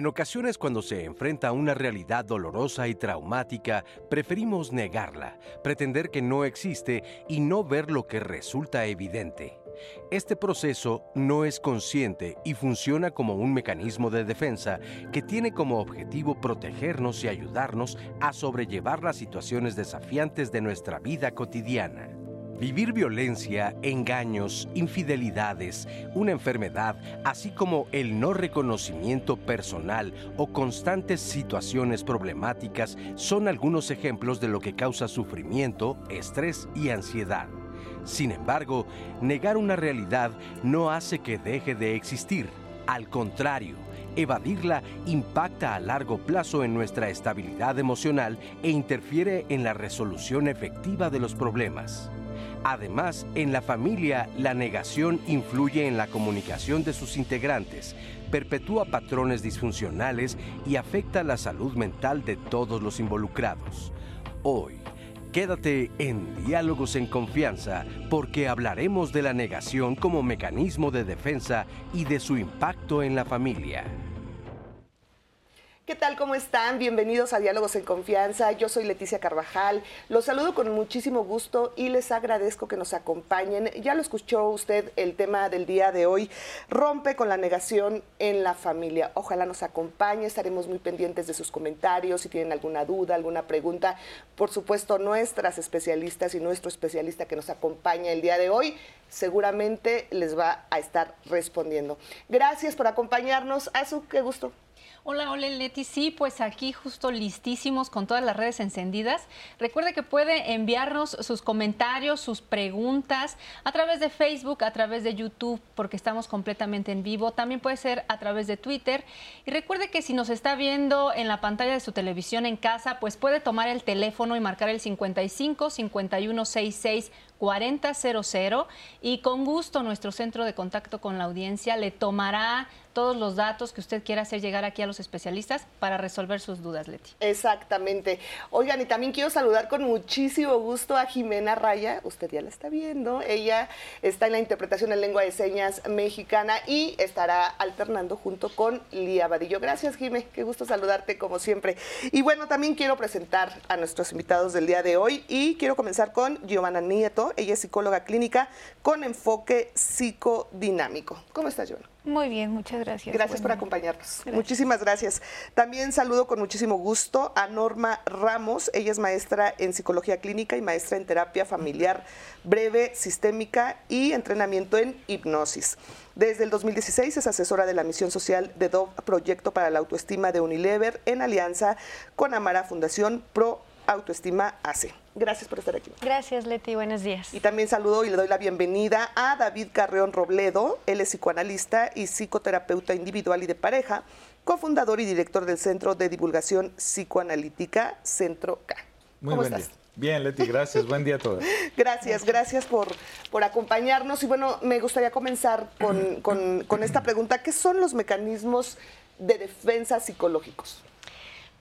En 0.00 0.06
ocasiones 0.06 0.56
cuando 0.56 0.80
se 0.80 1.04
enfrenta 1.04 1.48
a 1.48 1.52
una 1.52 1.74
realidad 1.74 2.24
dolorosa 2.24 2.88
y 2.88 2.94
traumática, 2.94 3.84
preferimos 4.08 4.72
negarla, 4.72 5.38
pretender 5.62 6.08
que 6.10 6.22
no 6.22 6.46
existe 6.46 7.04
y 7.28 7.40
no 7.40 7.64
ver 7.64 7.90
lo 7.90 8.06
que 8.06 8.18
resulta 8.18 8.86
evidente. 8.86 9.58
Este 10.10 10.36
proceso 10.36 11.04
no 11.14 11.44
es 11.44 11.60
consciente 11.60 12.38
y 12.46 12.54
funciona 12.54 13.10
como 13.10 13.34
un 13.34 13.52
mecanismo 13.52 14.08
de 14.08 14.24
defensa 14.24 14.80
que 15.12 15.20
tiene 15.20 15.52
como 15.52 15.78
objetivo 15.80 16.40
protegernos 16.40 17.22
y 17.22 17.28
ayudarnos 17.28 17.98
a 18.20 18.32
sobrellevar 18.32 19.04
las 19.04 19.16
situaciones 19.16 19.76
desafiantes 19.76 20.50
de 20.50 20.62
nuestra 20.62 20.98
vida 20.98 21.32
cotidiana. 21.32 22.08
Vivir 22.60 22.92
violencia, 22.92 23.74
engaños, 23.80 24.68
infidelidades, 24.74 25.88
una 26.14 26.32
enfermedad, 26.32 26.94
así 27.24 27.52
como 27.52 27.86
el 27.90 28.20
no 28.20 28.34
reconocimiento 28.34 29.38
personal 29.38 30.12
o 30.36 30.46
constantes 30.46 31.22
situaciones 31.22 32.04
problemáticas 32.04 32.98
son 33.14 33.48
algunos 33.48 33.90
ejemplos 33.90 34.42
de 34.42 34.48
lo 34.48 34.60
que 34.60 34.76
causa 34.76 35.08
sufrimiento, 35.08 35.96
estrés 36.10 36.68
y 36.74 36.90
ansiedad. 36.90 37.48
Sin 38.04 38.30
embargo, 38.30 38.86
negar 39.22 39.56
una 39.56 39.76
realidad 39.76 40.32
no 40.62 40.90
hace 40.90 41.20
que 41.20 41.38
deje 41.38 41.74
de 41.74 41.94
existir. 41.94 42.50
Al 42.86 43.08
contrario, 43.08 43.76
evadirla 44.16 44.82
impacta 45.06 45.76
a 45.76 45.80
largo 45.80 46.18
plazo 46.18 46.62
en 46.62 46.74
nuestra 46.74 47.08
estabilidad 47.08 47.78
emocional 47.78 48.38
e 48.62 48.68
interfiere 48.68 49.46
en 49.48 49.64
la 49.64 49.72
resolución 49.72 50.46
efectiva 50.46 51.08
de 51.08 51.20
los 51.20 51.34
problemas. 51.34 52.10
Además, 52.62 53.26
en 53.34 53.52
la 53.52 53.62
familia, 53.62 54.28
la 54.36 54.52
negación 54.52 55.20
influye 55.26 55.86
en 55.86 55.96
la 55.96 56.08
comunicación 56.08 56.84
de 56.84 56.92
sus 56.92 57.16
integrantes, 57.16 57.96
perpetúa 58.30 58.84
patrones 58.84 59.42
disfuncionales 59.42 60.36
y 60.66 60.76
afecta 60.76 61.24
la 61.24 61.38
salud 61.38 61.74
mental 61.74 62.24
de 62.24 62.36
todos 62.36 62.82
los 62.82 63.00
involucrados. 63.00 63.92
Hoy, 64.42 64.74
quédate 65.32 65.90
en 65.98 66.44
Diálogos 66.44 66.96
en 66.96 67.06
Confianza 67.06 67.86
porque 68.10 68.46
hablaremos 68.46 69.10
de 69.12 69.22
la 69.22 69.32
negación 69.32 69.96
como 69.96 70.22
mecanismo 70.22 70.90
de 70.90 71.04
defensa 71.04 71.66
y 71.94 72.04
de 72.04 72.20
su 72.20 72.36
impacto 72.36 73.02
en 73.02 73.14
la 73.14 73.24
familia. 73.24 73.84
¿Qué 75.90 75.96
tal? 75.96 76.16
¿Cómo 76.16 76.36
están? 76.36 76.78
Bienvenidos 76.78 77.32
a 77.32 77.40
Diálogos 77.40 77.74
en 77.74 77.82
Confianza. 77.82 78.52
Yo 78.52 78.68
soy 78.68 78.84
Leticia 78.84 79.18
Carvajal. 79.18 79.82
Los 80.08 80.26
saludo 80.26 80.54
con 80.54 80.70
muchísimo 80.70 81.24
gusto 81.24 81.72
y 81.74 81.88
les 81.88 82.12
agradezco 82.12 82.68
que 82.68 82.76
nos 82.76 82.94
acompañen. 82.94 83.72
Ya 83.82 83.96
lo 83.96 84.00
escuchó 84.00 84.48
usted 84.50 84.92
el 84.94 85.16
tema 85.16 85.48
del 85.48 85.66
día 85.66 85.90
de 85.90 86.06
hoy. 86.06 86.30
Rompe 86.68 87.16
con 87.16 87.28
la 87.28 87.36
negación 87.36 88.04
en 88.20 88.44
la 88.44 88.54
familia. 88.54 89.10
Ojalá 89.14 89.46
nos 89.46 89.64
acompañe. 89.64 90.26
Estaremos 90.26 90.68
muy 90.68 90.78
pendientes 90.78 91.26
de 91.26 91.34
sus 91.34 91.50
comentarios. 91.50 92.20
Si 92.20 92.28
tienen 92.28 92.52
alguna 92.52 92.84
duda, 92.84 93.16
alguna 93.16 93.48
pregunta, 93.48 93.96
por 94.36 94.52
supuesto, 94.52 94.96
nuestras 95.00 95.58
especialistas 95.58 96.36
y 96.36 96.38
nuestro 96.38 96.68
especialista 96.68 97.26
que 97.26 97.34
nos 97.34 97.50
acompaña 97.50 98.12
el 98.12 98.20
día 98.20 98.38
de 98.38 98.48
hoy 98.48 98.76
seguramente 99.08 100.06
les 100.12 100.38
va 100.38 100.66
a 100.70 100.78
estar 100.78 101.16
respondiendo. 101.24 101.98
Gracias 102.28 102.76
por 102.76 102.86
acompañarnos. 102.86 103.70
Azu, 103.74 104.06
qué 104.06 104.20
gusto. 104.20 104.52
Hola, 105.02 105.30
hola 105.30 105.48
Leti. 105.48 105.84
Sí, 105.84 106.10
pues 106.10 106.42
aquí 106.42 106.72
justo 106.72 107.10
listísimos 107.10 107.88
con 107.88 108.06
todas 108.06 108.22
las 108.22 108.36
redes 108.36 108.60
encendidas. 108.60 109.26
Recuerde 109.58 109.94
que 109.94 110.02
puede 110.02 110.52
enviarnos 110.52 111.16
sus 111.20 111.40
comentarios, 111.40 112.20
sus 112.20 112.42
preguntas 112.42 113.38
a 113.64 113.72
través 113.72 114.00
de 114.00 114.10
Facebook, 114.10 114.62
a 114.62 114.72
través 114.72 115.02
de 115.02 115.14
YouTube, 115.14 115.58
porque 115.74 115.96
estamos 115.96 116.28
completamente 116.28 116.92
en 116.92 117.02
vivo. 117.02 117.32
También 117.32 117.60
puede 117.60 117.78
ser 117.78 118.04
a 118.08 118.18
través 118.18 118.46
de 118.46 118.58
Twitter. 118.58 119.02
Y 119.46 119.50
recuerde 119.52 119.88
que 119.88 120.02
si 120.02 120.12
nos 120.12 120.28
está 120.28 120.54
viendo 120.54 121.14
en 121.14 121.28
la 121.28 121.40
pantalla 121.40 121.72
de 121.72 121.80
su 121.80 121.92
televisión 121.92 122.44
en 122.44 122.58
casa, 122.58 123.00
pues 123.00 123.16
puede 123.16 123.40
tomar 123.40 123.68
el 123.68 123.82
teléfono 123.82 124.36
y 124.36 124.40
marcar 124.40 124.68
el 124.68 124.80
55 124.80 125.70
51 125.70 126.44
66 126.44 127.10
4000 127.40 128.66
y 129.00 129.18
con 129.18 129.46
gusto 129.46 129.82
nuestro 129.82 130.12
centro 130.12 130.44
de 130.44 130.54
contacto 130.54 131.00
con 131.00 131.16
la 131.16 131.24
audiencia 131.24 131.78
le 131.78 131.90
tomará 131.90 132.68
todos 132.92 133.16
los 133.16 133.36
datos 133.36 133.72
que 133.72 133.80
usted 133.80 134.02
quiera 134.02 134.22
hacer 134.22 134.40
llegar 134.40 134.64
aquí 134.64 134.82
a 134.82 134.86
los 134.86 135.00
especialistas 135.00 135.66
para 135.78 135.96
resolver 135.96 136.40
sus 136.40 136.62
dudas, 136.62 136.88
Leti. 136.88 137.12
Exactamente. 137.20 138.18
Oigan, 138.50 138.80
y 138.80 138.84
también 138.84 139.12
quiero 139.12 139.30
saludar 139.30 139.68
con 139.68 139.82
muchísimo 139.82 140.58
gusto 140.58 140.96
a 140.96 141.06
Jimena 141.06 141.54
Raya, 141.54 142.00
usted 142.04 142.30
ya 142.30 142.42
la 142.42 142.48
está 142.48 142.68
viendo, 142.68 143.22
ella 143.22 143.68
está 144.02 144.26
en 144.26 144.32
la 144.32 144.38
interpretación 144.38 144.92
en 144.92 145.00
lengua 145.00 145.22
de 145.22 145.32
señas 145.32 145.82
mexicana 145.88 146.54
y 146.66 146.94
estará 146.98 147.46
alternando 147.46 148.16
junto 148.16 148.48
con 148.48 148.82
Lía 148.90 149.28
Vadillo. 149.28 149.60
Gracias, 149.60 149.96
Jimé, 149.96 150.26
qué 150.32 150.42
gusto 150.42 150.64
saludarte 150.64 151.18
como 151.18 151.38
siempre. 151.38 151.76
Y 152.12 152.22
bueno, 152.22 152.48
también 152.48 152.74
quiero 152.74 152.96
presentar 152.96 153.52
a 153.68 153.76
nuestros 153.76 154.12
invitados 154.12 154.52
del 154.52 154.66
día 154.66 154.82
de 154.82 154.96
hoy 154.96 155.24
y 155.28 155.56
quiero 155.56 155.76
comenzar 155.76 156.12
con 156.12 156.38
Giovanna 156.46 156.80
Nieto, 156.80 157.32
ella 157.36 157.54
es 157.54 157.60
psicóloga 157.60 158.04
clínica 158.04 158.48
con 158.82 159.04
enfoque 159.04 159.70
psicodinámico. 159.74 161.22
¿Cómo 161.32 161.48
estás, 161.48 161.68
Giovanna? 161.68 161.88
Muy 162.04 162.30
bien, 162.30 162.50
muchas 162.50 162.80
gracias. 162.80 163.14
Gracias 163.14 163.42
por 163.42 163.52
acompañarnos. 163.52 164.22
Muchísimas 164.32 164.80
gracias. 164.80 165.20
También 165.54 165.92
saludo 165.92 166.26
con 166.26 166.38
muchísimo 166.38 166.76
gusto 166.76 167.32
a 167.36 167.46
Norma 167.46 168.00
Ramos. 168.06 168.70
Ella 168.72 168.90
es 168.90 168.98
maestra 168.98 169.54
en 169.58 169.74
psicología 169.74 170.18
clínica 170.18 170.56
y 170.56 170.62
maestra 170.62 170.96
en 170.96 171.04
terapia 171.04 171.44
familiar 171.44 172.04
breve, 172.42 172.92
sistémica 172.94 173.80
y 173.88 174.12
entrenamiento 174.12 174.78
en 174.78 174.96
hipnosis. 175.08 175.76
Desde 176.14 176.44
el 176.44 176.50
2016 176.50 177.18
es 177.18 177.26
asesora 177.26 177.66
de 177.66 177.74
la 177.74 177.84
misión 177.84 178.10
social 178.10 178.52
de 178.56 178.70
DOV 178.70 178.94
Proyecto 179.04 179.52
para 179.52 179.68
la 179.68 179.78
Autoestima 179.78 180.32
de 180.32 180.40
Unilever 180.40 181.00
en 181.04 181.20
alianza 181.20 181.76
con 182.16 182.32
Amara 182.32 182.64
Fundación 182.64 183.22
Pro 183.34 183.62
Autoestima 183.90 184.54
AC. 184.62 184.94
Gracias 185.16 185.48
por 185.48 185.58
estar 185.58 185.74
aquí. 185.74 185.90
Gracias, 186.00 186.46
Leti. 186.46 186.76
Buenos 186.76 187.02
días. 187.02 187.34
Y 187.34 187.40
también 187.40 187.66
saludo 187.66 188.04
y 188.04 188.10
le 188.10 188.16
doy 188.16 188.28
la 188.28 188.38
bienvenida 188.38 189.10
a 189.16 189.34
David 189.34 189.68
Carreón 189.72 190.12
Robledo. 190.12 190.78
Él 190.86 191.00
es 191.00 191.08
psicoanalista 191.08 191.90
y 191.96 192.06
psicoterapeuta 192.06 192.94
individual 192.94 193.42
y 193.42 193.46
de 193.46 193.56
pareja, 193.56 194.04
cofundador 194.44 195.00
y 195.00 195.06
director 195.06 195.44
del 195.44 195.58
Centro 195.58 195.96
de 195.96 196.08
Divulgación 196.08 196.70
Psicoanalítica 196.76 197.98
Centro 198.04 198.60
K. 198.64 198.76
Muy 199.20 199.32
¿Cómo 199.32 199.42
estás? 199.42 199.70
Bien, 199.96 200.22
Leti, 200.22 200.46
gracias. 200.46 200.86
Buen 200.86 201.02
día 201.02 201.16
a 201.16 201.18
todos. 201.18 201.42
Gracias, 201.76 202.24
gracias 202.24 202.64
por, 202.64 202.86
por 203.32 203.42
acompañarnos. 203.42 204.22
Y 204.22 204.26
bueno, 204.26 204.58
me 204.62 204.78
gustaría 204.78 205.10
comenzar 205.10 205.68
con, 205.80 206.20
con 206.22 206.82
esta 206.84 207.02
pregunta. 207.02 207.42
¿Qué 207.42 207.50
son 207.50 207.80
los 207.80 207.92
mecanismos 207.92 208.78
de 209.18 209.36
defensa 209.36 209.98
psicológicos? 209.98 210.80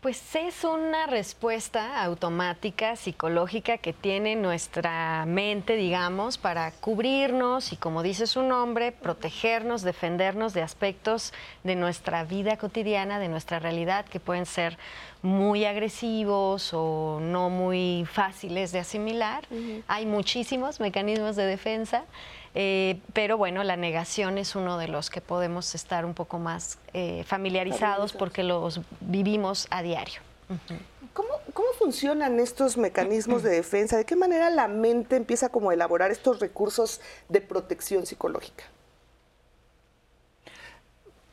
Pues 0.02 0.34
es 0.34 0.64
una 0.64 1.08
respuesta 1.08 2.02
automática, 2.02 2.96
psicológica 2.96 3.80
que 3.80 3.92
tiene 3.92 4.38
nuestra 4.38 5.26
mente, 5.26 5.76
digamos, 5.76 6.38
para 6.38 6.72
cubrirnos 6.72 7.74
y, 7.74 7.76
como 7.76 8.02
dice 8.02 8.26
su 8.26 8.44
nombre, 8.44 8.94
protegernos, 8.94 9.82
defendernos 9.82 10.54
de 10.54 10.62
aspectos 10.62 11.34
de 11.66 11.76
nuestra 11.76 12.24
vida 12.24 12.56
cotidiana, 12.56 13.20
de 13.20 13.28
nuestra 13.28 13.60
realidad, 13.60 14.06
que 14.06 14.22
pueden 14.22 14.46
ser 14.46 14.78
muy 15.22 15.66
agresivos 15.66 16.74
o 16.74 17.20
no 17.22 17.50
muy 17.50 18.08
fáciles 18.10 18.72
de 18.72 18.80
asimilar. 18.80 19.44
Hay 19.90 20.06
muchísimos 20.06 20.80
mecanismos 20.80 21.36
de 21.36 21.46
defensa. 21.46 22.06
Eh, 22.56 23.00
pero 23.14 23.38
bueno, 23.38 23.64
la 23.64 23.78
negación 23.78 24.38
es 24.38 24.56
uno 24.56 24.78
de 24.78 24.88
los 24.88 25.10
que 25.10 25.22
podemos 25.22 25.76
estar 25.76 26.06
un 26.06 26.14
poco 26.14 26.40
más 26.40 26.78
eh, 26.94 27.24
familiarizados 27.26 28.14
porque 28.14 28.44
los 28.44 28.82
vivimos 29.02 29.68
a 29.70 29.82
diario. 29.84 30.22
¿Cómo, 31.14 31.30
funcionan 31.78 32.40
estos 32.40 32.78
mecanismos 32.78 33.44
de 33.44 33.52
defensa? 33.52 33.98
¿De 33.98 34.06
qué 34.06 34.16
manera 34.16 34.50
la 34.50 34.68
mente 34.68 35.16
empieza 35.16 35.50
como 35.50 35.70
a 35.70 35.74
elaborar 35.74 36.12
estos 36.12 36.40
recursos 36.40 37.00
de 37.30 37.42
protección 37.42 38.06
psicológica? 38.06 38.66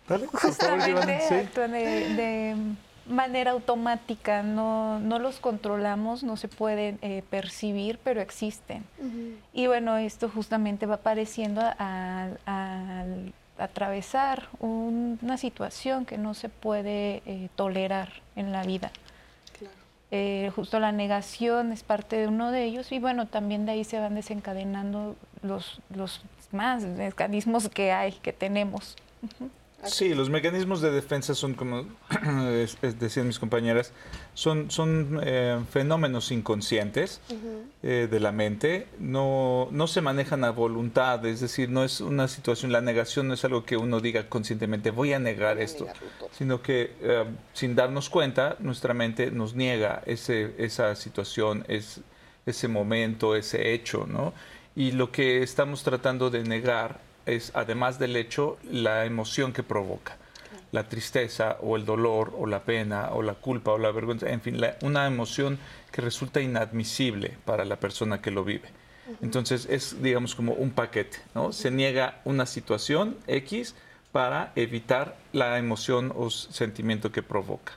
Justamente 0.09 0.95
de 2.15 2.57
manera 3.09 3.53
automática, 3.53 4.43
no, 4.43 4.99
no 4.99 5.19
los 5.19 5.39
controlamos, 5.39 6.23
no 6.23 6.37
se 6.37 6.49
pueden 6.49 6.99
eh, 7.03 7.23
percibir, 7.31 7.99
pero 8.03 8.21
existen. 8.21 8.85
Y 9.53 9.67
bueno, 9.67 9.97
esto 9.97 10.29
justamente 10.29 10.87
va 10.87 10.97
apareciendo 10.97 11.63
al 11.77 13.33
atravesar 13.59 14.49
una 14.61 15.37
situación 15.39 16.05
que 16.05 16.19
no 16.19 16.35
se 16.35 16.49
puede 16.49 17.23
eh, 17.27 17.49
tolerar 17.57 18.13
en 18.35 18.53
la 18.53 18.63
vida. 18.63 18.91
Eh, 20.13 20.53
justo 20.55 20.79
la 20.79 20.93
negación 20.93 21.73
es 21.73 21.83
parte 21.83 22.17
de 22.17 22.29
uno 22.29 22.53
de 22.53 22.63
ellos 22.63 22.93
y 22.93 23.01
bueno, 23.01 23.27
también 23.27 23.67
de 23.67 23.73
ahí 23.73 23.83
se 23.83 23.99
van 23.99 24.15
desencadenando 24.15 25.17
los, 25.43 25.81
los 25.95 26.23
más 26.53 26.85
mecanismos 26.85 27.69
que 27.69 27.91
hay, 27.91 28.13
que 28.13 28.33
tenemos. 28.33 28.97
Sí, 29.89 30.15
los 30.15 30.31
mecanismos 30.31 30.81
de 30.81 30.91
defensa 30.91 31.35
son, 31.35 31.55
como 31.55 31.87
decían 32.99 33.27
mis 33.27 33.39
compañeras, 33.39 33.93
son, 34.35 34.71
son 34.71 35.21
eh, 35.23 35.59
fenómenos 35.71 36.31
inconscientes 36.31 37.21
eh, 37.83 38.09
de 38.11 38.21
la 38.21 38.33
mente, 38.33 38.89
no, 38.99 39.69
no 39.71 39.87
se 39.87 40.01
manejan 40.01 40.45
a 40.45 40.51
voluntad, 40.51 41.25
es 41.27 41.41
decir, 41.41 41.71
no 41.71 41.85
es 41.85 42.01
una 42.01 42.29
situación, 42.29 42.73
la 42.73 42.81
negación 42.81 43.29
no 43.29 43.35
es 43.35 43.45
algo 43.45 43.65
que 43.65 43.77
uno 43.77 44.01
diga 44.01 44.29
conscientemente, 44.29 44.91
voy 44.91 45.13
a 45.13 45.19
negar 45.19 45.59
esto, 45.59 45.87
sino 46.33 46.63
que 46.63 46.93
eh, 47.01 47.25
sin 47.53 47.75
darnos 47.75 48.11
cuenta, 48.11 48.57
nuestra 48.59 48.95
mente 48.95 49.31
nos 49.31 49.55
niega 49.55 50.03
ese, 50.07 50.55
esa 50.59 50.95
situación, 50.97 51.65
es, 51.69 52.01
ese 52.45 52.69
momento, 52.69 53.35
ese 53.35 53.73
hecho, 53.73 54.07
¿no? 54.07 54.33
Y 54.75 54.93
lo 54.93 55.11
que 55.11 55.43
estamos 55.43 55.83
tratando 55.83 56.31
de 56.31 56.45
negar 56.45 57.06
es, 57.27 57.53
además 57.55 57.99
del 57.99 58.17
hecho, 58.17 58.59
la 58.71 59.05
emoción 59.05 59.53
que 59.53 59.63
provoca. 59.63 60.17
La 60.73 60.89
tristeza 60.89 61.59
o 61.61 61.77
el 61.77 61.85
dolor 61.85 62.35
o 62.39 62.47
la 62.47 62.65
pena 62.65 63.11
o 63.13 63.23
la 63.23 63.35
culpa 63.35 63.73
o 63.73 63.79
la 63.79 63.93
vergüenza, 63.93 64.29
en 64.29 64.41
fin, 64.41 64.61
una 64.83 65.07
emoción 65.07 65.59
que 65.93 66.03
resulta 66.03 66.41
inadmisible 66.41 67.37
para 67.45 67.65
la 67.65 67.77
persona 67.77 68.21
que 68.21 68.31
lo 68.31 68.45
vive. 68.45 68.69
Entonces 69.23 69.67
es, 69.71 70.03
digamos, 70.03 70.35
como 70.35 70.53
un 70.55 70.71
paquete, 70.71 71.19
¿no? 71.35 71.53
Se 71.53 71.71
niega 71.71 72.21
una 72.25 72.47
situación 72.47 73.17
X 73.27 73.75
para 74.13 74.53
evitar 74.57 75.17
la 75.33 75.59
emoción 75.59 76.13
o 76.17 76.31
sentimiento 76.31 77.13
que 77.13 77.23
provoca. 77.23 77.75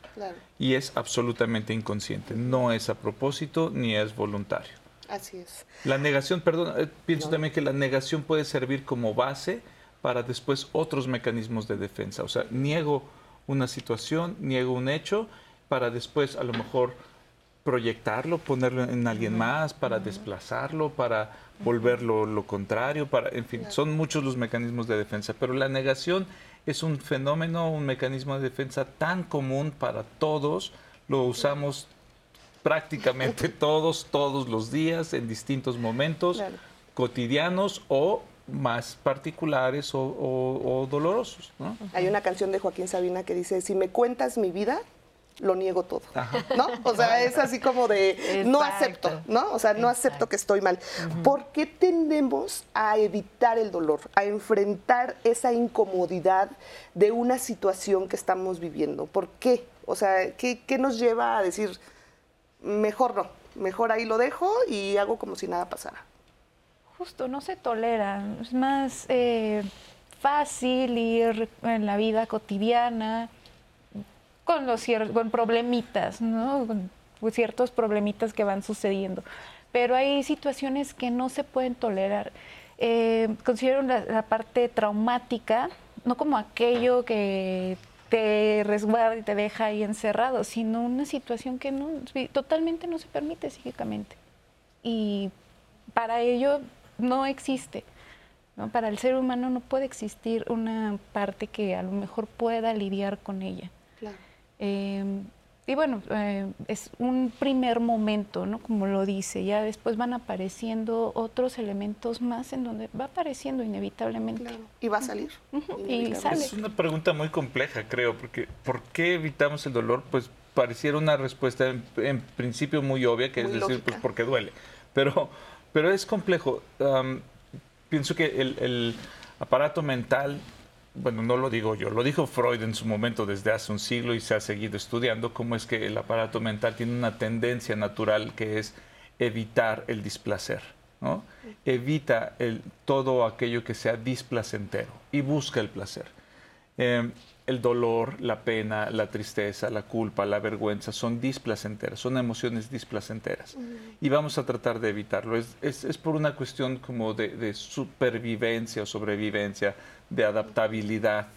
Y 0.58 0.74
es 0.74 0.92
absolutamente 0.96 1.74
inconsciente, 1.74 2.34
no 2.34 2.72
es 2.72 2.90
a 2.90 2.96
propósito 2.96 3.70
ni 3.74 3.96
es 3.96 4.16
voluntario. 4.16 4.74
Así 5.10 5.38
es. 5.38 5.66
La 5.86 5.98
negación, 5.98 6.42
perdón, 6.42 6.74
eh, 6.78 6.88
pienso 7.06 7.30
también 7.30 7.54
que 7.54 7.62
la 7.62 7.74
negación 7.74 8.24
puede 8.24 8.46
servir 8.46 8.86
como 8.86 9.14
base 9.14 9.62
para 10.02 10.24
después 10.24 10.68
otros 10.72 11.08
mecanismos 11.08 11.68
de 11.68 11.78
defensa. 11.78 12.24
O 12.24 12.28
sea, 12.28 12.46
niego 12.52 13.04
una 13.48 13.68
situación, 13.68 14.38
niego 14.40 14.74
un 14.74 14.90
hecho, 14.90 15.28
para 15.68 15.90
después 15.90 16.36
a 16.36 16.44
lo 16.44 16.54
mejor 16.54 16.94
proyectarlo, 17.64 18.38
ponerlo 18.38 18.84
en 18.84 19.06
alguien 19.08 19.38
más, 19.38 19.74
para 19.74 20.00
desplazarlo, 20.00 20.90
para 20.90 21.32
volverlo 21.64 22.26
lo 22.26 22.44
contrario, 22.46 23.08
para, 23.08 23.30
en 23.30 23.46
fin, 23.46 23.64
son 23.70 23.96
muchos 23.96 24.24
los 24.24 24.38
mecanismos 24.38 24.88
de 24.88 24.98
defensa, 24.98 25.34
pero 25.38 25.54
la 25.54 25.68
negación 25.68 26.26
es 26.66 26.84
un 26.84 27.00
fenómeno, 27.00 27.72
un 27.72 27.86
mecanismo 27.86 28.36
de 28.36 28.42
defensa 28.50 28.86
tan 28.86 29.24
común 29.24 29.72
para 29.72 30.04
todos, 30.04 30.72
lo 31.08 31.24
usamos 31.24 31.88
prácticamente 32.64 33.50
todos, 33.50 34.08
todos 34.10 34.48
los 34.48 34.72
días, 34.72 35.14
en 35.14 35.28
distintos 35.28 35.78
momentos 35.78 36.42
cotidianos 36.94 37.82
o 37.88 38.22
más 38.48 38.98
particulares 39.02 39.92
o, 39.94 40.88
dolorosos. 40.90 41.54
Hay 41.94 42.08
una 42.08 42.22
canción 42.22 42.52
de 42.52 42.60
Joaquín 42.60 42.88
Sabina 42.88 43.24
que 43.24 43.36
dice, 43.36 43.62
si 43.62 43.76
me 43.76 43.90
cuentas 43.90 44.38
mi 44.38 44.52
vida, 44.52 44.82
lo 45.40 45.56
niego 45.56 45.84
todo, 45.84 46.02
¿no? 46.58 46.68
O 46.84 46.94
sea, 46.96 47.24
es 47.24 47.38
así 47.38 47.60
como 47.60 47.88
de 47.88 48.44
no 48.46 48.62
acepto, 48.62 49.22
¿no? 49.28 49.54
O 49.54 49.60
sea, 49.60 49.74
no 49.74 49.88
acepto 49.88 50.28
que 50.28 50.36
estoy 50.36 50.60
mal. 50.60 50.80
¿Por 51.24 51.46
qué 51.54 51.66
tendemos 51.66 52.66
a 52.74 52.98
evitar 52.98 53.58
el 53.58 53.72
dolor, 53.72 54.02
a 54.16 54.26
enfrentar 54.26 55.16
esa 55.24 55.54
incomodidad 55.54 56.50
de 56.94 57.12
una 57.12 57.40
situación 57.40 58.10
que 58.10 58.18
estamos 58.18 58.60
viviendo? 58.60 59.06
¿Por 59.06 59.30
qué? 59.40 59.66
O 59.86 59.96
sea, 59.96 60.34
¿qué, 60.36 60.62
qué 60.68 60.78
nos 60.78 61.00
lleva 61.00 61.38
a 61.38 61.42
decir, 61.42 61.80
mejor 62.62 63.16
no, 63.16 63.28
mejor 63.56 63.92
ahí 63.92 64.06
lo 64.06 64.18
dejo 64.18 64.52
y 64.68 64.98
hago 64.98 65.18
como 65.18 65.36
si 65.36 65.48
nada 65.48 65.70
pasara. 65.70 66.04
Justo, 66.98 67.28
no 67.28 67.42
se 67.42 67.56
tolera, 67.56 68.24
es 68.42 68.54
más 68.54 69.06
eh, 69.08 69.64
fácil 70.20 70.98
ir 70.98 71.50
en 71.64 71.86
la 71.86 71.98
vida 71.98 72.28
cotidiana 72.28 73.30
con 74.44 74.66
los 74.66 74.86
con 75.14 75.30
problemitas, 75.30 76.22
¿no? 76.22 76.66
Con 76.68 76.90
ciertos 77.32 77.72
problemitas 77.72 78.34
que 78.34 78.44
van 78.44 78.64
sucediendo. 78.64 79.24
Pero 79.72 79.96
hay 79.96 80.24
situaciones 80.24 80.94
que 80.94 81.12
no 81.12 81.30
se 81.30 81.44
pueden 81.44 81.76
tolerar. 81.76 82.32
Eh, 82.80 83.36
considero 83.46 83.82
la 83.82 84.24
parte 84.24 84.68
traumática, 84.70 85.70
no 86.06 86.16
como 86.16 86.38
aquello 86.38 87.06
que 87.06 87.78
te 88.10 88.64
resguarda 88.66 89.16
y 89.16 89.22
te 89.22 89.36
deja 89.36 89.66
ahí 89.66 89.84
encerrado, 89.84 90.44
sino 90.44 90.82
una 90.82 91.06
situación 91.06 91.60
que 91.60 91.72
no, 91.72 91.90
totalmente 92.32 92.88
no 92.88 92.98
se 92.98 93.08
permite 93.08 93.50
psíquicamente. 93.50 94.16
Y 94.84 95.30
para 95.94 96.22
ello 96.22 96.62
no 96.98 97.26
existe. 97.26 97.84
¿no? 98.56 98.70
Para 98.70 98.90
el 98.90 98.98
ser 98.98 99.16
humano 99.16 99.50
no 99.50 99.60
puede 99.60 99.86
existir 99.86 100.46
una 100.50 100.98
parte 101.14 101.48
que 101.48 101.76
a 101.76 101.84
lo 101.84 101.92
mejor 101.92 102.28
pueda 102.28 102.74
lidiar 102.74 103.18
con 103.20 103.42
ella. 103.42 103.70
Claro. 104.00 104.18
Em, 104.58 105.24
y 105.70 105.76
bueno, 105.76 106.02
eh, 106.10 106.52
es 106.68 106.90
un 106.98 107.32
primer 107.38 107.80
momento, 107.80 108.48
¿no? 108.48 108.58
Como 108.58 108.88
lo 108.88 109.06
dice, 109.06 109.46
ya 109.46 109.62
después 109.62 109.98
van 109.98 110.14
apareciendo 110.14 111.12
otros 111.14 111.60
elementos 111.60 112.24
más 112.24 112.54
en 112.54 112.64
donde 112.64 112.90
va 113.00 113.06
apareciendo 113.06 113.62
inevitablemente. 113.62 114.50
Y 114.82 114.88
va 114.88 114.98
a 114.98 115.04
salir. 115.04 115.30
y 115.88 116.16
sale. 116.16 116.44
Es 116.44 116.54
una 116.54 116.70
pregunta 116.70 117.14
muy 117.14 117.30
compleja, 117.30 117.88
creo, 117.88 118.18
porque 118.18 118.48
¿por 118.64 118.82
qué 118.82 119.14
evitamos 119.14 119.64
el 119.68 119.74
dolor? 119.74 120.02
Pues 120.10 120.32
pareciera 120.56 120.98
una 120.98 121.18
respuesta 121.18 121.70
en, 121.98 122.22
principio 122.36 122.82
muy 122.82 123.06
obvia, 123.06 123.32
que 123.32 123.42
es 123.42 123.54
decir, 123.54 123.82
pues 123.82 123.96
porque 124.02 124.24
duele. 124.24 124.52
Pero, 124.96 125.30
pero 125.72 125.92
es 125.92 126.04
complejo. 126.04 126.64
pienso 127.90 128.16
que 128.16 128.42
el, 128.42 128.58
el 128.60 128.96
aparato 129.40 129.84
mental 129.84 130.40
bueno, 130.96 131.22
no 131.24 131.38
lo 131.38 131.50
digo 131.50 131.76
yo, 131.76 131.90
lo 131.90 132.04
dijo 132.04 132.28
Freud 132.28 132.62
en 132.64 132.76
su 132.76 132.86
momento 132.86 133.26
desde 133.26 133.52
hace 133.52 133.72
un 133.72 133.80
siglo 133.80 134.14
y 134.14 134.20
se 134.20 134.36
ha 134.36 134.42
seguido 134.42 134.76
estudiando 134.78 135.34
cómo 135.34 135.56
es 135.56 135.66
que 135.66 135.86
el 135.86 135.98
aparato 135.98 136.42
mental 136.42 136.76
tiene 136.76 136.94
una 136.94 137.18
tendencia 137.18 137.76
natural 137.76 138.34
que 138.36 138.60
es 138.60 138.74
evitar 139.20 139.84
el 139.88 140.02
displacer, 140.02 140.62
¿no? 141.02 141.24
Evita 141.66 142.36
el, 142.40 142.62
todo 142.86 143.26
aquello 143.26 143.64
que 143.64 143.74
sea 143.74 143.98
displacentero 143.98 144.92
y 145.12 145.22
busca 145.22 145.60
el 145.60 145.70
placer. 145.70 146.06
Em, 146.78 147.12
el 147.46 147.62
dolor, 147.62 148.22
la 148.22 148.44
pena, 148.44 148.92
la 148.92 149.10
tristeza, 149.10 149.72
la 149.72 149.82
culpa, 149.82 150.26
la 150.26 150.40
vergüenza 150.40 150.92
son 150.92 151.20
displacenteras, 151.20 152.00
son 152.00 152.18
emociones 152.18 152.70
displacenteras. 152.70 153.58
Y 154.00 154.08
vamos 154.08 154.38
a 154.38 154.46
tratar 154.46 154.80
de 154.80 154.90
evitarlo. 154.90 155.36
Es, 155.36 155.58
es, 155.62 155.98
por 155.98 156.16
una 156.16 156.36
cuestión 156.36 156.78
como 156.78 157.16
de, 157.16 157.30
de 157.30 157.56
supervivencia 157.56 158.84
o 158.84 158.86
sobrevivencia, 158.86 159.76
de 160.10 160.26
adaptabilidad, 160.26 161.28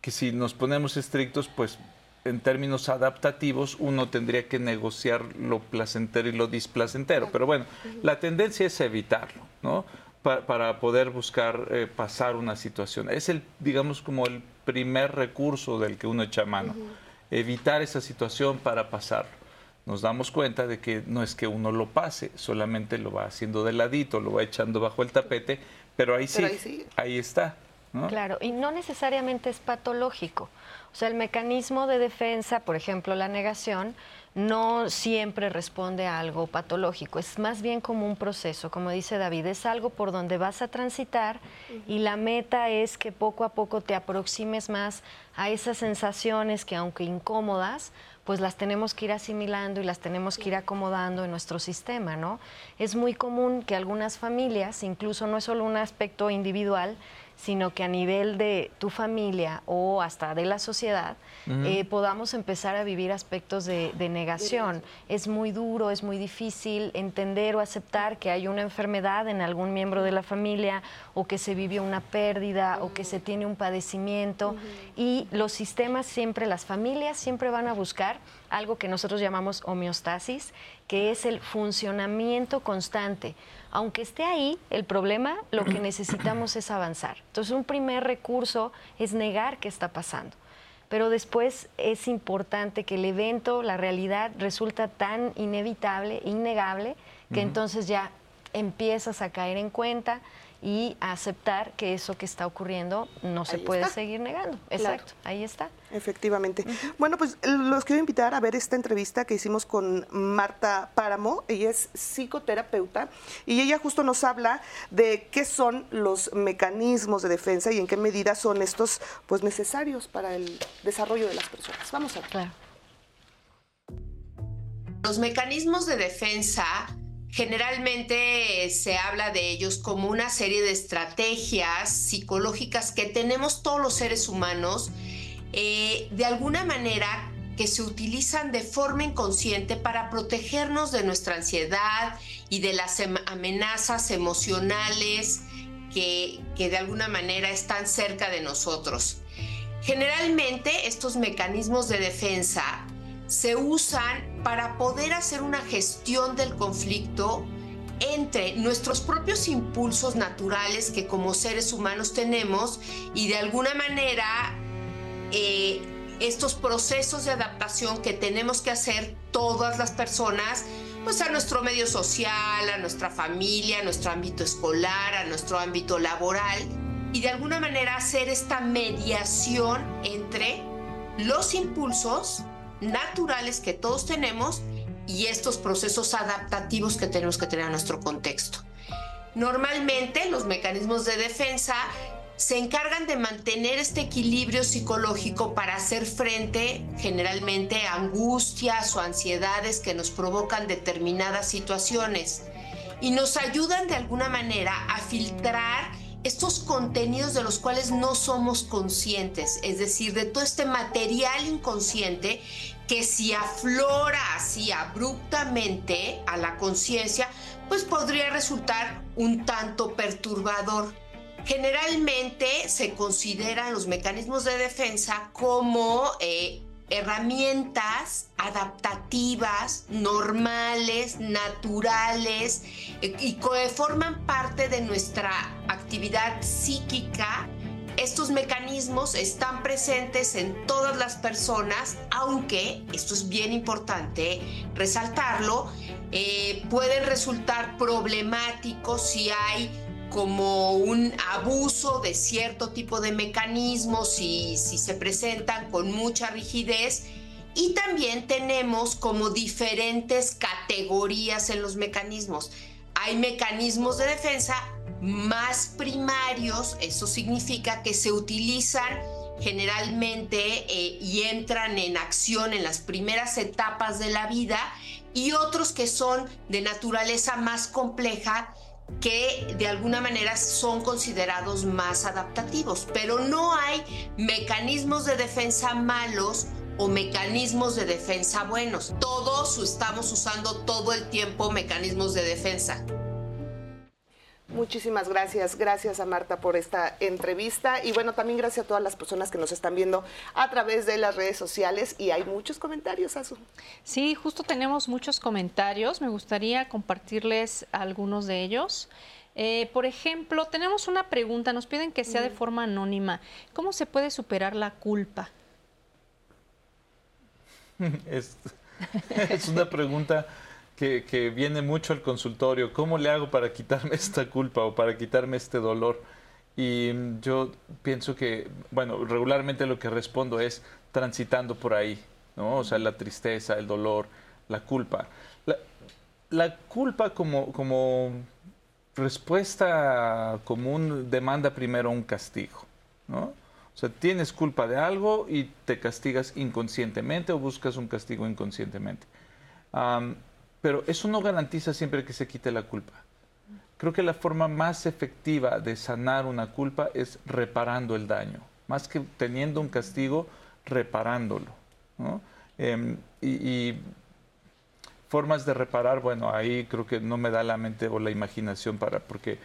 que 0.00 0.10
si 0.10 0.32
nos 0.32 0.54
ponemos 0.54 0.96
estrictos, 0.96 1.48
pues 1.48 1.78
en 2.24 2.40
términos 2.40 2.88
adaptativos 2.88 3.76
uno 3.78 4.08
tendría 4.08 4.48
que 4.48 4.58
negociar 4.58 5.24
lo 5.36 5.58
placentero 5.60 6.28
y 6.28 6.32
lo 6.32 6.46
displacentero, 6.46 7.30
pero 7.32 7.46
bueno, 7.46 7.64
la 8.02 8.20
tendencia 8.20 8.66
es 8.66 8.80
evitarlo, 8.80 9.42
¿no? 9.62 9.84
Para, 10.22 10.78
poder 10.78 11.10
buscar 11.10 11.66
eh, 11.72 11.88
pasar 11.88 12.36
una 12.36 12.54
situación. 12.54 13.10
Es 13.10 13.28
el, 13.28 13.42
digamos, 13.58 14.02
como 14.02 14.24
el 14.26 14.40
primer 14.64 15.16
recurso 15.16 15.80
del 15.80 15.98
que 15.98 16.06
uno 16.06 16.22
echa 16.22 16.44
mano, 16.44 16.76
evitar 17.32 17.82
esa 17.82 18.00
situación 18.00 18.58
para 18.58 18.88
pasarlo. 18.88 19.32
Nos 19.84 20.00
damos 20.00 20.30
cuenta 20.30 20.68
de 20.68 20.78
que 20.78 21.02
no 21.08 21.24
es 21.24 21.34
que 21.34 21.48
uno 21.48 21.72
lo 21.72 21.88
pase, 21.88 22.30
solamente 22.36 22.98
lo 22.98 23.10
va 23.10 23.24
haciendo 23.24 23.64
de 23.64 23.72
ladito, 23.72 24.20
lo 24.20 24.34
va 24.34 24.44
echando 24.44 24.78
bajo 24.78 25.02
el 25.02 25.10
tapete 25.10 25.58
pero 25.96 26.16
ahí 26.16 26.26
sí, 26.26 26.86
ahí, 26.96 27.18
está. 27.18 27.54
Claro, 28.08 28.38
y 28.40 28.52
no 28.52 28.70
necesariamente 28.70 29.50
es 29.50 29.58
patológico. 29.58 30.48
O 30.92 30.94
sea, 30.94 31.08
el 31.08 31.14
mecanismo 31.14 31.86
de 31.86 31.98
defensa, 31.98 32.60
por 32.60 32.76
ejemplo, 32.76 33.14
la 33.14 33.28
negación, 33.28 33.94
no 34.34 34.88
siempre 34.88 35.50
responde 35.50 36.06
a 36.06 36.18
algo 36.18 36.46
patológico, 36.46 37.18
es 37.18 37.38
más 37.38 37.60
bien 37.60 37.82
como 37.82 38.06
un 38.06 38.16
proceso, 38.16 38.70
como 38.70 38.90
dice 38.90 39.18
David, 39.18 39.44
es 39.46 39.66
algo 39.66 39.90
por 39.90 40.10
donde 40.10 40.38
vas 40.38 40.62
a 40.62 40.68
transitar 40.68 41.38
y 41.86 41.98
la 41.98 42.16
meta 42.16 42.70
es 42.70 42.96
que 42.96 43.12
poco 43.12 43.44
a 43.44 43.50
poco 43.50 43.82
te 43.82 43.94
aproximes 43.94 44.70
más 44.70 45.02
a 45.36 45.50
esas 45.50 45.78
sensaciones 45.78 46.64
que 46.64 46.76
aunque 46.76 47.04
incómodas, 47.04 47.92
pues 48.24 48.40
las 48.40 48.56
tenemos 48.56 48.94
que 48.94 49.06
ir 49.06 49.12
asimilando 49.12 49.80
y 49.80 49.84
las 49.84 49.98
tenemos 49.98 50.38
que 50.38 50.48
ir 50.48 50.54
acomodando 50.54 51.24
en 51.24 51.30
nuestro 51.30 51.58
sistema, 51.58 52.16
¿no? 52.16 52.38
Es 52.78 52.94
muy 52.94 53.14
común 53.14 53.62
que 53.62 53.74
algunas 53.74 54.18
familias, 54.18 54.82
incluso 54.84 55.26
no 55.26 55.38
es 55.38 55.44
solo 55.44 55.64
un 55.64 55.76
aspecto 55.76 56.30
individual, 56.30 56.96
sino 57.42 57.74
que 57.74 57.82
a 57.82 57.88
nivel 57.88 58.38
de 58.38 58.70
tu 58.78 58.88
familia 58.88 59.64
o 59.66 60.00
hasta 60.00 60.32
de 60.32 60.46
la 60.46 60.60
sociedad 60.60 61.16
eh, 61.48 61.84
podamos 61.84 62.34
empezar 62.34 62.76
a 62.76 62.84
vivir 62.84 63.10
aspectos 63.10 63.64
de, 63.64 63.92
negación. 63.98 64.80
Es 65.08 65.26
muy 65.26 65.50
duro, 65.50 65.90
es 65.90 66.04
muy 66.04 66.18
difícil 66.18 66.92
entender 66.94 67.56
o 67.56 67.60
aceptar 67.60 68.18
que 68.18 68.30
hay 68.30 68.46
una 68.46 68.62
enfermedad 68.62 69.26
en 69.26 69.40
algún 69.40 69.72
miembro 69.72 70.04
de 70.04 70.12
la 70.12 70.22
familia 70.22 70.84
o 71.14 71.26
que 71.26 71.36
se 71.36 71.56
vivió 71.56 71.82
una 71.82 72.00
pérdida 72.00 72.78
o 72.80 72.92
que 72.92 73.02
se 73.02 73.18
tiene 73.18 73.44
un 73.44 73.56
padecimiento. 73.56 74.54
Y 74.94 75.26
los 75.32 75.50
sistemas 75.50 76.06
siempre, 76.06 76.46
las 76.46 76.64
familias 76.64 77.16
siempre 77.16 77.50
van 77.50 77.66
a 77.66 77.72
buscar 77.72 78.18
algo 78.50 78.76
que 78.76 78.86
nosotros 78.86 79.20
llamamos 79.20 79.62
homeostasis, 79.64 80.54
que 80.86 81.10
es 81.10 81.26
el 81.26 81.40
funcionamiento 81.40 82.60
constante 82.60 83.34
Aunque 83.72 84.02
esté 84.02 84.22
ahí 84.22 84.58
el 84.70 84.84
problema, 84.84 85.36
lo 85.50 85.64
que 85.64 85.80
necesitamos 85.80 86.54
es 86.56 86.70
avanzar. 86.70 87.16
Entonces, 87.28 87.52
un 87.52 87.64
primer 87.64 88.04
recurso 88.04 88.72
es 88.98 89.14
negar 89.14 89.58
qué 89.58 89.68
está 89.68 89.88
pasando. 89.88 90.36
Pero 90.88 91.08
después 91.08 91.70
es 91.78 92.06
importante 92.06 92.84
que 92.84 92.96
el 92.96 93.04
evento, 93.06 93.62
la 93.62 93.78
realidad, 93.78 94.30
resulta 94.38 94.88
tan 94.88 95.32
inevitable, 95.36 96.20
innegable, 96.26 96.96
que 97.32 97.40
entonces 97.40 97.88
ya 97.88 98.10
empiezas 98.52 99.22
a 99.22 99.30
caer 99.30 99.56
en 99.56 99.70
cuenta 99.70 100.20
y 100.62 100.96
aceptar 101.00 101.72
que 101.72 101.92
eso 101.92 102.16
que 102.16 102.24
está 102.24 102.46
ocurriendo 102.46 103.08
no 103.22 103.44
se 103.44 103.58
puede 103.58 103.84
seguir 103.88 104.20
negando. 104.20 104.58
Exacto, 104.70 105.12
ahí 105.24 105.42
está. 105.42 105.70
Efectivamente. 105.90 106.64
Bueno, 106.98 107.18
pues 107.18 107.36
los 107.42 107.84
quiero 107.84 107.98
invitar 107.98 108.32
a 108.32 108.40
ver 108.40 108.54
esta 108.54 108.76
entrevista 108.76 109.24
que 109.24 109.34
hicimos 109.34 109.66
con 109.66 110.06
Marta 110.10 110.92
Páramo. 110.94 111.42
Ella 111.48 111.70
es 111.70 111.90
psicoterapeuta 111.94 113.08
y 113.44 113.60
ella 113.60 113.78
justo 113.78 114.04
nos 114.04 114.22
habla 114.22 114.62
de 114.90 115.28
qué 115.32 115.44
son 115.44 115.84
los 115.90 116.32
mecanismos 116.32 117.22
de 117.22 117.28
defensa 117.28 117.72
y 117.72 117.78
en 117.78 117.88
qué 117.88 117.96
medida 117.96 118.36
son 118.36 118.62
estos 118.62 119.00
pues 119.26 119.42
necesarios 119.42 120.06
para 120.06 120.36
el 120.36 120.60
desarrollo 120.84 121.26
de 121.26 121.34
las 121.34 121.48
personas. 121.48 121.90
Vamos 121.90 122.16
a 122.16 122.20
ver. 122.20 122.48
Los 125.02 125.18
mecanismos 125.18 125.86
de 125.86 125.96
defensa 125.96 126.64
Generalmente 127.32 128.68
se 128.68 128.98
habla 128.98 129.30
de 129.30 129.48
ellos 129.48 129.78
como 129.78 130.08
una 130.08 130.28
serie 130.28 130.60
de 130.60 130.70
estrategias 130.70 131.88
psicológicas 131.88 132.92
que 132.92 133.06
tenemos 133.06 133.62
todos 133.62 133.80
los 133.80 133.94
seres 133.94 134.28
humanos, 134.28 134.90
eh, 135.54 136.08
de 136.10 136.26
alguna 136.26 136.66
manera 136.66 137.32
que 137.56 137.66
se 137.66 137.80
utilizan 137.80 138.52
de 138.52 138.60
forma 138.60 139.04
inconsciente 139.04 139.76
para 139.76 140.10
protegernos 140.10 140.92
de 140.92 141.04
nuestra 141.04 141.36
ansiedad 141.36 142.18
y 142.50 142.60
de 142.60 142.74
las 142.74 143.00
em, 143.00 143.14
amenazas 143.24 144.10
emocionales 144.10 145.40
que, 145.92 146.38
que 146.54 146.68
de 146.68 146.76
alguna 146.76 147.08
manera 147.08 147.48
están 147.48 147.86
cerca 147.86 148.28
de 148.28 148.42
nosotros. 148.42 149.22
Generalmente 149.80 150.86
estos 150.86 151.16
mecanismos 151.16 151.88
de 151.88 151.96
defensa 151.96 152.86
se 153.32 153.56
usan 153.56 154.42
para 154.44 154.76
poder 154.76 155.14
hacer 155.14 155.40
una 155.40 155.62
gestión 155.62 156.36
del 156.36 156.54
conflicto 156.54 157.46
entre 158.00 158.56
nuestros 158.56 159.00
propios 159.00 159.48
impulsos 159.48 160.16
naturales 160.16 160.90
que 160.90 161.06
como 161.06 161.32
seres 161.32 161.72
humanos 161.72 162.12
tenemos 162.12 162.78
y 163.14 163.28
de 163.28 163.38
alguna 163.38 163.72
manera 163.72 164.54
eh, 165.30 165.80
estos 166.20 166.52
procesos 166.52 167.24
de 167.24 167.30
adaptación 167.30 168.02
que 168.02 168.12
tenemos 168.12 168.60
que 168.60 168.70
hacer 168.70 169.16
todas 169.30 169.78
las 169.78 169.92
personas, 169.92 170.66
pues 171.02 171.22
a 171.22 171.30
nuestro 171.30 171.62
medio 171.62 171.86
social, 171.86 172.68
a 172.68 172.76
nuestra 172.78 173.08
familia, 173.08 173.78
a 173.78 173.82
nuestro 173.82 174.10
ámbito 174.10 174.44
escolar, 174.44 175.14
a 175.14 175.24
nuestro 175.24 175.58
ámbito 175.58 175.98
laboral, 175.98 176.58
y 177.14 177.22
de 177.22 177.30
alguna 177.30 177.60
manera 177.60 177.96
hacer 177.96 178.28
esta 178.28 178.60
mediación 178.60 179.82
entre 180.04 180.62
los 181.16 181.54
impulsos 181.54 182.42
naturales 182.82 183.60
que 183.60 183.72
todos 183.72 184.06
tenemos 184.06 184.62
y 185.06 185.26
estos 185.26 185.56
procesos 185.56 186.14
adaptativos 186.14 186.96
que 186.96 187.06
tenemos 187.06 187.38
que 187.38 187.46
tener 187.46 187.66
en 187.66 187.72
nuestro 187.72 188.00
contexto. 188.00 188.58
Normalmente 189.34 190.28
los 190.30 190.44
mecanismos 190.44 191.04
de 191.04 191.16
defensa 191.16 191.74
se 192.36 192.58
encargan 192.58 193.06
de 193.06 193.16
mantener 193.16 193.78
este 193.78 194.00
equilibrio 194.00 194.64
psicológico 194.64 195.54
para 195.54 195.76
hacer 195.76 196.06
frente 196.06 196.84
generalmente 196.98 197.86
a 197.86 197.94
angustias 197.94 198.94
o 198.96 199.00
ansiedades 199.00 199.80
que 199.80 199.94
nos 199.94 200.10
provocan 200.10 200.66
determinadas 200.66 201.48
situaciones 201.48 202.42
y 203.00 203.10
nos 203.10 203.36
ayudan 203.36 203.86
de 203.88 203.94
alguna 203.94 204.28
manera 204.28 204.72
a 204.88 204.98
filtrar 204.98 205.92
estos 206.24 206.60
contenidos 206.60 207.34
de 207.34 207.42
los 207.42 207.58
cuales 207.58 207.90
no 207.90 208.14
somos 208.14 208.62
conscientes, 208.62 209.58
es 209.62 209.78
decir, 209.78 210.12
de 210.14 210.24
todo 210.24 210.44
este 210.44 210.64
material 210.64 211.46
inconsciente 211.46 212.40
que 212.88 213.02
si 213.02 213.32
aflora 213.32 214.20
así 214.34 214.72
abruptamente 214.72 216.22
a 216.26 216.36
la 216.36 216.56
conciencia, 216.56 217.28
pues 217.68 217.84
podría 217.84 218.30
resultar 218.30 219.02
un 219.16 219.44
tanto 219.44 219.94
perturbador. 219.94 220.92
Generalmente 221.44 222.68
se 222.68 222.94
consideran 222.94 223.72
los 223.72 223.86
mecanismos 223.86 224.44
de 224.44 224.58
defensa 224.58 225.30
como 225.32 226.10
eh, 226.20 226.62
herramientas 226.90 228.28
adaptativas, 228.36 229.86
normales, 229.88 231.18
naturales 231.18 232.62
eh, 233.00 233.16
y 233.18 233.34
que 233.34 233.68
forman 233.74 234.24
parte 234.26 234.68
de 234.68 234.82
nuestra 234.82 235.32
actividad 235.68 236.42
psíquica 236.42 237.48
estos 237.96 238.30
mecanismos 238.30 239.14
están 239.14 239.62
presentes 239.62 240.34
en 240.34 240.66
todas 240.66 240.96
las 240.96 241.16
personas, 241.16 241.96
aunque, 242.10 242.82
esto 242.92 243.14
es 243.14 243.28
bien 243.28 243.52
importante 243.52 244.40
resaltarlo, 244.74 245.70
eh, 246.10 246.62
pueden 246.70 247.06
resultar 247.06 247.76
problemáticos 247.78 249.02
si 249.02 249.30
hay 249.30 249.70
como 250.10 250.72
un 250.72 251.12
abuso 251.32 252.00
de 252.00 252.14
cierto 252.14 252.70
tipo 252.70 253.00
de 253.00 253.12
mecanismos 253.12 254.20
y 254.20 254.56
si 254.58 254.76
se 254.76 254.94
presentan 254.94 255.70
con 255.70 255.90
mucha 255.90 256.30
rigidez. 256.30 257.04
Y 257.54 257.74
también 257.74 258.26
tenemos 258.26 258.96
como 258.96 259.30
diferentes 259.30 260.34
categorías 260.34 261.50
en 261.50 261.62
los 261.62 261.76
mecanismos. 261.76 262.50
Hay 262.94 263.16
mecanismos 263.16 263.98
de 263.98 264.06
defensa 264.06 264.54
más 265.00 265.72
primarios, 265.76 266.76
eso 266.80 267.06
significa 267.06 267.82
que 267.82 267.92
se 267.92 268.12
utilizan 268.12 269.00
generalmente 269.40 270.38
eh, 270.38 270.98
y 271.00 271.22
entran 271.22 271.76
en 271.78 271.96
acción 271.96 272.52
en 272.52 272.62
las 272.62 272.78
primeras 272.78 273.36
etapas 273.38 273.98
de 273.98 274.10
la 274.10 274.28
vida 274.28 274.58
y 275.14 275.32
otros 275.32 275.72
que 275.72 275.86
son 275.86 276.28
de 276.48 276.60
naturaleza 276.60 277.36
más 277.36 277.66
compleja 277.66 278.54
que 279.00 279.54
de 279.58 279.66
alguna 279.66 280.00
manera 280.00 280.36
son 280.36 280.82
considerados 280.82 281.64
más 281.64 282.04
adaptativos, 282.04 282.86
pero 282.92 283.18
no 283.20 283.54
hay 283.54 283.82
mecanismos 284.16 285.04
de 285.04 285.16
defensa 285.16 285.74
malos 285.74 286.46
o 286.78 286.88
mecanismos 286.88 287.76
de 287.76 287.84
defensa 287.84 288.44
buenos. 288.44 288.94
Todos 289.00 289.58
estamos 289.58 290.10
usando 290.12 290.64
todo 290.64 290.92
el 290.92 291.08
tiempo 291.10 291.50
mecanismos 291.50 292.14
de 292.14 292.22
defensa. 292.22 292.84
Muchísimas 294.48 295.08
gracias, 295.08 295.56
gracias 295.56 295.98
a 295.98 296.04
Marta 296.04 296.40
por 296.40 296.56
esta 296.56 296.94
entrevista 297.00 297.82
y 297.82 297.92
bueno, 297.92 298.12
también 298.12 298.36
gracias 298.36 298.66
a 298.66 298.68
todas 298.68 298.82
las 298.82 298.96
personas 298.96 299.30
que 299.30 299.38
nos 299.38 299.50
están 299.50 299.74
viendo 299.74 300.04
a 300.34 300.50
través 300.50 300.84
de 300.84 300.98
las 300.98 301.16
redes 301.16 301.38
sociales 301.38 301.94
y 301.96 302.10
hay 302.10 302.24
muchos 302.24 302.58
comentarios, 302.58 303.16
Azu. 303.16 303.38
Sí, 303.82 304.14
justo 304.14 304.42
tenemos 304.42 304.88
muchos 304.88 305.20
comentarios, 305.20 306.02
me 306.02 306.08
gustaría 306.08 306.68
compartirles 306.68 307.66
algunos 307.72 308.26
de 308.26 308.42
ellos. 308.42 308.90
Eh, 309.34 309.70
por 309.72 309.86
ejemplo, 309.86 310.44
tenemos 310.44 310.86
una 310.86 311.08
pregunta, 311.08 311.54
nos 311.54 311.66
piden 311.66 311.90
que 311.90 312.04
sea 312.04 312.20
de 312.20 312.28
forma 312.28 312.64
anónima. 312.64 313.22
¿Cómo 313.54 313.72
se 313.72 313.86
puede 313.86 314.10
superar 314.10 314.54
la 314.54 314.72
culpa? 314.72 315.30
es, 318.06 318.36
es 319.30 319.48
una 319.48 319.68
pregunta 319.68 320.26
que, 320.76 321.32
viene 321.34 321.62
mucho 321.62 321.92
al 321.92 322.02
consultorio, 322.02 322.72
¿cómo 322.72 322.98
le 322.98 323.08
hago 323.10 323.30
para 323.30 323.52
quitarme 323.52 323.94
esta 323.94 324.28
culpa 324.28 324.62
o 324.62 324.74
para 324.74 324.96
quitarme 324.96 325.36
este 325.36 325.58
dolor? 325.58 326.02
Y 326.56 326.92
yo 327.20 327.52
pienso 327.82 328.16
que, 328.16 328.48
bueno, 328.70 329.04
regularmente 329.04 329.66
lo 329.66 329.78
que 329.78 329.88
respondo 329.88 330.40
es 330.40 330.62
transitando 330.90 331.54
por 331.54 331.74
ahí, 331.74 332.02
¿no? 332.36 332.56
O 332.58 332.64
sea, 332.64 332.78
la 332.78 332.96
tristeza, 332.96 333.58
el 333.58 333.66
dolor, 333.66 334.06
la 334.48 334.60
culpa. 334.60 335.06
La, 336.30 336.56
culpa 336.56 337.10
como, 337.10 337.52
como 337.52 338.10
respuesta 338.96 340.38
común 340.44 341.10
demanda 341.10 341.54
primero 341.54 341.90
un 341.90 342.02
castigo, 342.02 342.64
¿no? 343.06 343.34
O 343.74 343.78
sea, 343.78 343.88
tienes 343.88 344.32
culpa 344.32 344.66
de 344.66 344.76
algo 344.76 345.26
y 345.28 345.50
te 345.64 345.80
castigas 345.80 346.32
inconscientemente 346.36 347.32
o 347.32 347.38
buscas 347.38 347.76
un 347.76 347.88
castigo 347.88 348.26
inconscientemente. 348.26 349.06
Pero 350.60 350.84
eso 350.86 351.08
no 351.08 351.20
garantiza 351.20 351.74
siempre 351.74 352.04
que 352.04 352.12
se 352.12 352.28
quite 352.28 352.52
la 352.52 352.62
culpa. 352.62 352.92
Creo 353.78 353.92
que 353.92 354.02
la 354.04 354.14
forma 354.14 354.46
más 354.46 354.86
efectiva 354.86 355.58
de 355.58 355.74
sanar 355.74 356.24
una 356.26 356.52
culpa 356.52 356.90
es 356.94 357.18
reparando 357.26 357.96
el 357.96 358.06
daño, 358.06 358.38
más 358.68 358.86
que 358.86 359.00
teniendo 359.16 359.60
un 359.60 359.68
castigo, 359.68 360.28
reparándolo. 360.64 361.50
Em, 362.58 362.96
y, 363.20 363.74
formas 365.08 365.44
de 365.44 365.52
reparar, 365.52 366.00
bueno, 366.00 366.32
ahí 366.32 366.64
creo 366.66 366.86
que 366.86 367.00
no 367.00 367.18
me 367.18 367.30
da 367.30 367.42
la 367.42 367.56
mente 367.56 367.88
o 367.88 367.98
la 367.98 368.10
imaginación 368.10 368.78
para, 368.78 369.00
porque 369.00 369.38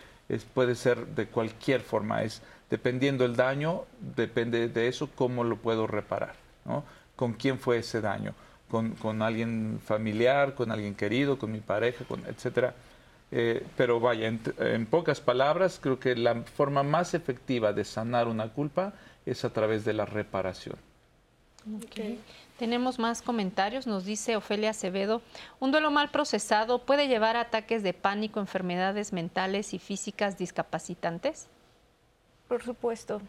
puede 0.53 0.75
ser 0.75 1.07
de 1.07 1.25
cualquier 1.27 1.81
forma, 1.81 2.21
es 2.23 2.41
dependiendo 2.69 3.25
el 3.25 3.35
daño, 3.35 3.83
depende 4.15 4.67
de 4.67 4.87
eso, 4.87 5.09
cómo 5.15 5.43
lo 5.43 5.57
puedo 5.57 5.87
reparar, 5.87 6.35
¿Con 7.15 7.33
quién 7.33 7.59
fue 7.59 7.79
ese 7.79 8.01
daño? 8.01 8.33
con, 8.69 9.21
alguien 9.21 9.79
familiar, 9.83 10.53
con 10.53 10.71
alguien 10.71 10.95
querido, 10.95 11.37
con 11.37 11.51
mi 11.51 11.59
pareja, 11.59 12.05
con, 12.05 12.25
etcétera. 12.25 12.73
Eh, 13.31 13.65
pero 13.75 13.99
vaya, 13.99 14.27
en, 14.27 14.85
pocas 14.85 15.19
palabras, 15.19 15.79
creo 15.81 15.99
que 15.99 16.15
la 16.15 16.35
forma 16.43 16.83
más 16.83 17.13
efectiva 17.13 17.73
de 17.73 17.83
sanar 17.83 18.27
una 18.27 18.49
culpa 18.49 18.93
es 19.25 19.43
a 19.45 19.49
través 19.49 19.83
de 19.85 19.93
la 19.93 20.05
reparación. 20.05 20.77
Tenemos 22.57 22.97
más 22.97 23.21
comentarios. 23.21 23.87
Nos 23.87 24.05
dice 24.05 24.37
Ofelia 24.37 24.69
Acevedo, 24.69 25.21
un 25.59 25.71
duelo 25.71 25.91
mal 25.91 26.09
procesado 26.11 26.79
puede 26.85 27.07
llevar 27.09 27.35
a 27.35 27.41
ataques 27.41 27.83
de 27.83 27.93
pánico, 27.93 28.39
enfermedades 28.39 29.11
mentales 29.11 29.73
y 29.73 29.79
físicas 29.79 30.37
discapacitantes. 30.37 31.47
Por 32.47 32.63
supuesto, 32.63 33.21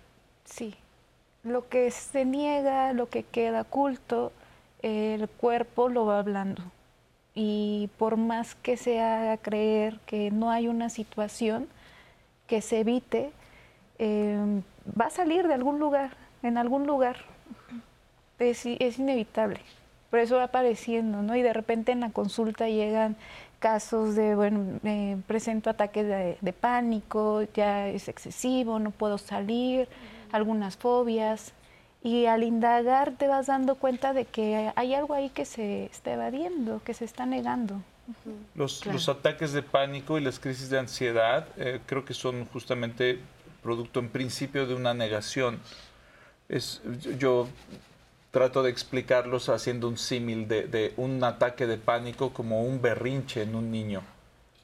sí. 0.44 0.74
Lo 1.42 1.68
que 1.68 1.90
se 1.90 2.24
niega, 2.24 2.92
lo 2.92 3.08
que 3.08 3.22
queda 3.22 3.62
oculto, 3.62 4.32
el 4.82 5.28
cuerpo 5.28 5.88
lo 5.88 6.06
va 6.06 6.18
hablando. 6.18 6.62
Y 7.34 7.90
por 7.98 8.16
más 8.16 8.54
que 8.56 8.76
se 8.76 9.00
haga 9.00 9.36
creer 9.36 9.98
que 10.06 10.30
no 10.30 10.50
hay 10.50 10.68
una 10.68 10.88
situación 10.88 11.68
que 12.46 12.60
se 12.60 12.80
evite, 12.80 13.32
em, 13.98 14.62
va 14.98 15.06
a 15.06 15.10
salir 15.10 15.46
de 15.46 15.54
algún 15.54 15.78
lugar, 15.78 16.16
en 16.42 16.58
algún 16.58 16.86
lugar 16.86 17.16
es, 18.38 18.64
es 18.66 18.98
inevitable. 18.98 19.60
Por 20.10 20.20
eso 20.20 20.36
va 20.36 20.44
apareciendo, 20.44 21.22
¿no? 21.22 21.36
Y 21.36 21.42
de 21.42 21.52
repente 21.52 21.92
en 21.92 22.00
la 22.00 22.10
consulta 22.10 22.68
llegan 22.68 23.16
casos 23.58 24.14
de, 24.14 24.34
bueno, 24.34 24.78
me 24.82 25.18
presento 25.26 25.70
ataques 25.70 26.06
de, 26.40 26.52
pánico, 26.52 27.42
ya 27.54 27.88
es 27.88 28.08
excesivo, 28.08 28.78
no 28.78 28.90
puedo 28.90 29.18
salir, 29.18 29.88
algunas 30.32 30.76
fobias. 30.76 31.52
Y 32.02 32.26
al 32.26 32.44
indagar 32.44 33.12
te 33.12 33.26
vas 33.26 33.46
dando 33.46 33.74
cuenta 33.74 34.12
de 34.12 34.24
que 34.24 34.72
hay 34.76 34.94
algo 34.94 35.14
ahí 35.14 35.30
que 35.30 35.44
se 35.44 35.86
está 35.86 36.12
evadiendo, 36.12 36.80
que 36.84 36.94
se 36.94 37.04
está 37.04 37.26
negando. 37.26 37.82
Los, 38.54 38.86
los 38.86 39.08
ataques 39.08 39.52
de 39.52 39.62
pánico 39.62 40.16
y 40.16 40.22
las 40.22 40.38
crisis 40.38 40.70
de 40.70 40.78
ansiedad 40.78 41.46
eh, 41.56 41.80
creo 41.84 42.04
que 42.04 42.14
son 42.14 42.46
justamente 42.46 43.18
producto 43.62 44.00
en 44.00 44.08
principio 44.08 44.66
de 44.66 44.74
una 44.74 44.94
negación. 44.94 45.60
Es, 46.48 46.80
yo 47.18 47.48
trato 48.38 48.62
de 48.62 48.70
explicarlos 48.70 49.48
haciendo 49.48 49.88
un 49.88 49.98
símil 49.98 50.46
de, 50.46 50.92
un 50.96 51.24
ataque 51.24 51.66
de 51.66 51.76
pánico 51.76 52.32
como 52.32 52.62
un 52.62 52.80
berrinche 52.80 53.42
en 53.42 53.56
un 53.56 53.72
niño. 53.72 54.02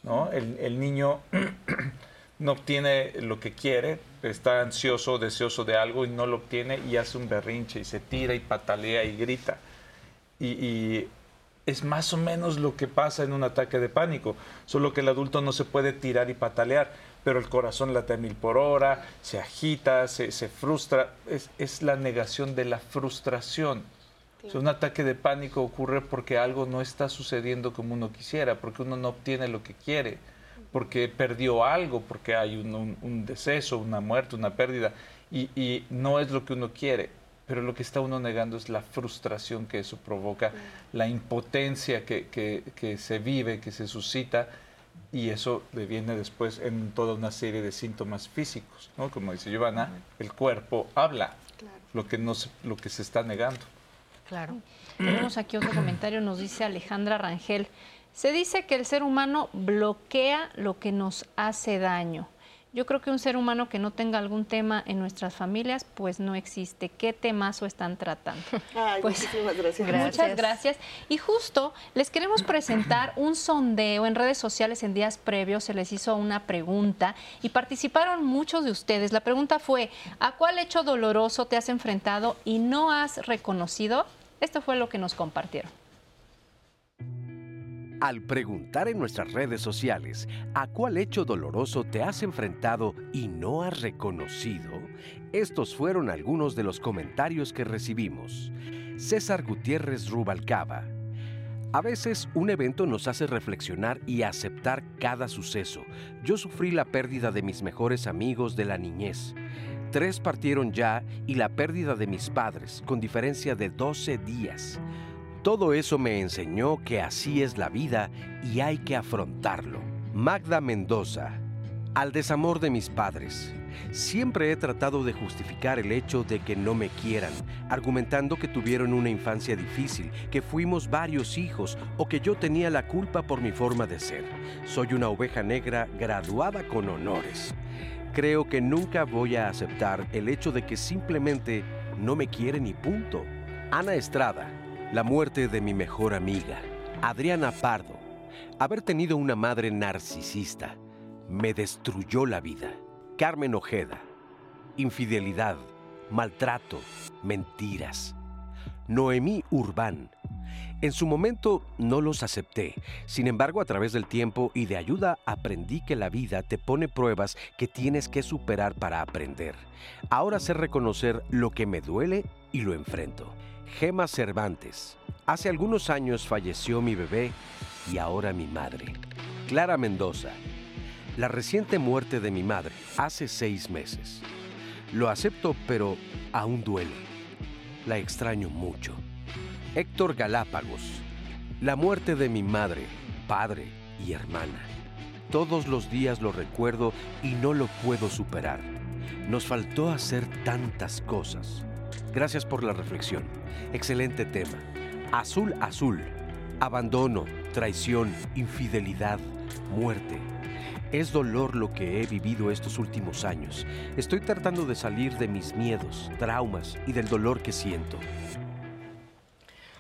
¿no? 0.05 0.31
El, 0.31 0.79
niño 0.79 1.19
no 2.39 2.53
obtiene 2.53 3.11
lo 3.21 3.41
que 3.41 3.51
quiere, 3.51 3.99
está 4.23 4.61
ansioso, 4.61 5.19
deseoso 5.19 5.65
de 5.65 5.77
algo 5.77 6.05
y 6.05 6.09
no 6.09 6.25
lo 6.25 6.37
obtiene 6.37 6.79
y 6.89 6.99
hace 6.99 7.19
un 7.19 7.29
berrinche 7.29 7.81
y 7.81 7.85
se 7.85 7.99
tira 7.99 8.37
y 8.37 8.39
patalea 8.39 9.03
y 9.03 9.17
grita. 9.17 9.59
y 10.39 11.09
es 11.67 11.83
más 11.83 12.13
o 12.13 12.17
menos 12.17 12.59
lo 12.59 12.77
que 12.77 12.87
pasa 12.87 13.25
en 13.25 13.33
un 13.33 13.43
ataque 13.43 13.81
de 13.81 13.89
pánico, 13.89 14.37
solo 14.67 14.93
que 14.93 15.01
el 15.01 15.09
adulto 15.09 15.41
no 15.41 15.51
se 15.51 15.65
puede 15.65 15.93
tirar 15.93 16.31
y 16.31 16.35
patalear 16.35 16.93
pero 17.25 17.39
el 17.39 17.49
corazón 17.49 17.95
late 17.95 18.13
a 18.13 18.17
mil 18.19 18.35
por 18.35 18.59
hora, 18.59 19.07
se 19.23 19.41
agita, 19.41 20.07
se, 20.07 20.31
frustra. 20.49 21.15
Es, 21.27 21.83
la 21.83 21.97
negación 21.97 22.55
de 22.55 22.67
la 22.67 22.79
frustración. 22.79 23.83
un 24.53 24.69
ataque 24.69 25.03
de 25.03 25.15
pánico 25.15 25.63
ocurre 25.63 26.03
porque 26.03 26.37
algo 26.37 26.67
no 26.67 26.83
está 26.83 27.09
sucediendo 27.09 27.73
como 27.73 27.95
uno 27.95 28.13
quisiera, 28.13 28.57
porque 28.57 28.83
uno 28.83 28.99
no 28.99 29.09
obtiene 29.09 29.49
lo 29.49 29.63
que 29.63 29.73
quiere, 29.73 30.19
porque 30.71 31.09
perdió 31.09 31.65
algo, 31.65 32.03
porque 32.03 32.37
hay 32.37 32.57
un, 32.57 33.25
deceso, 33.25 33.79
una 33.79 34.01
muerte, 34.01 34.37
una 34.37 34.51
pérdida, 34.51 34.93
y, 35.33 35.85
no 35.89 36.21
es 36.21 36.31
lo 36.31 36.45
que 36.45 36.53
uno 36.53 36.73
quiere. 36.73 37.09
Pero 37.47 37.61
lo 37.61 37.75
que 37.75 37.83
está 37.83 38.01
uno 38.01 38.21
negando 38.21 38.57
es 38.57 38.71
la 38.71 38.81
frustración 38.81 39.67
que 39.67 39.79
eso 39.79 39.99
provoca, 39.99 40.53
la 40.95 41.09
impotencia 41.09 42.05
que, 42.07 42.27
que 42.75 42.99
se 42.99 43.19
vive, 43.19 43.61
que 43.61 43.71
se 43.71 43.87
suscita, 43.87 44.49
y 45.13 45.31
eso 45.31 45.63
viene 45.73 46.17
después 46.17 46.59
en 46.59 46.91
toda 46.91 47.15
una 47.15 47.31
serie 47.31 47.63
de 47.63 47.71
síntomas 47.71 48.29
físicos, 48.29 48.91
¿no? 48.97 49.11
Como 49.11 49.33
dice 49.33 49.51
Giovanna, 49.51 49.91
el 50.19 50.33
cuerpo 50.33 50.89
habla 50.95 51.35
lo, 51.93 52.09
que 52.09 52.19
no 52.19 52.33
lo 52.65 52.77
que 52.77 52.89
se 52.89 53.03
está 53.03 53.23
negando. 53.23 53.61
Claro. 54.29 54.57
Tenemos 54.97 55.39
aquí 55.39 55.57
otro 55.57 55.71
comentario, 55.73 56.21
nos 56.21 56.39
dice 56.39 56.65
Alejandra 56.65 57.19
Rangel. 57.19 57.69
Se 58.13 58.33
dice 58.33 58.67
que 58.67 58.75
el 58.75 58.87
ser 58.87 59.03
humano 59.03 59.51
bloquea 59.53 60.51
lo 60.55 60.79
que 60.79 60.93
nos 60.93 61.27
hace 61.37 61.79
daño. 61.79 62.29
Yo 62.75 62.87
creo 62.87 63.01
que 63.01 63.09
un 63.09 63.21
ser 63.21 63.37
humano 63.37 63.69
que 63.69 63.79
no 63.79 63.93
tenga 63.93 64.19
algún 64.19 64.45
tema 64.45 64.83
en 64.85 64.99
nuestras 64.99 65.33
familias, 65.33 65.87
pues 65.95 66.19
no 66.19 66.35
existe. 66.35 66.89
¿Qué 66.89 67.13
temazo 67.13 67.67
están 67.67 67.97
tratando? 67.97 68.43
Ay, 68.75 69.01
pues, 69.03 69.21
muchísimas 69.21 69.57
gracias. 69.57 69.89
Muchas 69.89 70.37
gracias. 70.37 70.77
Y 71.09 71.17
justo 71.17 71.73
les 71.95 72.11
queremos 72.11 72.43
presentar 72.43 73.13
un 73.15 73.37
sondeo 73.37 74.07
en 74.07 74.17
redes 74.17 74.39
sociales 74.39 74.83
en 74.83 74.93
días 74.93 75.19
previos. 75.19 75.63
Se 75.63 75.73
les 75.73 75.93
hizo 75.93 76.17
una 76.17 76.47
pregunta 76.47 77.15
y 77.43 77.51
participaron 77.51 78.25
muchos 78.25 78.65
de 78.65 78.73
ustedes. 78.73 79.13
La 79.13 79.21
pregunta 79.21 79.61
fue, 79.61 79.89
¿a 80.19 80.33
cuál 80.33 80.59
hecho 80.59 80.83
doloroso 80.83 81.47
te 81.47 81.57
has 81.57 81.69
enfrentado 81.69 82.37
y 82.45 82.59
no 82.59 82.91
has 82.91 83.25
reconocido? 83.25 84.05
Esto 84.41 84.61
fue 84.61 84.75
lo 84.75 84.89
que 84.89 84.99
nos 84.99 85.15
compartieron. 85.15 85.71
Al 88.05 88.21
preguntar 88.21 88.87
en 88.89 88.99
nuestras 88.99 89.33
redes 89.33 89.63
sociales 89.63 90.29
a 90.53 90.67
cuál 90.67 90.99
hecho 90.99 91.25
doloroso 91.25 91.85
te 91.85 92.03
has 92.03 92.23
enfrentado 92.23 92.95
y 93.15 93.29
no 93.29 93.63
has 93.63 93.81
reconocido, 93.81 94.73
estos 95.33 95.75
fueron 95.75 96.11
algunos 96.11 96.55
de 96.55 96.65
los 96.65 96.81
comentarios 96.81 97.55
que 97.55 97.65
recibimos. 97.65 98.53
César 98.99 99.43
Gutiérrez 99.43 100.11
Rubalcaba. 100.11 100.85
A 101.73 101.81
veces 101.81 102.29
un 102.35 102.51
evento 102.51 102.85
nos 102.85 103.09
hace 103.09 103.27
reflexionar 103.27 104.03
y 104.07 104.21
aceptar 104.21 104.85
cada 104.99 105.27
suceso. 105.27 105.83
Yo 106.23 106.37
sufrí 106.37 106.73
la 106.73 106.85
pérdida 106.85 107.33
de 107.33 107.41
mis 107.41 107.63
mejores 107.63 108.07
amigos 108.07 108.55
de 108.55 108.67
la 108.67 108.77
niñez. 108.77 109.35
Tres 109.93 110.21
partieron 110.21 110.73
ya 110.73 111.05
y 111.27 111.37
la 111.37 111.49
pérdida 111.49 111.95
de 111.95 112.07
mis 112.07 112.29
padres, 112.29 112.83
con 112.85 113.01
diferencia 113.01 113.55
de 113.55 113.71
12 113.71 114.19
días. 114.19 114.79
Todo 115.45 115.75
eso 115.75 115.99
me 115.99 116.23
enseñó 116.23 116.83
que 116.83 117.03
así 117.03 117.43
es 117.43 117.59
la 117.59 117.69
vida 117.69 118.09
y 118.43 118.61
hay 118.61 118.79
que 118.79 118.97
afrontarlo. 118.97 119.79
Magda 120.15 120.63
Mendoza. 120.63 121.39
Al 121.95 122.13
desamor 122.13 122.61
de 122.61 122.71
mis 122.71 122.89
padres. 122.89 123.53
Siempre 123.91 124.51
he 124.51 124.57
tratado 124.57 125.05
de 125.05 125.13
justificar 125.13 125.79
el 125.79 125.93
hecho 125.93 126.25
de 126.25 126.39
que 126.39 126.57
no 126.57 126.75
me 126.75 126.89
quieran, 126.89 127.33
argumentando 127.69 128.37
que 128.37 128.49
tuvieron 128.49 128.95
una 128.95 129.11
infancia 129.11 129.55
difícil, 129.55 130.11
que 130.31 130.41
fuimos 130.41 130.89
varios 130.89 131.37
hijos 131.37 131.77
o 131.99 132.09
que 132.09 132.21
yo 132.21 132.37
tenía 132.37 132.71
la 132.71 132.87
culpa 132.87 133.21
por 133.21 133.43
mi 133.43 133.53
forma 133.53 133.87
de 133.87 134.01
ser. 134.01 134.25
Soy 134.65 134.95
una 134.95 135.11
oveja 135.11 135.43
negra 135.43 135.87
graduada 135.99 136.67
con 136.67 136.89
honores. 136.89 137.55
Creo 138.15 138.49
que 138.49 138.63
nunca 138.63 139.05
voy 139.05 139.37
a 139.37 139.51
aceptar 139.51 140.07
el 140.11 140.31
hecho 140.31 140.53
de 140.53 140.65
que 140.65 140.79
simplemente 140.79 141.63
no 141.99 142.17
me 142.17 142.29
quieren 142.29 142.67
y 142.67 142.73
punto. 142.73 143.27
Ana 143.71 143.95
Estrada 143.95 144.49
la 144.95 145.03
muerte 145.03 145.49
de 145.49 145.61
mi 145.61 145.75
mejor 145.75 146.15
amiga, 146.15 146.61
Adriana 147.03 147.51
Pardo. 147.51 147.99
Haber 148.61 148.81
tenido 148.81 149.17
una 149.17 149.35
madre 149.35 149.73
narcisista 149.73 150.77
me 151.29 151.53
destruyó 151.53 152.27
la 152.27 152.41
vida. 152.41 152.71
Carmen 153.19 153.57
Ojeda. 153.57 154.01
Infidelidad, 154.77 155.57
maltrato, 156.13 156.79
mentiras. 157.25 158.15
Noemí 158.87 159.43
Urbán. 159.51 160.13
En 160.81 160.93
su 160.93 161.09
momento 161.09 161.67
no 161.77 162.01
los 162.01 162.23
acepté, 162.23 162.77
sin 163.07 163.27
embargo 163.27 163.61
a 163.61 163.65
través 163.65 163.93
del 163.93 164.07
tiempo 164.07 164.53
y 164.55 164.67
de 164.67 164.77
ayuda 164.77 165.19
aprendí 165.27 165.85
que 165.85 165.97
la 165.97 166.09
vida 166.09 166.45
te 166.45 166.57
pone 166.57 166.87
pruebas 166.87 167.37
que 167.59 167.67
tienes 167.67 168.09
que 168.09 168.23
superar 168.23 168.77
para 168.77 169.01
aprender. 169.01 169.57
Ahora 170.09 170.39
sé 170.39 170.55
reconocer 170.55 171.25
lo 171.31 171.51
que 171.51 171.67
me 171.67 171.81
duele 171.81 172.25
y 172.53 172.61
lo 172.61 172.75
enfrento. 172.75 173.35
Gema 173.79 174.07
Cervantes. 174.07 174.97
Hace 175.27 175.49
algunos 175.49 175.91
años 175.91 176.29
falleció 176.29 176.81
mi 176.81 176.95
bebé 176.95 177.33
y 177.91 177.99
ahora 177.99 178.33
mi 178.33 178.47
madre. 178.47 178.93
Clara 179.49 179.77
Mendoza. 179.77 180.31
La 181.17 181.27
reciente 181.27 181.81
muerte 181.81 182.21
de 182.21 182.31
mi 182.31 182.45
madre 182.45 182.71
hace 182.97 183.27
seis 183.27 183.69
meses. 183.71 184.23
Lo 184.93 185.09
acepto, 185.09 185.57
pero 185.67 185.97
aún 186.33 186.63
duele. 186.63 186.95
La 187.85 187.99
extraño 187.99 188.49
mucho. 188.49 188.95
Héctor 189.75 190.15
Galápagos. 190.15 191.03
La 191.61 191.75
muerte 191.75 192.15
de 192.15 192.29
mi 192.29 192.45
madre, 192.45 192.87
padre 193.27 193.67
y 194.07 194.13
hermana. 194.13 194.63
Todos 195.33 195.67
los 195.67 195.91
días 195.91 196.23
lo 196.23 196.31
recuerdo 196.31 196.93
y 197.25 197.33
no 197.33 197.53
lo 197.53 197.67
puedo 197.85 198.09
superar. 198.09 198.61
Nos 199.29 199.47
faltó 199.47 199.91
hacer 199.91 200.25
tantas 200.45 201.01
cosas. 201.01 201.67
Gracias 202.13 202.45
por 202.45 202.63
la 202.63 202.73
reflexión. 202.73 203.25
Excelente 203.73 204.25
tema. 204.25 204.59
Azul, 205.13 205.55
azul. 205.61 206.03
Abandono, 206.61 207.25
traición, 207.53 208.15
infidelidad, 208.35 209.19
muerte. 209.71 210.19
Es 210.93 211.13
dolor 211.13 211.57
lo 211.57 211.73
que 211.73 212.01
he 212.01 212.07
vivido 212.07 212.51
estos 212.51 212.79
últimos 212.79 213.25
años. 213.25 213.67
Estoy 213.97 214.21
tratando 214.21 214.65
de 214.65 214.77
salir 214.77 215.19
de 215.19 215.27
mis 215.27 215.55
miedos, 215.55 216.11
traumas 216.19 216.79
y 216.87 216.93
del 216.93 217.09
dolor 217.09 217.41
que 217.41 217.51
siento. 217.53 217.99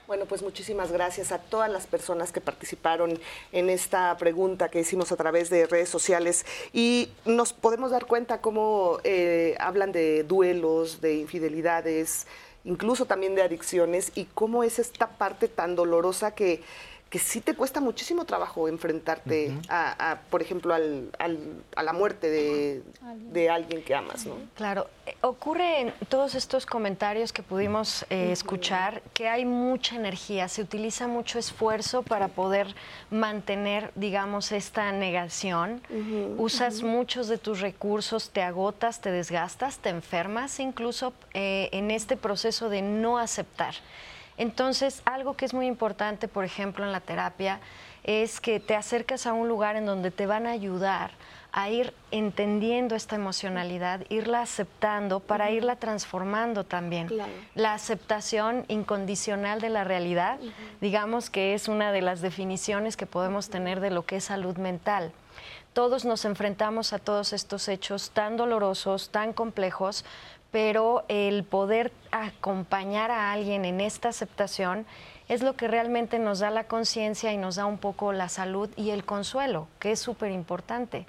Bueno, 0.06 0.26
pues 0.26 0.42
muchísimas 0.42 0.92
gracias 0.92 1.32
a 1.32 1.38
todas 1.38 1.70
las 1.70 1.86
personas 1.86 2.30
que 2.30 2.42
participaron 2.42 3.18
en 3.52 3.70
esta 3.70 4.14
pregunta 4.18 4.68
que 4.68 4.80
hicimos 4.80 5.10
a 5.12 5.16
través 5.16 5.48
de 5.48 5.66
redes 5.66 5.88
sociales. 5.88 6.44
Y 6.74 7.08
nos 7.24 7.54
podemos 7.54 7.90
dar 7.90 8.04
cuenta 8.04 8.42
cómo 8.42 8.98
eh, 9.02 9.56
hablan 9.58 9.92
de 9.92 10.22
duelos, 10.24 11.00
de 11.00 11.14
infidelidades, 11.14 12.26
incluso 12.64 13.06
también 13.06 13.34
de 13.34 13.42
adicciones 13.42 14.12
y 14.14 14.26
cómo 14.26 14.62
es 14.62 14.78
esta 14.78 15.08
parte 15.08 15.48
tan 15.48 15.74
dolorosa 15.74 16.34
que 16.34 16.62
que 17.14 17.20
sí 17.20 17.40
te 17.40 17.54
cuesta 17.54 17.80
muchísimo 17.80 18.24
trabajo 18.24 18.66
enfrentarte 18.66 19.56
a, 19.68 20.18
por 20.30 20.42
ejemplo, 20.42 20.74
al, 20.74 21.12
a 21.76 21.82
la 21.84 21.92
muerte 21.92 22.28
de, 22.28 23.48
alguien. 23.48 23.84
que 23.84 23.94
amas, 23.94 24.26
¿no? 24.26 24.34
Claro, 24.56 24.88
eh, 25.06 25.14
ocurre 25.20 25.82
en 25.82 25.94
todos 26.08 26.34
estos 26.34 26.66
comentarios 26.66 27.32
que 27.32 27.44
pudimos 27.44 28.04
eh, 28.10 28.32
escuchar 28.32 29.00
que 29.12 29.28
hay 29.28 29.44
mucha 29.44 29.94
energía, 29.94 30.48
se 30.48 30.62
utiliza 30.62 31.06
mucho 31.06 31.38
esfuerzo 31.38 32.02
para 32.02 32.26
poder 32.26 32.74
mantener, 33.10 33.92
digamos, 33.94 34.50
esta 34.50 34.90
negación. 34.90 35.82
Usas 36.36 36.82
muchos 36.82 37.28
de 37.28 37.38
tus 37.38 37.60
recursos, 37.60 38.30
te 38.30 38.42
agotas, 38.42 39.00
te 39.00 39.12
desgastas, 39.12 39.78
te 39.78 39.90
enfermas 39.90 40.58
incluso 40.58 41.12
eh, 41.32 41.68
en 41.70 41.92
este 41.92 42.16
proceso 42.16 42.68
de 42.68 42.82
no 42.82 43.18
aceptar. 43.18 43.76
Entonces, 44.36 45.02
algo 45.04 45.36
que 45.36 45.44
es 45.44 45.54
muy 45.54 45.66
importante, 45.66 46.28
por 46.28 46.44
ejemplo, 46.44 46.84
en 46.84 46.92
la 46.92 47.00
terapia, 47.00 47.60
es 48.02 48.40
que 48.40 48.60
te 48.60 48.76
acercas 48.76 49.26
a 49.26 49.32
un 49.32 49.48
lugar 49.48 49.76
en 49.76 49.86
donde 49.86 50.10
te 50.10 50.26
van 50.26 50.46
a 50.46 50.50
ayudar 50.50 51.12
a 51.56 51.70
ir 51.70 51.94
entendiendo 52.10 52.96
esta 52.96 53.14
emocionalidad, 53.14 54.04
irla 54.08 54.42
aceptando 54.42 55.20
para 55.20 55.52
irla 55.52 55.76
transformando 55.76 56.64
también. 56.64 57.08
La 57.54 57.74
aceptación 57.74 58.64
incondicional 58.66 59.60
de 59.60 59.70
la 59.70 59.84
realidad, 59.84 60.40
digamos 60.80 61.30
que 61.30 61.54
es 61.54 61.68
una 61.68 61.92
de 61.92 62.02
las 62.02 62.20
definiciones 62.20 62.96
que 62.96 63.06
podemos 63.06 63.50
tener 63.50 63.78
de 63.78 63.90
lo 63.90 64.04
que 64.04 64.16
es 64.16 64.24
salud 64.24 64.56
mental. 64.56 65.12
Todos 65.74 66.04
nos 66.04 66.24
enfrentamos 66.24 66.92
a 66.92 66.98
todos 66.98 67.32
estos 67.32 67.68
hechos 67.68 68.10
tan 68.10 68.36
dolorosos, 68.36 69.10
tan 69.10 69.32
complejos, 69.32 70.04
pero 70.54 71.04
el 71.08 71.42
poder 71.42 71.90
acompañar 72.12 73.10
a 73.10 73.32
alguien 73.32 73.64
en 73.64 73.80
esta 73.80 74.10
aceptación 74.10 74.86
es 75.28 75.42
lo 75.42 75.56
que 75.56 75.66
realmente 75.66 76.20
nos 76.20 76.38
da 76.38 76.50
la 76.50 76.68
conciencia 76.68 77.32
y 77.32 77.36
nos 77.36 77.56
da 77.56 77.66
un 77.66 77.76
poco 77.76 78.12
la 78.12 78.28
salud 78.28 78.70
y 78.76 78.90
el 78.90 79.04
consuelo, 79.04 79.66
que 79.80 79.90
es 79.90 79.98
súper 79.98 80.30
importante 80.30 81.06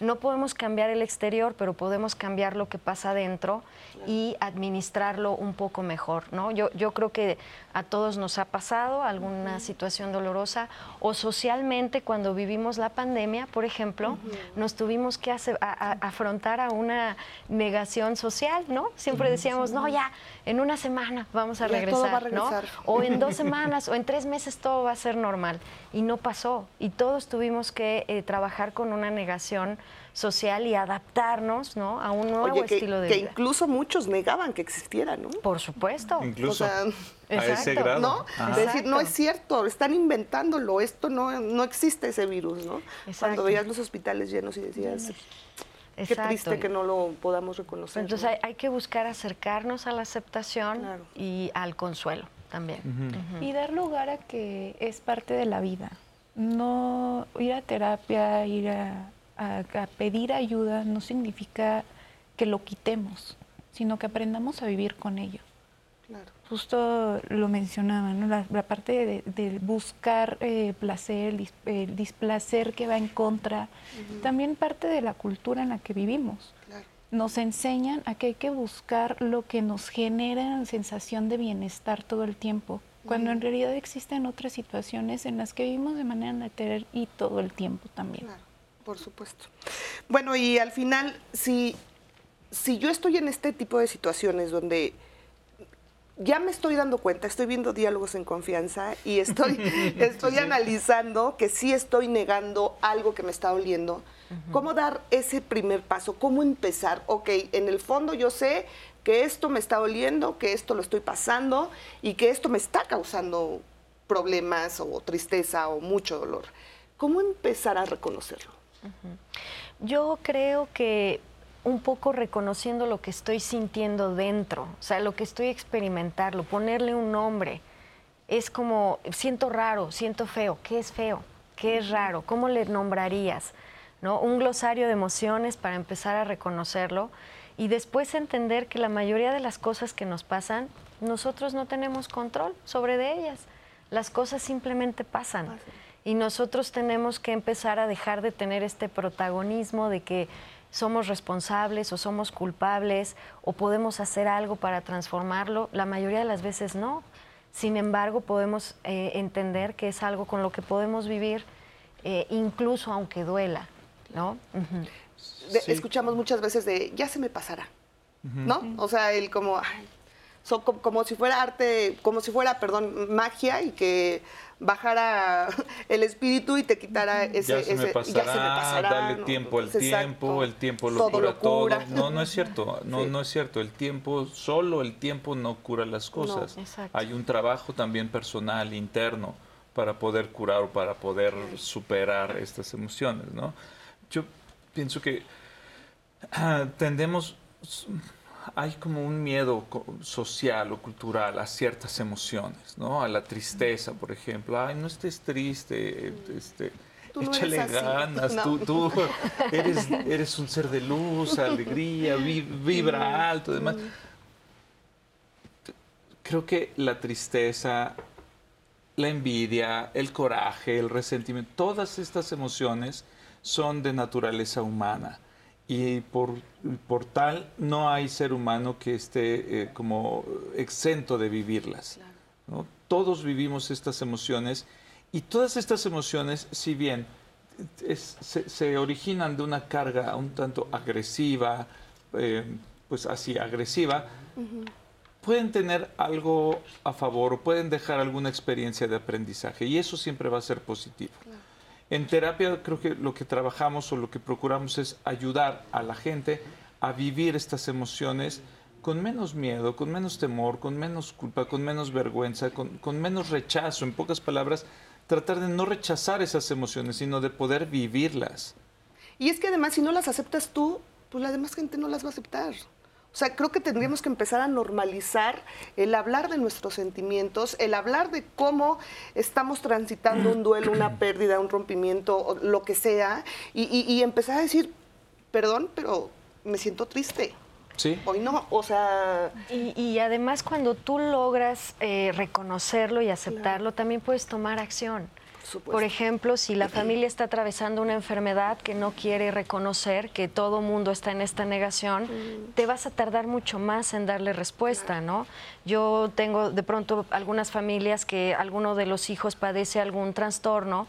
no 0.00 0.16
podemos 0.16 0.54
cambiar 0.54 0.90
el 0.90 1.02
exterior, 1.02 1.54
pero 1.56 1.72
podemos 1.72 2.14
cambiar 2.14 2.56
lo 2.56 2.68
que 2.68 2.78
pasa 2.78 3.10
adentro 3.10 3.62
y 4.06 4.36
administrarlo 4.40 5.32
un 5.32 5.54
poco 5.54 5.82
mejor, 5.82 6.24
¿no? 6.32 6.50
Yo, 6.50 6.70
yo 6.72 6.92
creo 6.92 7.10
que 7.10 7.36
a 7.74 7.82
todos 7.82 8.16
nos 8.16 8.38
ha 8.38 8.44
pasado 8.44 9.02
alguna 9.02 9.60
situación 9.60 10.12
dolorosa 10.12 10.68
o 11.00 11.14
socialmente 11.14 12.02
cuando 12.02 12.34
vivimos 12.34 12.78
la 12.78 12.90
pandemia, 12.90 13.46
por 13.46 13.64
ejemplo, 13.64 14.18
nos 14.56 14.74
tuvimos 14.74 15.18
que 15.18 15.30
afrontar 15.30 16.60
a 16.60 16.70
una 16.70 17.16
negación 17.48 18.16
social, 18.16 18.64
¿no? 18.68 18.88
Siempre 18.96 19.30
decíamos, 19.30 19.72
no, 19.72 19.88
ya, 19.88 20.12
en 20.46 20.60
una 20.60 20.76
semana 20.76 21.26
vamos 21.32 21.60
a 21.60 21.68
regresar, 21.68 22.32
¿no? 22.32 22.50
O 22.84 23.02
en 23.02 23.18
dos 23.18 23.36
semanas 23.42 23.88
o 23.88 23.94
en 23.94 24.04
tres 24.04 24.26
meses 24.26 24.58
todo 24.58 24.84
va 24.84 24.92
a 24.92 24.96
ser 24.96 25.16
normal. 25.16 25.60
Y 25.92 26.02
no 26.02 26.16
pasó. 26.16 26.66
Y 26.78 26.90
todos 26.90 27.28
tuvimos 27.28 27.72
que 27.72 28.04
eh, 28.08 28.22
trabajar 28.22 28.72
con 28.72 28.92
una 28.92 29.10
negación 29.10 29.78
social 30.12 30.66
y 30.66 30.74
adaptarnos 30.74 31.76
¿no? 31.76 32.00
a 32.00 32.10
un 32.10 32.30
nuevo 32.30 32.64
estilo 32.64 33.00
de 33.00 33.08
vida. 33.08 33.16
Que 33.16 33.30
incluso 33.30 33.68
muchos 33.68 34.08
negaban 34.08 34.52
que 34.52 34.62
existiera, 34.62 35.16
¿no? 35.16 35.30
Por 35.30 35.60
supuesto. 35.60 36.18
Incluso 36.22 36.64
a 36.64 36.86
ese 37.28 37.74
grado. 37.74 38.00
¿no? 38.00 38.56
decir, 38.56 38.84
no 38.84 39.00
es 39.00 39.10
cierto, 39.10 39.64
están 39.66 39.94
inventándolo, 39.94 40.80
esto 40.80 41.08
no, 41.08 41.40
no 41.40 41.62
existe 41.62 42.08
ese 42.08 42.26
virus, 42.26 42.64
¿no? 42.66 42.80
Cuando 43.18 43.44
veías 43.44 43.66
los 43.66 43.78
hospitales 43.78 44.30
llenos 44.30 44.56
y 44.56 44.60
decías... 44.60 45.12
Qué 46.06 46.14
triste 46.14 46.60
que 46.60 46.68
no 46.68 46.84
lo 46.84 47.14
podamos 47.20 47.56
reconocer. 47.56 48.02
Entonces 48.02 48.38
hay, 48.40 48.54
que 48.54 48.68
buscar 48.68 49.08
acercarnos 49.08 49.88
a 49.88 49.92
la 49.92 50.02
aceptación 50.02 50.80
y 51.16 51.50
al 51.54 51.74
consuelo 51.74 52.28
también. 52.50 52.80
Y 53.40 53.52
dar 53.52 53.72
lugar 53.72 54.08
a 54.08 54.18
que 54.18 54.76
es 54.78 55.00
parte 55.00 55.34
de 55.34 55.44
la 55.44 55.60
vida. 55.60 55.90
No 56.36 57.26
ir 57.40 57.52
a 57.52 57.62
terapia, 57.62 58.46
ir 58.46 58.68
a, 58.68 59.10
pedir 59.96 60.32
ayuda 60.32 60.84
no 60.84 61.00
significa 61.00 61.84
que 62.36 62.46
lo 62.46 62.64
quitemos, 62.64 63.36
sino 63.72 63.98
que 63.98 64.06
aprendamos 64.06 64.62
a 64.62 64.66
vivir 64.66 64.94
con 64.94 65.18
ello. 65.18 65.40
Justo 66.48 67.20
lo 67.28 67.48
mencionaba, 67.48 68.14
la, 68.14 68.62
parte 68.62 69.22
de, 69.26 69.58
buscar 69.58 70.38
eh, 70.40 70.72
placer, 70.80 71.38
el 71.66 71.94
displacer 71.94 72.72
que 72.72 72.86
va 72.86 72.96
en 72.96 73.08
contra, 73.08 73.68
también 74.22 74.56
parte 74.56 74.86
de 74.86 75.02
la 75.02 75.12
cultura 75.12 75.62
en 75.62 75.68
la 75.68 75.78
que 75.78 75.92
vivimos. 75.92 76.54
Nos 77.10 77.36
enseñan 77.36 78.02
a 78.06 78.14
que 78.14 78.28
hay 78.28 78.34
que 78.34 78.48
buscar 78.48 79.20
lo 79.20 79.42
que 79.42 79.60
nos 79.60 79.90
genera 79.90 80.64
sensación 80.64 81.28
de 81.28 81.36
bienestar 81.36 82.02
todo 82.02 82.24
el 82.24 82.36
tiempo, 82.36 82.80
cuando 83.04 83.30
en 83.30 83.42
realidad 83.42 83.74
existen 83.74 84.24
otras 84.24 84.54
situaciones 84.54 85.26
en 85.26 85.36
las 85.36 85.52
que 85.52 85.64
vivimos 85.64 85.96
de 85.96 86.04
manera 86.04 86.32
natural 86.32 86.86
y 86.94 87.06
todo 87.06 87.40
el 87.40 87.52
tiempo 87.52 87.88
también. 87.94 88.26
Por 88.88 88.96
supuesto. 88.96 89.44
Bueno, 90.08 90.34
y 90.34 90.58
al 90.58 90.72
final, 90.72 91.14
si, 91.34 91.76
si 92.50 92.78
yo 92.78 92.88
estoy 92.88 93.18
en 93.18 93.28
este 93.28 93.52
tipo 93.52 93.78
de 93.78 93.86
situaciones 93.86 94.50
donde 94.50 94.94
ya 96.16 96.40
me 96.40 96.50
estoy 96.50 96.74
dando 96.74 96.96
cuenta, 96.96 97.26
estoy 97.26 97.44
viendo 97.44 97.74
diálogos 97.74 98.14
en 98.14 98.24
confianza 98.24 98.94
y 99.04 99.18
estoy, 99.18 99.60
estoy 99.98 100.38
analizando 100.38 101.36
que 101.36 101.50
sí 101.50 101.74
estoy 101.74 102.08
negando 102.08 102.78
algo 102.80 103.14
que 103.14 103.22
me 103.22 103.30
está 103.30 103.52
oliendo. 103.52 104.02
¿Cómo 104.52 104.72
dar 104.72 105.02
ese 105.10 105.42
primer 105.42 105.82
paso? 105.82 106.14
¿Cómo 106.14 106.42
empezar? 106.42 107.02
Ok, 107.08 107.28
en 107.52 107.68
el 107.68 107.80
fondo 107.80 108.14
yo 108.14 108.30
sé 108.30 108.64
que 109.04 109.24
esto 109.24 109.50
me 109.50 109.58
está 109.58 109.82
oliendo, 109.82 110.38
que 110.38 110.54
esto 110.54 110.72
lo 110.72 110.80
estoy 110.80 111.00
pasando 111.00 111.70
y 112.00 112.14
que 112.14 112.30
esto 112.30 112.48
me 112.48 112.56
está 112.56 112.84
causando 112.84 113.60
problemas 114.06 114.80
o 114.80 115.02
tristeza 115.02 115.68
o 115.68 115.78
mucho 115.80 116.18
dolor. 116.18 116.46
¿Cómo 116.96 117.20
empezar 117.20 117.76
a 117.76 117.84
reconocerlo? 117.84 118.57
Yo 119.80 120.18
creo 120.22 120.68
que 120.72 121.20
un 121.64 121.80
poco 121.80 122.12
reconociendo 122.12 122.86
lo 122.86 123.00
que 123.00 123.10
estoy 123.10 123.40
sintiendo 123.40 124.14
dentro, 124.14 124.62
o 124.62 124.82
sea, 124.82 125.00
lo 125.00 125.14
que 125.14 125.24
estoy 125.24 125.48
experimentando, 125.48 126.44
ponerle 126.44 126.94
un 126.94 127.12
nombre. 127.12 127.60
Es 128.26 128.50
como, 128.50 128.98
siento 129.12 129.48
raro, 129.48 129.90
siento 129.92 130.26
feo. 130.26 130.58
¿Qué 130.62 130.78
es 130.78 130.92
feo? 130.92 131.22
¿Qué 131.56 131.78
es 131.78 131.90
raro? 131.90 132.22
¿Cómo 132.22 132.48
le 132.48 132.64
nombrarías? 132.66 133.52
¿No? 134.00 134.20
Un 134.20 134.38
glosario 134.38 134.86
de 134.86 134.92
emociones 134.92 135.56
para 135.56 135.76
empezar 135.76 136.16
a 136.16 136.24
reconocerlo 136.24 137.10
y 137.56 137.68
después 137.68 138.14
entender 138.14 138.66
que 138.68 138.78
la 138.78 138.88
mayoría 138.88 139.32
de 139.32 139.40
las 139.40 139.58
cosas 139.58 139.92
que 139.92 140.06
nos 140.06 140.22
pasan, 140.22 140.68
nosotros 141.00 141.54
no 141.54 141.66
tenemos 141.66 142.06
control 142.08 142.54
sobre 142.64 142.96
de 142.96 143.12
ellas. 143.14 143.40
Las 143.90 144.10
cosas 144.10 144.42
simplemente 144.42 145.02
pasan. 145.04 145.58
Y 146.08 146.14
nosotros 146.14 146.72
tenemos 146.72 147.20
que 147.20 147.32
empezar 147.32 147.78
a 147.78 147.86
dejar 147.86 148.22
de 148.22 148.32
tener 148.32 148.62
este 148.62 148.88
protagonismo 148.88 149.90
de 149.90 150.00
que 150.00 150.26
somos 150.70 151.06
responsables 151.06 151.92
o 151.92 151.98
somos 151.98 152.32
culpables 152.32 153.14
o 153.42 153.52
podemos 153.52 154.00
hacer 154.00 154.26
algo 154.26 154.56
para 154.56 154.80
transformarlo, 154.80 155.68
la 155.70 155.84
mayoría 155.84 156.20
de 156.20 156.24
las 156.24 156.40
veces 156.40 156.74
no. 156.74 157.02
Sin 157.52 157.76
embargo, 157.76 158.22
podemos 158.22 158.74
eh, 158.84 159.10
entender 159.16 159.74
que 159.74 159.88
es 159.88 160.02
algo 160.02 160.24
con 160.24 160.42
lo 160.42 160.50
que 160.50 160.62
podemos 160.62 161.06
vivir 161.06 161.44
eh, 162.04 162.26
incluso 162.30 162.90
aunque 162.90 163.24
duela, 163.24 163.68
¿no? 164.14 164.38
Escuchamos 165.66 166.16
muchas 166.16 166.40
veces 166.40 166.64
de, 166.64 166.90
ya 166.96 167.06
se 167.06 167.18
me 167.18 167.28
pasará, 167.28 167.68
¿no? 168.22 168.62
O 168.78 168.88
sea, 168.88 169.12
el 169.12 169.28
como, 169.28 169.60
como, 170.56 171.04
si 171.04 171.14
fuera 171.14 171.42
arte, 171.42 171.96
como 172.02 172.20
si 172.20 172.30
fuera, 172.30 172.58
perdón, 172.58 173.14
magia 173.14 173.62
y 173.62 173.72
que 173.72 174.22
bajara 174.60 175.48
el 175.88 176.02
espíritu 176.02 176.56
y 176.56 176.62
te 176.62 176.78
quitara 176.78 177.24
ese... 177.24 177.52
Ya 177.52 177.62
se 177.62 177.74
me 177.76 177.86
pasará, 177.88 178.82
darle 178.82 179.24
tiempo 179.24 179.58
al 179.58 179.70
tiempo, 179.70 180.42
el 180.42 180.54
tiempo 180.54 180.90
lo 180.90 181.10
cura, 181.10 181.34
todo. 181.38 181.68
No, 181.88 182.10
no 182.10 182.22
es 182.22 182.30
cierto, 182.30 182.80
no, 182.84 183.06
no 183.06 183.20
es 183.20 183.28
cierto. 183.28 183.60
El 183.60 183.70
tiempo, 183.70 184.26
solo 184.26 184.82
el 184.82 184.98
tiempo 184.98 185.34
no 185.34 185.56
cura 185.56 185.86
las 185.86 186.10
cosas. 186.10 186.56
Hay 186.92 187.12
un 187.12 187.24
trabajo 187.24 187.72
también 187.72 188.08
personal, 188.08 188.72
interno, 188.72 189.34
para 189.74 189.98
poder 189.98 190.30
curar 190.30 190.62
o 190.62 190.68
para 190.68 190.94
poder 190.94 191.34
superar 191.56 192.36
estas 192.38 192.74
emociones, 192.74 193.32
¿no? 193.32 193.52
Yo 194.10 194.24
pienso 194.74 195.00
que 195.00 195.22
ah, 196.32 196.66
tendemos 196.78 197.36
hay 198.54 198.72
como 198.72 199.04
un 199.04 199.22
miedo 199.22 199.64
social 200.02 200.72
o 200.72 200.78
cultural 200.78 201.38
a 201.38 201.46
ciertas 201.46 202.00
emociones, 202.00 202.76
¿no? 202.76 203.02
A 203.02 203.08
la 203.08 203.24
tristeza, 203.24 203.92
por 203.92 204.12
ejemplo. 204.12 204.60
Ay, 204.60 204.74
no 204.74 204.86
estés 204.86 205.20
triste, 205.20 206.14
este, 206.36 206.72
échale 207.20 207.66
ganas, 207.66 208.36
tú, 208.64 208.92
eres, 209.52 209.90
eres, 209.90 210.38
un 210.38 210.48
ser 210.48 210.68
de 210.68 210.80
luz, 210.80 211.38
alegría, 211.38 212.16
vibra 212.16 213.30
alto, 213.30 213.52
demás. 213.52 213.76
Creo 216.22 216.44
que 216.44 216.72
la 216.76 217.00
tristeza 217.00 217.94
la 218.96 219.08
envidia, 219.08 219.90
el 219.94 220.12
coraje, 220.12 220.78
el 220.78 220.90
resentimiento, 220.90 221.52
todas 221.54 222.00
estas 222.00 222.32
emociones 222.32 223.04
son 223.42 223.82
de 223.82 223.92
naturaleza 223.92 224.60
humana 224.60 225.20
y 225.68 226.00
por, 226.00 226.34
por 226.88 227.04
tal 227.04 227.50
no 227.58 227.90
hay 227.90 228.08
ser 228.08 228.32
humano 228.32 228.78
que 228.78 228.94
esté 228.94 229.62
eh, 229.62 229.70
como 229.72 230.24
exento 230.56 231.18
de 231.18 231.28
vivirlas. 231.28 232.00
Todos 232.88 233.22
vivimos 233.22 233.70
estas 233.70 234.00
emociones 234.00 234.66
y 235.12 235.20
todas 235.20 235.58
estas 235.58 235.84
emociones, 235.84 236.48
si 236.50 236.74
bien 236.74 237.06
se, 237.84 238.78
originan 238.78 239.36
de 239.36 239.42
una 239.42 239.68
carga 239.68 240.16
un 240.16 240.30
tanto 240.30 240.68
agresiva, 240.72 241.66
eh, 242.14 242.44
pues 242.88 243.04
así 243.04 243.36
agresiva, 243.36 244.06
pueden 245.20 245.52
tener 245.52 245.90
algo 245.98 246.62
a 246.84 246.94
favor 246.94 247.40
pueden 247.40 247.68
dejar 247.68 248.00
alguna 248.00 248.30
experiencia 248.30 248.88
de 248.88 248.96
aprendizaje 248.96 249.66
y 249.66 249.76
eso 249.76 249.98
siempre 249.98 250.30
va 250.30 250.38
a 250.38 250.42
ser 250.42 250.60
positivo. 250.60 251.12
En 251.90 252.06
terapia 252.06 252.62
creo 252.62 252.80
que 252.80 252.94
lo 252.94 253.14
que 253.14 253.24
trabajamos 253.24 253.90
o 253.92 253.96
lo 253.96 254.10
que 254.10 254.20
procuramos 254.20 254.76
es 254.78 254.96
ayudar 255.04 255.64
a 255.72 255.82
la 255.82 255.94
gente 255.94 256.42
a 256.80 256.92
vivir 256.92 257.34
estas 257.34 257.68
emociones 257.68 258.42
con 258.82 259.02
menos 259.02 259.34
miedo, 259.34 259.74
con 259.74 259.90
menos 259.90 260.18
temor, 260.18 260.60
con 260.60 260.76
menos 260.76 261.12
culpa, 261.12 261.46
con 261.46 261.62
menos 261.62 261.92
vergüenza, 261.92 262.50
con, 262.50 263.00
menos 263.00 263.30
rechazo. 263.30 263.84
En 263.84 263.92
pocas 263.92 264.20
palabras, 264.20 264.66
tratar 265.06 265.40
de 265.40 265.48
no 265.48 265.64
rechazar 265.64 266.22
esas 266.22 266.50
emociones, 266.50 266.96
sino 266.96 267.20
de 267.20 267.30
poder 267.30 267.66
vivirlas. 267.66 268.54
Y 269.18 269.30
es 269.30 269.40
que 269.40 269.48
además 269.48 269.74
si 269.74 269.82
no 269.82 269.90
las 269.90 270.08
aceptas 270.08 270.50
tú, 270.50 270.80
pues 271.10 271.22
la 271.22 271.32
demás 271.32 271.54
gente 271.54 271.78
no 271.78 271.88
las 271.88 272.04
va 272.04 272.08
a 272.08 272.12
aceptar. 272.12 272.54
O 273.18 273.24
sea, 273.26 273.34
creo 273.34 273.48
que 273.50 273.58
tendríamos 273.58 274.00
que 274.00 274.08
empezar 274.08 274.40
a 274.40 274.46
normalizar 274.46 275.42
el 275.76 275.92
hablar 275.96 276.28
de 276.28 276.38
nuestros 276.38 276.74
sentimientos, 276.74 277.56
el 277.58 277.74
hablar 277.74 278.12
de 278.12 278.24
cómo 278.36 278.78
estamos 279.16 279.60
transitando 279.60 280.30
un 280.30 280.44
duelo, 280.44 280.70
una 280.70 280.98
pérdida, 281.00 281.40
un 281.40 281.48
rompimiento, 281.48 282.38
lo 282.42 282.62
que 282.62 282.76
sea, 282.76 283.24
y, 283.54 284.02
empezar 284.04 284.38
a 284.38 284.42
decir, 284.42 284.72
perdón, 285.32 285.68
pero 285.74 286.10
me 286.44 286.58
siento 286.58 286.86
triste. 286.86 287.34
Sí. 287.74 288.00
Hoy 288.04 288.20
no, 288.20 288.46
o 288.50 288.62
sea... 288.62 289.32
Y, 289.50 289.98
además 289.98 290.44
cuando 290.44 290.76
tú 290.76 291.00
logras 291.00 291.74
eh, 291.80 292.12
reconocerlo 292.14 293.02
y 293.02 293.10
aceptarlo, 293.10 293.72
también 293.72 294.00
puedes 294.00 294.26
tomar 294.26 294.60
acción. 294.60 295.10
Por 295.64 295.82
ejemplo, 295.82 296.36
si 296.36 296.54
la 296.54 296.68
familia 296.68 297.06
está 297.06 297.24
atravesando 297.24 297.82
una 297.82 297.94
enfermedad 297.94 298.58
que 298.58 298.74
no 298.74 298.92
quiere 298.92 299.30
reconocer, 299.30 300.10
que 300.10 300.28
todo 300.28 300.60
mundo 300.60 300.90
está 300.90 301.10
en 301.10 301.20
esta 301.20 301.44
negación, 301.44 302.08
te 302.54 302.66
vas 302.66 302.86
a 302.86 302.90
tardar 302.90 303.26
mucho 303.26 303.58
más 303.58 303.94
en 303.94 304.06
darle 304.06 304.32
respuesta, 304.32 305.00
¿no? 305.00 305.26
Yo 305.68 306.10
tengo 306.14 306.50
de 306.50 306.62
pronto 306.62 307.04
algunas 307.10 307.50
familias 307.50 308.06
que 308.06 308.34
alguno 308.34 308.74
de 308.74 308.86
los 308.86 309.10
hijos 309.10 309.36
padece 309.36 309.82
algún 309.82 310.14
trastorno 310.14 310.86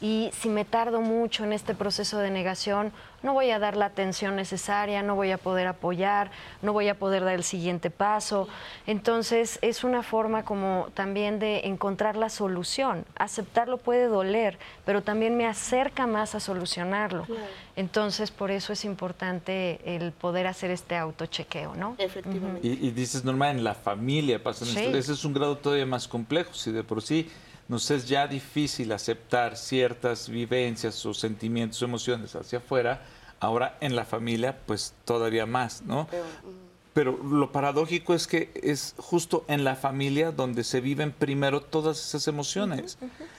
y 0.00 0.30
si 0.32 0.48
me 0.48 0.64
tardo 0.64 1.00
mucho 1.00 1.42
en 1.42 1.52
este 1.52 1.74
proceso 1.74 2.18
de 2.18 2.30
negación, 2.30 2.92
no 3.22 3.34
voy 3.34 3.50
a 3.50 3.58
dar 3.58 3.76
la 3.76 3.86
atención 3.86 4.34
necesaria, 4.34 5.02
no 5.02 5.14
voy 5.14 5.30
a 5.30 5.36
poder 5.36 5.66
apoyar, 5.66 6.30
no 6.62 6.72
voy 6.72 6.88
a 6.88 6.98
poder 6.98 7.24
dar 7.24 7.34
el 7.34 7.42
siguiente 7.42 7.90
paso. 7.90 8.48
Entonces 8.86 9.58
es 9.60 9.82
una 9.84 10.02
forma 10.02 10.44
como 10.44 10.88
también 10.94 11.38
de 11.38 11.66
encontrar 11.66 12.16
la 12.16 12.30
solución. 12.30 13.04
Aceptarlo 13.16 13.76
puede 13.76 14.06
doler, 14.06 14.58
pero 14.86 15.02
también 15.02 15.36
me 15.36 15.46
acerca 15.46 16.06
más 16.06 16.34
a 16.34 16.40
solucionarlo. 16.40 17.26
Entonces 17.80 18.30
por 18.30 18.50
eso 18.50 18.74
es 18.74 18.84
importante 18.84 19.80
el 19.84 20.12
poder 20.12 20.46
hacer 20.46 20.70
este 20.70 20.96
autochequeo, 20.96 21.74
¿no? 21.74 21.94
Efectivamente. 21.96 22.68
y, 22.68 22.90
dices, 22.90 23.24
Norma, 23.24 23.50
en 23.50 23.64
la 23.64 23.74
familia 23.74 24.42
pasa 24.42 24.66
esto. 24.66 24.94
Ese 24.94 25.14
es 25.14 25.24
un 25.24 25.32
grado 25.32 25.56
todavía 25.56 25.86
más 25.86 26.06
complejo. 26.06 26.52
Si 26.52 26.72
de 26.72 26.84
por 26.84 27.00
sí 27.00 27.30
nos 27.68 27.90
es 27.90 28.06
ya 28.06 28.26
difícil 28.26 28.92
aceptar 28.92 29.56
ciertas 29.56 30.28
vivencias 30.28 31.06
o 31.06 31.14
sentimientos 31.14 31.80
o 31.80 31.86
emociones 31.86 32.36
hacia 32.36 32.58
afuera, 32.58 33.02
ahora 33.40 33.78
en 33.80 33.96
la 33.96 34.04
familia 34.04 34.58
pues 34.66 34.92
todavía 35.06 35.46
más, 35.46 35.80
¿no? 35.80 36.06
Pero 36.92 37.16
lo 37.22 37.50
paradójico 37.50 38.12
es 38.12 38.26
que 38.26 38.50
es 38.62 38.94
justo 38.98 39.46
en 39.48 39.64
la 39.64 39.74
familia 39.74 40.32
donde 40.32 40.64
se 40.64 40.82
viven 40.82 41.12
primero 41.12 41.62
todas 41.62 41.98
esas 41.98 42.28
emociones. 42.28 42.98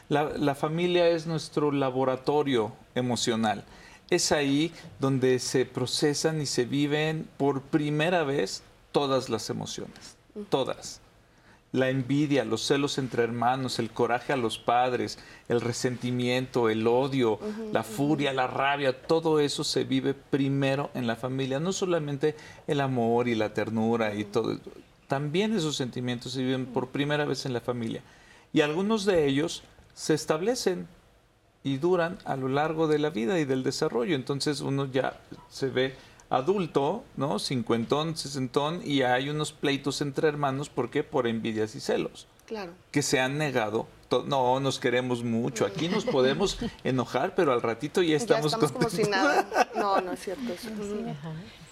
La, 0.10 0.56
familia 0.56 1.10
es 1.10 1.28
nuestro 1.28 1.72
laboratorio 1.72 2.74
emocional. 2.96 3.66
Es 4.12 4.32
ahí 4.32 4.72
donde 5.00 5.40
se 5.40 5.66
procesan 5.66 6.42
y 6.42 6.46
se 6.46 6.66
viven 6.66 7.28
por 7.38 7.62
primera 7.62 8.24
vez 8.24 8.62
todas 8.92 9.30
las 9.30 9.50
emociones, 9.50 10.18
todas. 10.50 11.02
La 11.72 11.90
envidia, 11.90 12.44
los 12.44 12.62
celos 12.68 12.98
entre 12.98 13.24
hermanos, 13.24 13.80
el 13.80 13.90
coraje 13.90 14.34
a 14.34 14.38
los 14.38 14.58
padres, 14.60 15.18
el 15.48 15.62
resentimiento, 15.62 16.70
el 16.70 16.86
odio, 16.86 17.40
la 17.72 17.84
furia, 17.84 18.34
la 18.34 18.48
rabia, 18.48 19.02
todo 19.02 19.40
eso 19.40 19.64
se 19.64 19.86
vive 19.86 20.14
primero 20.14 20.92
en 20.94 21.08
la 21.08 21.16
familia, 21.16 21.62
no 21.62 21.72
solamente 21.72 22.36
el 22.68 22.82
amor 22.82 23.30
y 23.30 23.36
la 23.36 23.54
ternura 23.54 24.14
y 24.14 24.26
todo, 24.26 24.60
también 25.08 25.54
esos 25.54 25.78
sentimientos 25.78 26.34
se 26.34 26.44
viven 26.44 26.66
por 26.66 26.88
primera 26.88 27.26
vez 27.26 27.46
en 27.46 27.52
la 27.52 27.62
familia. 27.62 28.02
Y 28.54 28.62
algunos 28.62 29.06
de 29.06 29.26
ellos 29.28 29.64
se 29.94 30.14
establecen 30.14 30.88
y 31.64 31.78
duran 31.78 32.18
a 32.26 32.36
lo 32.36 32.48
largo 32.48 32.88
de 32.88 33.00
la 33.00 33.10
vida 33.10 33.40
y 33.40 33.46
del 33.46 33.64
desarrollo, 33.64 34.16
entonces 34.16 34.62
uno 34.62 34.86
ya 34.86 35.20
se 35.50 35.70
ve 35.70 35.96
adulto, 36.30 37.04
¿no? 37.18 37.40
Cincuentón, 37.40 38.16
sesentón, 38.16 38.82
y 38.84 39.04
hay 39.04 39.30
unos 39.30 39.52
pleitos 39.52 40.02
entre 40.02 40.28
hermanos, 40.28 40.70
¿por 40.70 40.90
qué? 40.90 41.04
Por 41.04 41.28
envidias 41.28 41.76
y 41.76 41.82
celos. 41.82 42.28
Claro. 42.48 42.72
Que 42.92 43.02
se 43.02 43.20
han 43.20 43.38
negado. 43.38 43.88
No, 44.26 44.60
nos 44.60 44.80
queremos 44.80 45.24
mucho. 45.24 45.66
Aquí 45.66 45.88
nos 45.88 46.04
podemos 46.04 46.58
enojar, 46.84 47.34
pero 47.36 47.54
al 47.54 47.62
ratito 47.62 48.02
ya 48.02 48.18
estamos, 48.18 48.52
ya 48.52 48.58
estamos 48.58 48.72
como 48.72 48.90
si 48.90 49.04
nada. 49.10 49.70
No, 49.76 50.02
no 50.02 50.12
es 50.14 50.20
cierto 50.20 50.52
eso. 50.52 50.70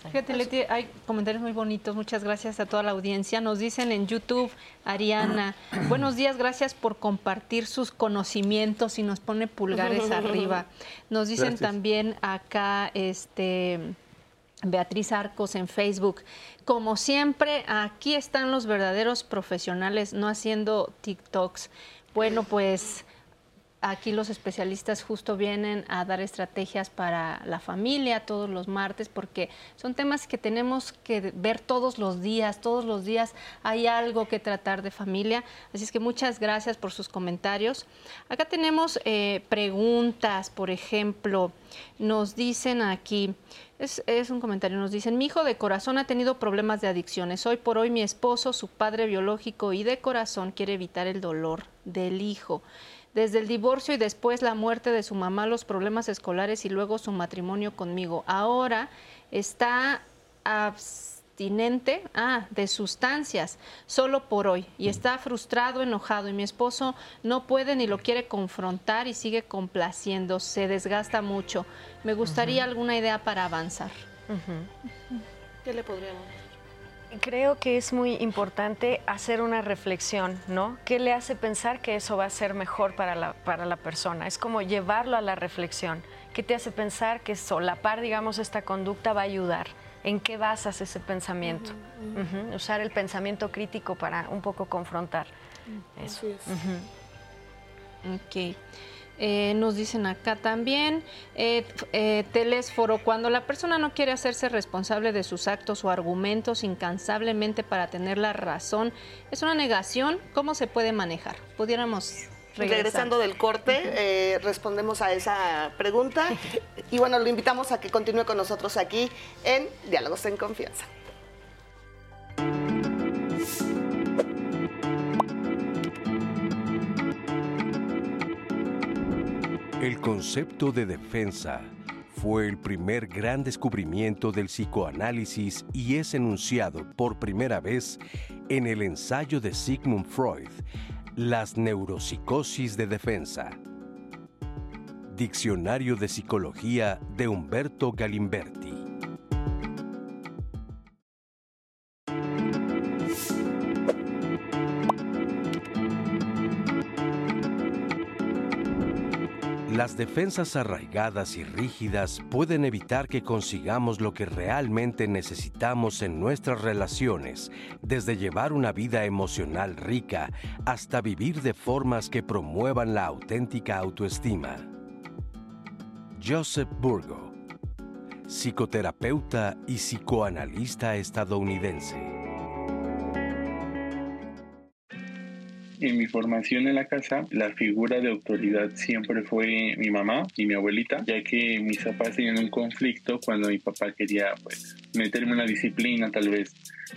Fíjate, 0.03 0.35
Leti, 0.35 0.61
hay 0.69 0.89
comentarios 1.05 1.41
muy 1.41 1.51
bonitos. 1.51 1.93
Muchas 1.95 2.23
gracias 2.23 2.59
a 2.59 2.65
toda 2.65 2.83
la 2.83 2.91
audiencia. 2.91 3.41
Nos 3.41 3.59
dicen 3.59 3.91
en 3.91 4.07
YouTube, 4.07 4.49
Ariana, 4.85 5.55
buenos 5.89 6.15
días, 6.15 6.37
gracias 6.37 6.73
por 6.73 6.97
compartir 6.97 7.67
sus 7.67 7.91
conocimientos 7.91 8.97
y 8.97 9.03
nos 9.03 9.19
pone 9.19 9.47
pulgares 9.47 10.09
arriba. 10.11 10.65
Nos 11.09 11.27
dicen 11.27 11.57
también 11.57 12.15
acá, 12.21 12.91
este 12.93 13.93
Beatriz 14.63 15.11
Arcos 15.11 15.55
en 15.55 15.67
Facebook. 15.67 16.21
Como 16.63 16.95
siempre, 16.95 17.65
aquí 17.67 18.15
están 18.15 18.51
los 18.51 18.65
verdaderos 18.65 19.23
profesionales, 19.23 20.13
no 20.13 20.29
haciendo 20.29 20.93
TikToks. 21.01 21.69
Bueno, 22.13 22.43
pues 22.43 23.05
aquí 23.81 24.11
los 24.11 24.29
especialistas 24.29 25.03
justo 25.03 25.37
vienen 25.37 25.85
a 25.87 26.03
dar 26.03 26.19
estrategias 26.19 26.89
para 26.89 27.41
la 27.45 27.59
familia 27.59 28.25
todos 28.25 28.49
los 28.49 28.67
martes 28.67 29.07
porque 29.07 29.49
son 29.77 29.93
temas 29.93 30.27
que 30.27 30.37
tenemos 30.37 30.91
que 30.91 31.31
ver 31.33 31.59
todos 31.59 31.97
los 31.97 32.21
días, 32.21 32.59
todos 32.59 32.83
los 32.83 33.05
días 33.05 33.33
hay 33.63 33.87
algo 33.87 34.27
que 34.27 34.39
tratar 34.39 34.81
de 34.81 34.91
familia. 34.91 35.43
Así 35.73 35.83
es 35.83 35.91
que 35.91 35.99
muchas 35.99 36.39
gracias 36.39 36.75
por 36.75 36.91
sus 36.91 37.07
comentarios. 37.07 37.85
Acá 38.27 38.45
tenemos 38.45 38.99
eh, 39.05 39.45
preguntas, 39.47 40.49
por 40.49 40.69
ejemplo, 40.69 41.51
nos 41.97 42.35
dicen 42.35 42.81
aquí, 42.81 43.33
es, 43.77 44.03
es, 44.07 44.29
un 44.29 44.41
comentario, 44.41 44.77
nos 44.77 44.91
dicen, 44.91 45.17
mi 45.17 45.27
hijo 45.27 45.45
de 45.45 45.55
corazón 45.55 45.97
ha 45.97 46.05
tenido 46.05 46.37
problemas 46.37 46.81
de 46.81 46.89
adicciones. 46.89 47.45
Hoy 47.45 47.55
por 47.55 47.77
hoy 47.77 47.89
mi 47.89 48.01
esposo, 48.01 48.51
su 48.51 48.67
padre 48.67 49.05
biológico 49.05 49.71
y 49.71 49.83
de 49.83 49.99
corazón 49.99 50.51
quiere 50.51 50.73
evitar 50.73 51.07
el 51.07 51.21
dolor 51.21 51.63
del 51.85 52.21
hijo. 52.21 52.61
Desde 53.19 53.39
el 53.39 53.49
divorcio 53.49 53.93
y 53.93 53.97
después 53.97 54.41
la 54.41 54.55
muerte 54.55 54.91
de 54.91 55.03
su 55.03 55.13
mamá, 55.13 55.45
los 55.45 55.65
problemas 55.65 56.07
escolares 56.07 56.63
y 56.63 56.69
luego 56.69 56.97
su 56.97 57.11
matrimonio 57.11 57.75
conmigo. 57.75 58.23
Ahora 58.27 58.87
está 59.29 60.03
abstinente 60.45 62.01
ah, 62.15 62.47
de 62.49 62.65
sustancias 62.65 63.59
solo 63.87 64.29
por 64.29 64.47
hoy 64.47 64.65
y 64.77 64.87
está 64.87 65.17
frustrado, 65.17 65.81
enojado 65.81 66.29
y 66.29 66.33
mi 66.33 66.43
esposo 66.43 66.95
no 67.21 67.45
puede 67.45 67.75
ni 67.75 67.87
lo 67.87 67.97
quiere 67.97 68.29
confrontar 68.29 69.05
y 69.09 69.13
sigue 69.13 69.43
complaciendo, 69.43 70.39
se 70.39 70.69
desgasta 70.69 71.21
mucho. 71.21 71.65
Me 72.05 72.13
gustaría 72.13 72.63
alguna 72.63 72.95
idea 72.95 73.25
para 73.25 73.43
avanzar. 73.43 73.91
¿Qué 75.65 75.73
le 75.73 75.83
podríamos 75.83 76.38
Creo 77.21 77.57
que 77.57 77.77
es 77.77 77.91
muy 77.91 78.15
importante 78.15 79.01
hacer 79.07 79.41
una 79.41 79.61
reflexión, 79.61 80.39
¿no? 80.47 80.77
¿Qué 80.85 80.99
le 80.99 81.11
hace 81.11 81.35
pensar 81.35 81.81
que 81.81 81.95
eso 81.95 82.17
va 82.17 82.25
a 82.25 82.29
ser 82.29 82.53
mejor 82.53 82.95
para 82.95 83.15
la, 83.15 83.33
para 83.33 83.65
la 83.65 83.77
persona? 83.77 84.27
Es 84.27 84.37
como 84.37 84.61
llevarlo 84.61 85.17
a 85.17 85.21
la 85.21 85.33
reflexión. 85.35 86.03
¿Qué 86.33 86.43
te 86.43 86.53
hace 86.53 86.71
pensar 86.71 87.21
que 87.21 87.35
solapar, 87.35 88.01
digamos, 88.01 88.37
esta 88.37 88.61
conducta 88.61 89.13
va 89.13 89.21
a 89.21 89.23
ayudar? 89.23 89.67
¿En 90.03 90.19
qué 90.19 90.37
basas 90.37 90.81
ese 90.81 90.99
pensamiento? 90.99 91.71
Usar 92.53 92.79
el 92.79 92.91
pensamiento 92.91 93.51
crítico 93.51 93.95
para 93.95 94.29
un 94.29 94.41
poco 94.41 94.65
confrontar 94.65 95.27
eso. 96.01 96.27
Ok. 98.05 98.55
Eh, 99.19 99.53
nos 99.55 99.75
dicen 99.75 100.05
acá 100.05 100.37
también, 100.37 101.03
eh, 101.35 101.65
eh, 101.91 102.23
telésforo, 102.31 102.99
cuando 103.03 103.29
la 103.29 103.45
persona 103.45 103.77
no 103.77 103.93
quiere 103.93 104.13
hacerse 104.13 104.47
responsable 104.47 105.11
de 105.11 105.23
sus 105.23 105.47
actos 105.47 105.83
o 105.83 105.89
argumentos 105.89 106.63
incansablemente 106.63 107.63
para 107.63 107.87
tener 107.87 108.17
la 108.17 108.31
razón, 108.31 108.93
¿es 109.29 109.41
una 109.41 109.55
negación? 109.55 110.19
¿Cómo 110.33 110.55
se 110.55 110.67
puede 110.67 110.93
manejar? 110.93 111.35
Pudiéramos 111.57 112.29
regresando 112.55 113.17
del 113.17 113.37
corte, 113.37 113.81
eh, 113.83 114.39
respondemos 114.39 115.01
a 115.01 115.13
esa 115.13 115.73
pregunta. 115.77 116.27
Y 116.91 116.97
bueno, 116.97 117.19
lo 117.19 117.27
invitamos 117.27 117.71
a 117.71 117.79
que 117.79 117.91
continúe 117.91 118.25
con 118.25 118.35
nosotros 118.35 118.75
aquí 118.75 119.11
en 119.43 119.67
Diálogos 119.91 120.25
en 120.25 120.37
Confianza. 120.37 120.85
El 129.81 130.01
concepto 130.01 130.73
de 130.73 130.85
defensa 130.85 131.61
fue 132.17 132.49
el 132.49 132.57
primer 132.57 133.07
gran 133.07 133.45
descubrimiento 133.45 134.29
del 134.29 134.47
psicoanálisis 134.47 135.65
y 135.71 135.95
es 135.95 136.13
enunciado 136.13 136.85
por 136.97 137.17
primera 137.17 137.61
vez 137.61 137.97
en 138.49 138.67
el 138.67 138.81
ensayo 138.81 139.39
de 139.39 139.53
Sigmund 139.53 140.05
Freud, 140.05 140.49
Las 141.15 141.55
neuropsicosis 141.55 142.75
de 142.75 142.87
defensa. 142.87 143.51
Diccionario 145.15 145.95
de 145.95 146.09
Psicología 146.09 146.99
de 147.15 147.29
Humberto 147.29 147.93
Galimberti. 147.93 148.88
Las 159.79 159.95
defensas 159.95 160.57
arraigadas 160.57 161.37
y 161.37 161.45
rígidas 161.45 162.19
pueden 162.29 162.65
evitar 162.65 163.07
que 163.07 163.23
consigamos 163.23 164.01
lo 164.01 164.13
que 164.13 164.25
realmente 164.25 165.07
necesitamos 165.07 166.01
en 166.01 166.19
nuestras 166.19 166.61
relaciones, 166.61 167.49
desde 167.81 168.17
llevar 168.17 168.51
una 168.51 168.73
vida 168.73 169.05
emocional 169.05 169.77
rica 169.77 170.33
hasta 170.65 170.99
vivir 170.99 171.41
de 171.41 171.53
formas 171.53 172.09
que 172.09 172.21
promuevan 172.21 172.93
la 172.93 173.05
auténtica 173.05 173.77
autoestima. 173.77 174.57
Joseph 176.21 176.67
Burgo, 176.81 177.31
psicoterapeuta 178.27 179.55
y 179.65 179.75
psicoanalista 179.75 180.97
estadounidense. 180.97 182.18
En 185.81 185.97
mi 185.97 186.07
formación 186.07 186.67
en 186.67 186.75
la 186.75 186.85
casa, 186.85 187.25
la 187.31 187.51
figura 187.51 188.01
de 188.01 188.09
autoridad 188.09 188.71
siempre 188.75 189.23
fue 189.23 189.75
mi 189.77 189.89
mamá 189.89 190.27
y 190.35 190.45
mi 190.45 190.53
abuelita, 190.53 191.03
ya 191.05 191.23
que 191.23 191.59
mis 191.59 191.81
papás 191.81 192.17
tenían 192.17 192.37
un 192.37 192.49
conflicto 192.49 193.19
cuando 193.23 193.47
mi 193.47 193.59
papá 193.59 193.91
quería 193.93 194.33
pues 194.43 194.75
meterme 194.93 195.33
una 195.33 195.45
disciplina 195.45 196.09
tal 196.11 196.29
vez 196.29 196.53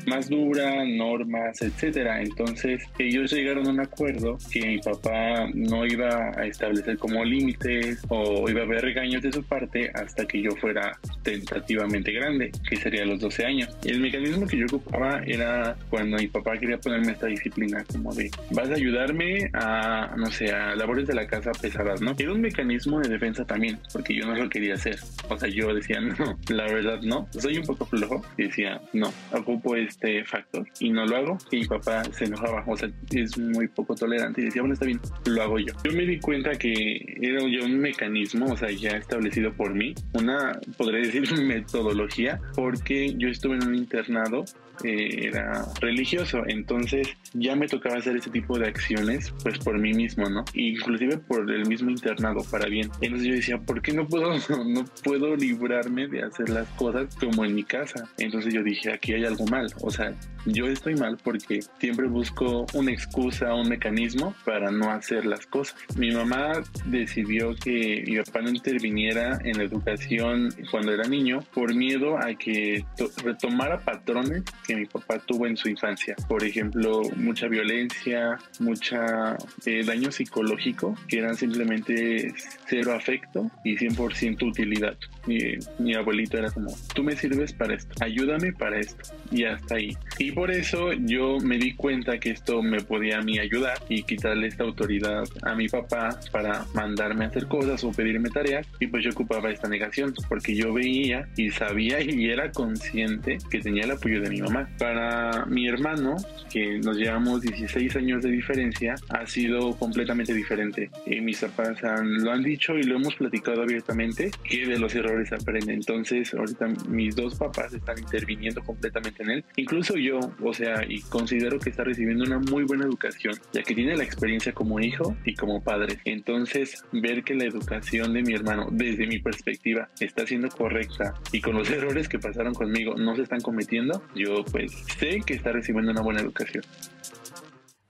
más 0.06 0.28
dura, 0.28 0.84
normas, 0.84 1.60
etcétera. 1.62 2.22
Entonces 2.22 2.82
ellos 2.98 3.32
llegaron 3.32 3.66
a 3.66 3.70
un 3.70 3.80
acuerdo 3.80 4.38
que 4.50 4.66
mi 4.66 4.78
papá 4.78 5.48
no 5.54 5.86
iba 5.86 6.32
a 6.36 6.46
establecer 6.46 6.98
como 6.98 7.24
límites 7.24 8.02
o 8.08 8.48
iba 8.48 8.60
a 8.60 8.64
haber 8.64 8.82
regaños 8.82 9.22
de 9.22 9.32
su 9.32 9.42
parte 9.42 9.90
hasta 9.94 10.24
que 10.26 10.42
yo 10.42 10.50
fuera 10.52 10.98
tentativamente 11.22 12.12
grande, 12.12 12.52
que 12.68 12.76
sería 12.76 13.04
los 13.04 13.20
12 13.20 13.44
años. 13.44 13.76
El 13.84 14.00
mecanismo 14.00 14.46
que 14.46 14.58
yo 14.58 14.66
ocupaba 14.66 15.22
era 15.26 15.76
cuando 15.90 16.16
mi 16.16 16.28
papá 16.28 16.56
quería 16.58 16.78
ponerme 16.78 17.12
esta 17.12 17.26
disciplina 17.26 17.84
como 17.92 18.14
de 18.14 18.30
vas 18.50 18.70
a 18.70 18.74
ayudarme 18.74 19.50
a, 19.52 20.14
no 20.16 20.30
sé, 20.30 20.50
a 20.50 20.74
labores 20.74 21.06
de 21.06 21.14
la 21.14 21.26
casa 21.26 21.52
pesadas, 21.52 22.00
¿no? 22.00 22.14
Era 22.18 22.32
un 22.32 22.40
mecanismo 22.40 23.00
de 23.00 23.08
defensa 23.08 23.44
también, 23.44 23.78
porque 23.92 24.14
yo 24.14 24.26
no 24.26 24.34
lo 24.34 24.48
quería 24.48 24.74
hacer. 24.74 24.98
O 25.28 25.38
sea, 25.38 25.48
yo 25.48 25.74
decía, 25.74 26.00
no, 26.00 26.38
la 26.48 26.64
verdad 26.64 27.00
no, 27.02 27.28
soy 27.32 27.58
un 27.58 27.64
flojo 27.84 28.22
y 28.36 28.44
decía, 28.44 28.80
no, 28.92 29.12
ocupo 29.32 29.76
este 29.76 30.24
factor 30.24 30.66
y 30.80 30.90
no 30.90 31.06
lo 31.06 31.16
hago. 31.16 31.38
Y 31.50 31.60
mi 31.60 31.66
papá 31.66 32.04
se 32.04 32.24
enojaba, 32.24 32.64
o 32.66 32.76
sea, 32.76 32.90
es 33.10 33.38
muy 33.38 33.68
poco 33.68 33.94
tolerante 33.94 34.40
y 34.40 34.44
decía, 34.44 34.62
bueno, 34.62 34.74
está 34.74 34.86
bien, 34.86 35.00
lo 35.26 35.42
hago 35.42 35.58
yo. 35.58 35.74
Yo 35.84 35.92
me 35.92 36.04
di 36.04 36.18
cuenta 36.20 36.52
que 36.52 37.16
era 37.20 37.40
yo 37.40 37.64
un 37.64 37.78
mecanismo, 37.78 38.46
o 38.46 38.56
sea, 38.56 38.70
ya 38.70 38.90
establecido 38.90 39.52
por 39.52 39.74
mí, 39.74 39.94
una, 40.14 40.58
podría 40.76 41.00
decir, 41.00 41.30
metodología, 41.42 42.40
porque 42.54 43.14
yo 43.16 43.28
estuve 43.28 43.56
en 43.56 43.68
un 43.68 43.74
internado 43.74 44.44
era 44.84 45.64
religioso, 45.80 46.42
entonces 46.46 47.08
ya 47.34 47.56
me 47.56 47.66
tocaba 47.66 47.96
hacer 47.96 48.16
ese 48.16 48.30
tipo 48.30 48.58
de 48.58 48.66
acciones 48.66 49.32
pues 49.42 49.58
por 49.58 49.78
mí 49.78 49.92
mismo, 49.92 50.28
¿no? 50.28 50.44
Inclusive 50.54 51.18
por 51.18 51.50
el 51.50 51.66
mismo 51.66 51.90
internado 51.90 52.44
para 52.50 52.66
bien. 52.66 52.90
Entonces 53.00 53.28
yo 53.28 53.34
decía, 53.34 53.58
¿por 53.58 53.82
qué 53.82 53.92
no 53.92 54.06
puedo 54.06 54.32
no 54.66 54.84
puedo 55.02 55.36
librarme 55.36 56.08
de 56.08 56.22
hacer 56.22 56.48
las 56.48 56.68
cosas 56.70 57.14
como 57.16 57.44
en 57.44 57.54
mi 57.54 57.64
casa? 57.64 58.08
Entonces 58.18 58.52
yo 58.52 58.62
dije, 58.62 58.92
aquí 58.92 59.12
hay 59.14 59.24
algo 59.24 59.46
mal, 59.46 59.66
o 59.80 59.90
sea, 59.90 60.14
yo 60.46 60.66
estoy 60.66 60.96
mal 60.96 61.18
porque 61.22 61.60
siempre 61.78 62.08
busco 62.08 62.66
una 62.74 62.90
excusa, 62.90 63.54
un 63.54 63.68
mecanismo 63.68 64.34
para 64.44 64.70
no 64.70 64.90
hacer 64.90 65.24
las 65.24 65.46
cosas. 65.46 65.76
Mi 65.96 66.10
mamá 66.10 66.52
decidió 66.86 67.54
que 67.54 68.04
mi 68.06 68.16
papá 68.18 68.42
no 68.42 68.50
interviniera 68.50 69.38
en 69.44 69.58
la 69.58 69.64
educación 69.64 70.52
cuando 70.70 70.92
era 70.92 71.04
niño 71.04 71.40
por 71.54 71.74
miedo 71.74 72.18
a 72.18 72.34
que 72.34 72.84
retomara 73.24 73.78
patrones 73.78 74.42
mi 74.76 74.86
papá 74.86 75.18
tuvo 75.18 75.46
en 75.46 75.56
su 75.56 75.68
infancia. 75.68 76.14
Por 76.28 76.44
ejemplo, 76.44 77.02
mucha 77.16 77.48
violencia, 77.48 78.38
mucha 78.58 79.36
eh, 79.66 79.84
daño 79.84 80.10
psicológico, 80.10 80.96
que 81.08 81.18
eran 81.18 81.36
simplemente 81.36 82.32
cero 82.66 82.94
afecto 82.94 83.50
y 83.64 83.76
100% 83.76 84.42
utilidad. 84.42 84.96
Mi, 85.26 85.38
mi 85.78 85.94
abuelito 85.94 86.38
era 86.38 86.50
como, 86.50 86.74
tú 86.94 87.02
me 87.02 87.16
sirves 87.16 87.52
para 87.52 87.74
esto, 87.74 87.92
ayúdame 88.00 88.52
para 88.52 88.78
esto 88.78 89.14
y 89.30 89.44
hasta 89.44 89.76
ahí. 89.76 89.96
Y 90.18 90.32
por 90.32 90.50
eso 90.50 90.92
yo 90.92 91.38
me 91.38 91.58
di 91.58 91.74
cuenta 91.74 92.18
que 92.18 92.30
esto 92.30 92.62
me 92.62 92.80
podía 92.80 93.18
a 93.18 93.22
mí 93.22 93.38
ayudar 93.38 93.78
y 93.88 94.02
quitarle 94.02 94.48
esta 94.48 94.64
autoridad 94.64 95.24
a 95.42 95.54
mi 95.54 95.68
papá 95.68 96.18
para 96.30 96.66
mandarme 96.74 97.24
a 97.24 97.28
hacer 97.28 97.46
cosas 97.46 97.82
o 97.84 97.92
pedirme 97.92 98.30
tareas 98.30 98.66
y 98.80 98.86
pues 98.86 99.04
yo 99.04 99.10
ocupaba 99.10 99.50
esta 99.50 99.68
negación 99.68 100.14
porque 100.28 100.54
yo 100.54 100.72
veía 100.72 101.28
y 101.36 101.50
sabía 101.50 102.00
y 102.00 102.26
era 102.26 102.50
consciente 102.50 103.38
que 103.50 103.60
tenía 103.60 103.84
el 103.84 103.92
apoyo 103.92 104.20
de 104.20 104.30
mi 104.30 104.40
mamá. 104.40 104.68
Para 104.78 105.46
mi 105.46 105.68
hermano, 105.68 106.16
que 106.50 106.78
nos 106.78 106.96
llevamos 106.96 107.40
16 107.42 107.96
años 107.96 108.22
de 108.22 108.30
diferencia, 108.30 108.94
ha 109.08 109.26
sido 109.26 109.76
completamente 109.76 110.34
diferente. 110.34 110.90
Y 111.06 111.20
mis 111.20 111.40
papás 111.40 111.78
lo 111.82 112.32
han 112.32 112.42
dicho 112.42 112.76
y 112.76 112.82
lo 112.82 112.96
hemos 112.96 113.14
platicado 113.14 113.62
abiertamente, 113.62 114.30
que 114.44 114.66
de 114.66 114.78
los 114.78 114.94
errores 114.94 115.11
aprende. 115.32 115.72
Entonces, 115.72 116.34
ahorita 116.34 116.68
mis 116.88 117.14
dos 117.14 117.34
papás 117.36 117.72
están 117.72 117.98
interviniendo 117.98 118.62
completamente 118.62 119.22
en 119.22 119.30
él. 119.30 119.44
Incluso 119.56 119.96
yo, 119.96 120.20
o 120.42 120.52
sea, 120.52 120.84
y 120.88 121.00
considero 121.02 121.58
que 121.58 121.70
está 121.70 121.84
recibiendo 121.84 122.24
una 122.24 122.38
muy 122.38 122.64
buena 122.64 122.84
educación, 122.84 123.34
ya 123.52 123.62
que 123.62 123.74
tiene 123.74 123.96
la 123.96 124.04
experiencia 124.04 124.52
como 124.52 124.80
hijo 124.80 125.16
y 125.24 125.34
como 125.34 125.62
padre. 125.62 125.98
Entonces, 126.04 126.84
ver 126.92 127.22
que 127.24 127.34
la 127.34 127.44
educación 127.44 128.12
de 128.12 128.22
mi 128.22 128.34
hermano, 128.34 128.68
desde 128.70 129.06
mi 129.06 129.18
perspectiva, 129.18 129.88
está 130.00 130.26
siendo 130.26 130.48
correcta 130.48 131.14
y 131.32 131.40
con 131.40 131.54
los 131.54 131.70
errores 131.70 132.08
que 132.08 132.18
pasaron 132.18 132.54
conmigo 132.54 132.94
no 132.96 133.16
se 133.16 133.22
están 133.22 133.40
cometiendo, 133.40 134.02
yo 134.14 134.44
pues 134.50 134.72
sé 134.98 135.20
que 135.24 135.34
está 135.34 135.52
recibiendo 135.52 135.92
una 135.92 136.02
buena 136.02 136.20
educación. 136.20 136.64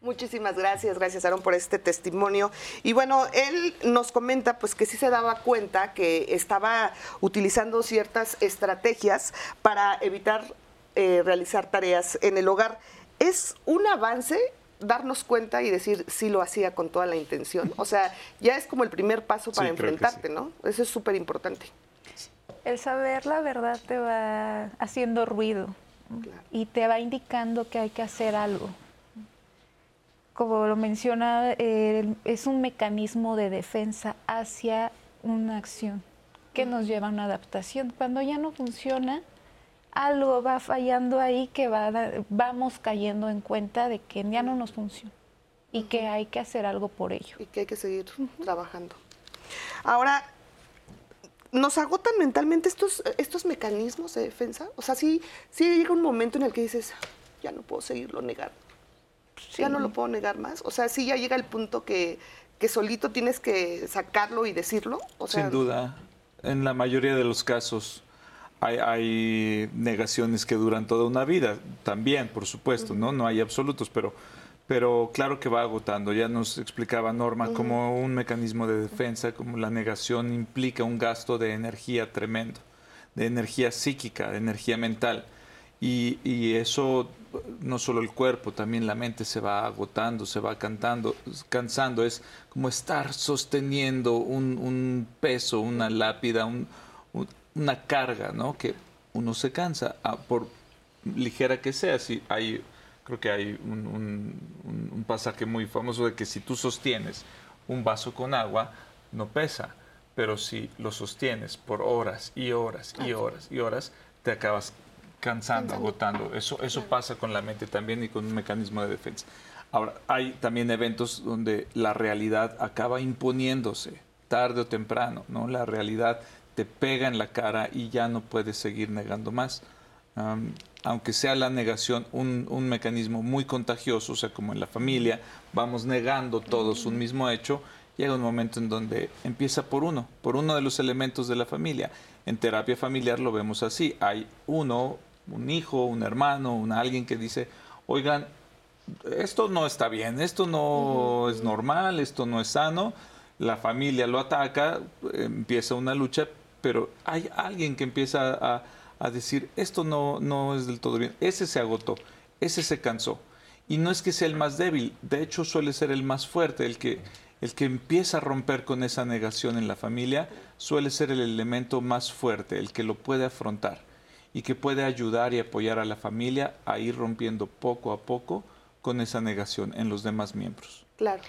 Muchísimas 0.02 0.56
gracias, 0.56 0.98
gracias 0.98 1.24
Aaron 1.24 1.42
por 1.42 1.54
este 1.54 1.78
testimonio. 1.78 2.50
Y 2.82 2.92
bueno, 2.92 3.26
él 3.32 3.72
nos 3.84 4.10
comenta 4.10 4.58
pues 4.58 4.74
que 4.74 4.84
sí 4.84 4.96
se 4.96 5.10
daba 5.10 5.36
cuenta 5.36 5.94
que 5.94 6.34
estaba 6.34 6.92
utilizando 7.20 7.84
ciertas 7.84 8.36
estrategias 8.40 9.32
para 9.62 9.96
evitar 10.00 10.44
eh, 10.96 11.22
realizar 11.24 11.70
tareas 11.70 12.18
en 12.20 12.36
el 12.36 12.48
hogar. 12.48 12.80
¿Es 13.20 13.54
un 13.64 13.86
avance 13.86 14.36
darnos 14.80 15.22
cuenta 15.22 15.62
y 15.62 15.70
decir 15.70 16.04
si 16.08 16.28
lo 16.30 16.42
hacía 16.42 16.74
con 16.74 16.88
toda 16.88 17.06
la 17.06 17.14
intención? 17.14 17.72
O 17.76 17.84
sea, 17.84 18.12
ya 18.40 18.56
es 18.56 18.66
como 18.66 18.82
el 18.82 18.90
primer 18.90 19.24
paso 19.24 19.52
para 19.52 19.68
enfrentarte, 19.68 20.28
¿no? 20.28 20.50
Eso 20.64 20.82
es 20.82 20.88
súper 20.88 21.14
importante. 21.14 21.66
El 22.64 22.80
saber 22.80 23.24
la 23.24 23.40
verdad 23.40 23.78
te 23.86 23.98
va 23.98 24.64
haciendo 24.80 25.26
ruido 25.26 25.68
y 26.50 26.66
te 26.66 26.88
va 26.88 26.98
indicando 26.98 27.70
que 27.70 27.78
hay 27.78 27.90
que 27.90 28.02
hacer 28.02 28.34
algo. 28.34 28.68
Como 30.34 30.66
lo 30.66 30.76
menciona, 30.76 31.52
eh, 31.58 32.14
es 32.24 32.46
un 32.46 32.60
mecanismo 32.60 33.36
de 33.36 33.50
defensa 33.50 34.16
hacia 34.26 34.92
una 35.22 35.58
acción 35.58 36.02
que 36.54 36.66
nos 36.66 36.86
lleva 36.86 37.08
a 37.08 37.10
una 37.10 37.24
adaptación. 37.24 37.92
Cuando 37.96 38.22
ya 38.22 38.38
no 38.38 38.52
funciona, 38.52 39.22
algo 39.92 40.42
va 40.42 40.58
fallando 40.60 41.20
ahí 41.20 41.48
que 41.48 41.68
va, 41.68 41.92
vamos 42.30 42.78
cayendo 42.78 43.28
en 43.28 43.40
cuenta 43.40 43.88
de 43.88 43.98
que 43.98 44.24
ya 44.28 44.42
no 44.42 44.56
nos 44.56 44.72
funciona 44.72 45.12
y 45.70 45.84
que 45.84 46.06
hay 46.06 46.26
que 46.26 46.40
hacer 46.40 46.66
algo 46.66 46.88
por 46.88 47.12
ello. 47.12 47.36
Y 47.38 47.46
que 47.46 47.60
hay 47.60 47.66
que 47.66 47.76
seguir 47.76 48.06
trabajando. 48.42 48.94
Ahora, 49.84 50.24
¿nos 51.50 51.78
agotan 51.78 52.14
mentalmente 52.18 52.68
estos, 52.68 53.02
estos 53.18 53.44
mecanismos 53.44 54.14
de 54.14 54.22
defensa? 54.22 54.68
O 54.76 54.82
sea, 54.82 54.94
sí, 54.94 55.20
sí 55.50 55.78
llega 55.78 55.92
un 55.92 56.02
momento 56.02 56.38
en 56.38 56.44
el 56.44 56.52
que 56.52 56.62
dices, 56.62 56.92
ya 57.42 57.52
no 57.52 57.62
puedo 57.62 57.82
seguirlo 57.82 58.22
negando. 58.22 58.61
Ya 59.56 59.68
no 59.68 59.78
lo 59.78 59.92
puedo 59.92 60.08
negar 60.08 60.38
más. 60.38 60.62
O 60.64 60.70
sea, 60.70 60.88
sí 60.88 61.06
ya 61.06 61.16
llega 61.16 61.36
el 61.36 61.44
punto 61.44 61.84
que, 61.84 62.18
que 62.58 62.68
solito 62.68 63.10
tienes 63.10 63.40
que 63.40 63.86
sacarlo 63.88 64.46
y 64.46 64.52
decirlo. 64.52 65.00
O 65.18 65.26
Sin 65.26 65.50
duda. 65.50 65.96
En 66.42 66.64
la 66.64 66.74
mayoría 66.74 67.14
de 67.14 67.24
los 67.24 67.44
casos 67.44 68.02
hay, 68.62 69.68
negaciones 69.74 70.46
que 70.46 70.54
duran 70.54 70.86
toda 70.86 71.04
una 71.04 71.24
vida, 71.24 71.56
también, 71.82 72.28
por 72.28 72.46
supuesto, 72.46 72.94
¿no? 72.94 73.10
No 73.10 73.26
hay 73.26 73.40
absolutos, 73.40 73.90
pero, 73.90 74.14
pero 74.68 75.10
claro 75.12 75.40
que 75.40 75.48
va 75.48 75.62
agotando. 75.62 76.12
Ya 76.12 76.28
nos 76.28 76.58
explicaba 76.58 77.12
Norma 77.12 77.52
como 77.52 78.00
un 78.00 78.14
mecanismo 78.14 78.68
de 78.68 78.82
defensa, 78.82 79.32
como 79.32 79.56
la 79.56 79.70
negación 79.70 80.32
implica 80.32 80.84
un 80.84 80.98
gasto 80.98 81.38
de 81.38 81.54
energía 81.54 82.12
tremendo, 82.12 82.60
de 83.16 83.26
energía 83.26 83.72
psíquica, 83.72 84.30
de 84.30 84.38
energía 84.38 84.76
mental. 84.76 85.26
Y, 85.80 86.54
eso 86.54 87.10
no 87.60 87.78
solo 87.78 88.00
el 88.00 88.10
cuerpo, 88.10 88.52
también 88.52 88.86
la 88.86 88.94
mente 88.94 89.24
se 89.24 89.40
va 89.40 89.66
agotando, 89.66 90.26
se 90.26 90.40
va 90.40 90.58
cantando, 90.58 91.16
cansando. 91.48 92.04
Es 92.04 92.22
como 92.48 92.68
estar 92.68 93.12
sosteniendo 93.12 94.16
un, 94.16 95.06
peso, 95.20 95.60
una 95.60 95.90
lápida, 95.90 96.46
una 97.54 97.82
carga, 97.86 98.32
¿no? 98.32 98.56
Que 98.56 98.74
uno 99.12 99.34
se 99.34 99.52
cansa, 99.52 99.96
ah, 100.02 100.16
por 100.16 100.48
ligera 101.04 101.60
que 101.60 101.72
sea. 101.72 101.98
Si 101.98 102.22
hay 102.28 102.62
creo 103.04 103.20
que 103.20 103.30
hay 103.30 103.58
un, 103.64 105.04
pasaje 105.06 105.44
muy 105.44 105.66
famoso 105.66 106.06
de 106.06 106.14
que 106.14 106.24
si 106.24 106.40
tú 106.40 106.56
sostienes 106.56 107.24
un 107.68 107.84
vaso 107.84 108.14
con 108.14 108.34
agua, 108.34 108.72
no 109.10 109.26
pesa, 109.26 109.74
pero 110.14 110.38
si 110.38 110.70
lo 110.78 110.92
sostienes 110.92 111.56
por 111.56 111.82
horas 111.82 112.32
y 112.34 112.52
horas 112.52 112.94
y 113.04 113.12
horas 113.12 113.48
y 113.50 113.58
horas, 113.58 113.92
te 114.22 114.30
acabas 114.30 114.72
cansando, 115.22 115.74
agotando. 115.74 116.34
Eso, 116.34 116.60
eso 116.62 116.82
pasa 116.84 117.14
con 117.14 117.32
la 117.32 117.40
mente 117.40 117.66
también 117.66 118.02
y 118.02 118.08
con 118.08 118.26
un 118.26 118.34
mecanismo 118.34 118.82
de 118.82 118.88
defensa. 118.88 119.24
Ahora, 119.70 119.94
hay 120.08 120.32
también 120.32 120.70
eventos 120.70 121.24
donde 121.24 121.68
la 121.74 121.94
realidad 121.94 122.56
acaba 122.60 123.00
imponiéndose, 123.00 124.00
tarde 124.28 124.62
o 124.62 124.66
temprano, 124.66 125.24
¿no? 125.28 125.48
La 125.48 125.64
realidad 125.64 126.20
te 126.54 126.64
pega 126.64 127.08
en 127.08 127.16
la 127.16 127.28
cara 127.28 127.70
y 127.72 127.88
ya 127.88 128.08
no 128.08 128.20
puedes 128.20 128.58
seguir 128.58 128.90
negando 128.90 129.30
más 129.30 129.62
aunque 130.84 131.12
sea 131.12 131.34
la 131.34 131.50
negación 131.50 132.06
un, 132.12 132.46
un, 132.50 132.68
mecanismo 132.68 133.22
muy 133.22 133.44
contagioso, 133.44 134.12
o 134.12 134.16
sea, 134.16 134.32
como 134.32 134.52
en 134.52 134.60
la 134.60 134.66
familia, 134.66 135.20
vamos 135.52 135.86
negando 135.86 136.40
todos 136.40 136.84
un 136.86 136.98
mismo 136.98 137.30
hecho, 137.30 137.62
llega 137.96 138.14
un 138.14 138.20
momento 138.20 138.60
en 138.60 138.68
donde 138.68 139.10
empieza 139.24 139.62
por 139.62 139.84
uno, 139.84 140.06
por 140.20 140.36
uno 140.36 140.54
de 140.54 140.60
los 140.60 140.78
elementos 140.80 141.28
de 141.28 141.36
la 141.36 141.46
familia. 141.46 141.90
En 142.26 142.36
terapia 142.36 142.76
familiar 142.76 143.20
lo 143.20 143.32
vemos 143.32 143.62
así, 143.62 143.96
hay 144.00 144.26
uno, 144.46 144.98
un 145.30 145.50
hijo, 145.50 145.84
un 145.84 146.02
hermano, 146.02 146.54
un 146.54 146.72
alguien 146.72 147.06
que 147.06 147.16
dice, 147.16 147.48
oigan, 147.86 148.26
esto 149.16 149.48
no 149.48 149.66
está 149.66 149.88
bien, 149.88 150.20
esto 150.20 150.46
no 150.46 151.28
es 151.30 151.42
normal, 151.42 152.00
esto 152.00 152.26
no 152.26 152.40
es 152.40 152.48
sano, 152.48 152.92
la 153.38 153.56
familia 153.56 154.06
lo 154.06 154.18
ataca, 154.18 154.80
empieza 155.12 155.74
una 155.74 155.94
lucha, 155.94 156.28
pero 156.60 156.90
hay 157.04 157.28
alguien 157.36 157.76
que 157.76 157.84
empieza 157.84 158.34
a 158.34 158.64
a 159.02 159.10
decir, 159.10 159.50
esto 159.56 159.82
no, 159.82 160.20
no 160.20 160.54
es 160.54 160.68
del 160.68 160.78
todo 160.78 160.96
bien. 160.96 161.12
Ese 161.18 161.48
se 161.48 161.58
agotó, 161.58 161.96
ese 162.40 162.62
se 162.62 162.80
cansó. 162.80 163.18
Y 163.68 163.78
no 163.78 163.90
es 163.90 164.00
que 164.00 164.12
sea 164.12 164.28
el 164.28 164.36
más 164.36 164.58
débil, 164.58 164.94
de 165.02 165.22
hecho 165.22 165.44
suele 165.44 165.72
ser 165.72 165.90
el 165.90 166.04
más 166.04 166.28
fuerte, 166.28 166.66
el 166.66 166.78
que, 166.78 167.00
el 167.40 167.52
que 167.54 167.64
empieza 167.64 168.18
a 168.18 168.20
romper 168.20 168.64
con 168.64 168.84
esa 168.84 169.04
negación 169.04 169.58
en 169.58 169.66
la 169.66 169.74
familia, 169.74 170.28
suele 170.56 170.88
ser 170.90 171.10
el 171.10 171.20
elemento 171.20 171.80
más 171.80 172.12
fuerte, 172.12 172.60
el 172.60 172.70
que 172.70 172.84
lo 172.84 172.94
puede 172.94 173.24
afrontar 173.24 173.80
y 174.32 174.42
que 174.42 174.54
puede 174.54 174.84
ayudar 174.84 175.34
y 175.34 175.38
apoyar 175.38 175.78
a 175.78 175.84
la 175.84 175.96
familia 175.96 176.54
a 176.64 176.78
ir 176.78 176.96
rompiendo 176.96 177.46
poco 177.46 177.92
a 177.92 177.98
poco 177.98 178.44
con 178.80 179.00
esa 179.00 179.20
negación 179.20 179.74
en 179.76 179.88
los 179.88 180.02
demás 180.02 180.34
miembros. 180.34 180.84
Claro. 180.96 181.22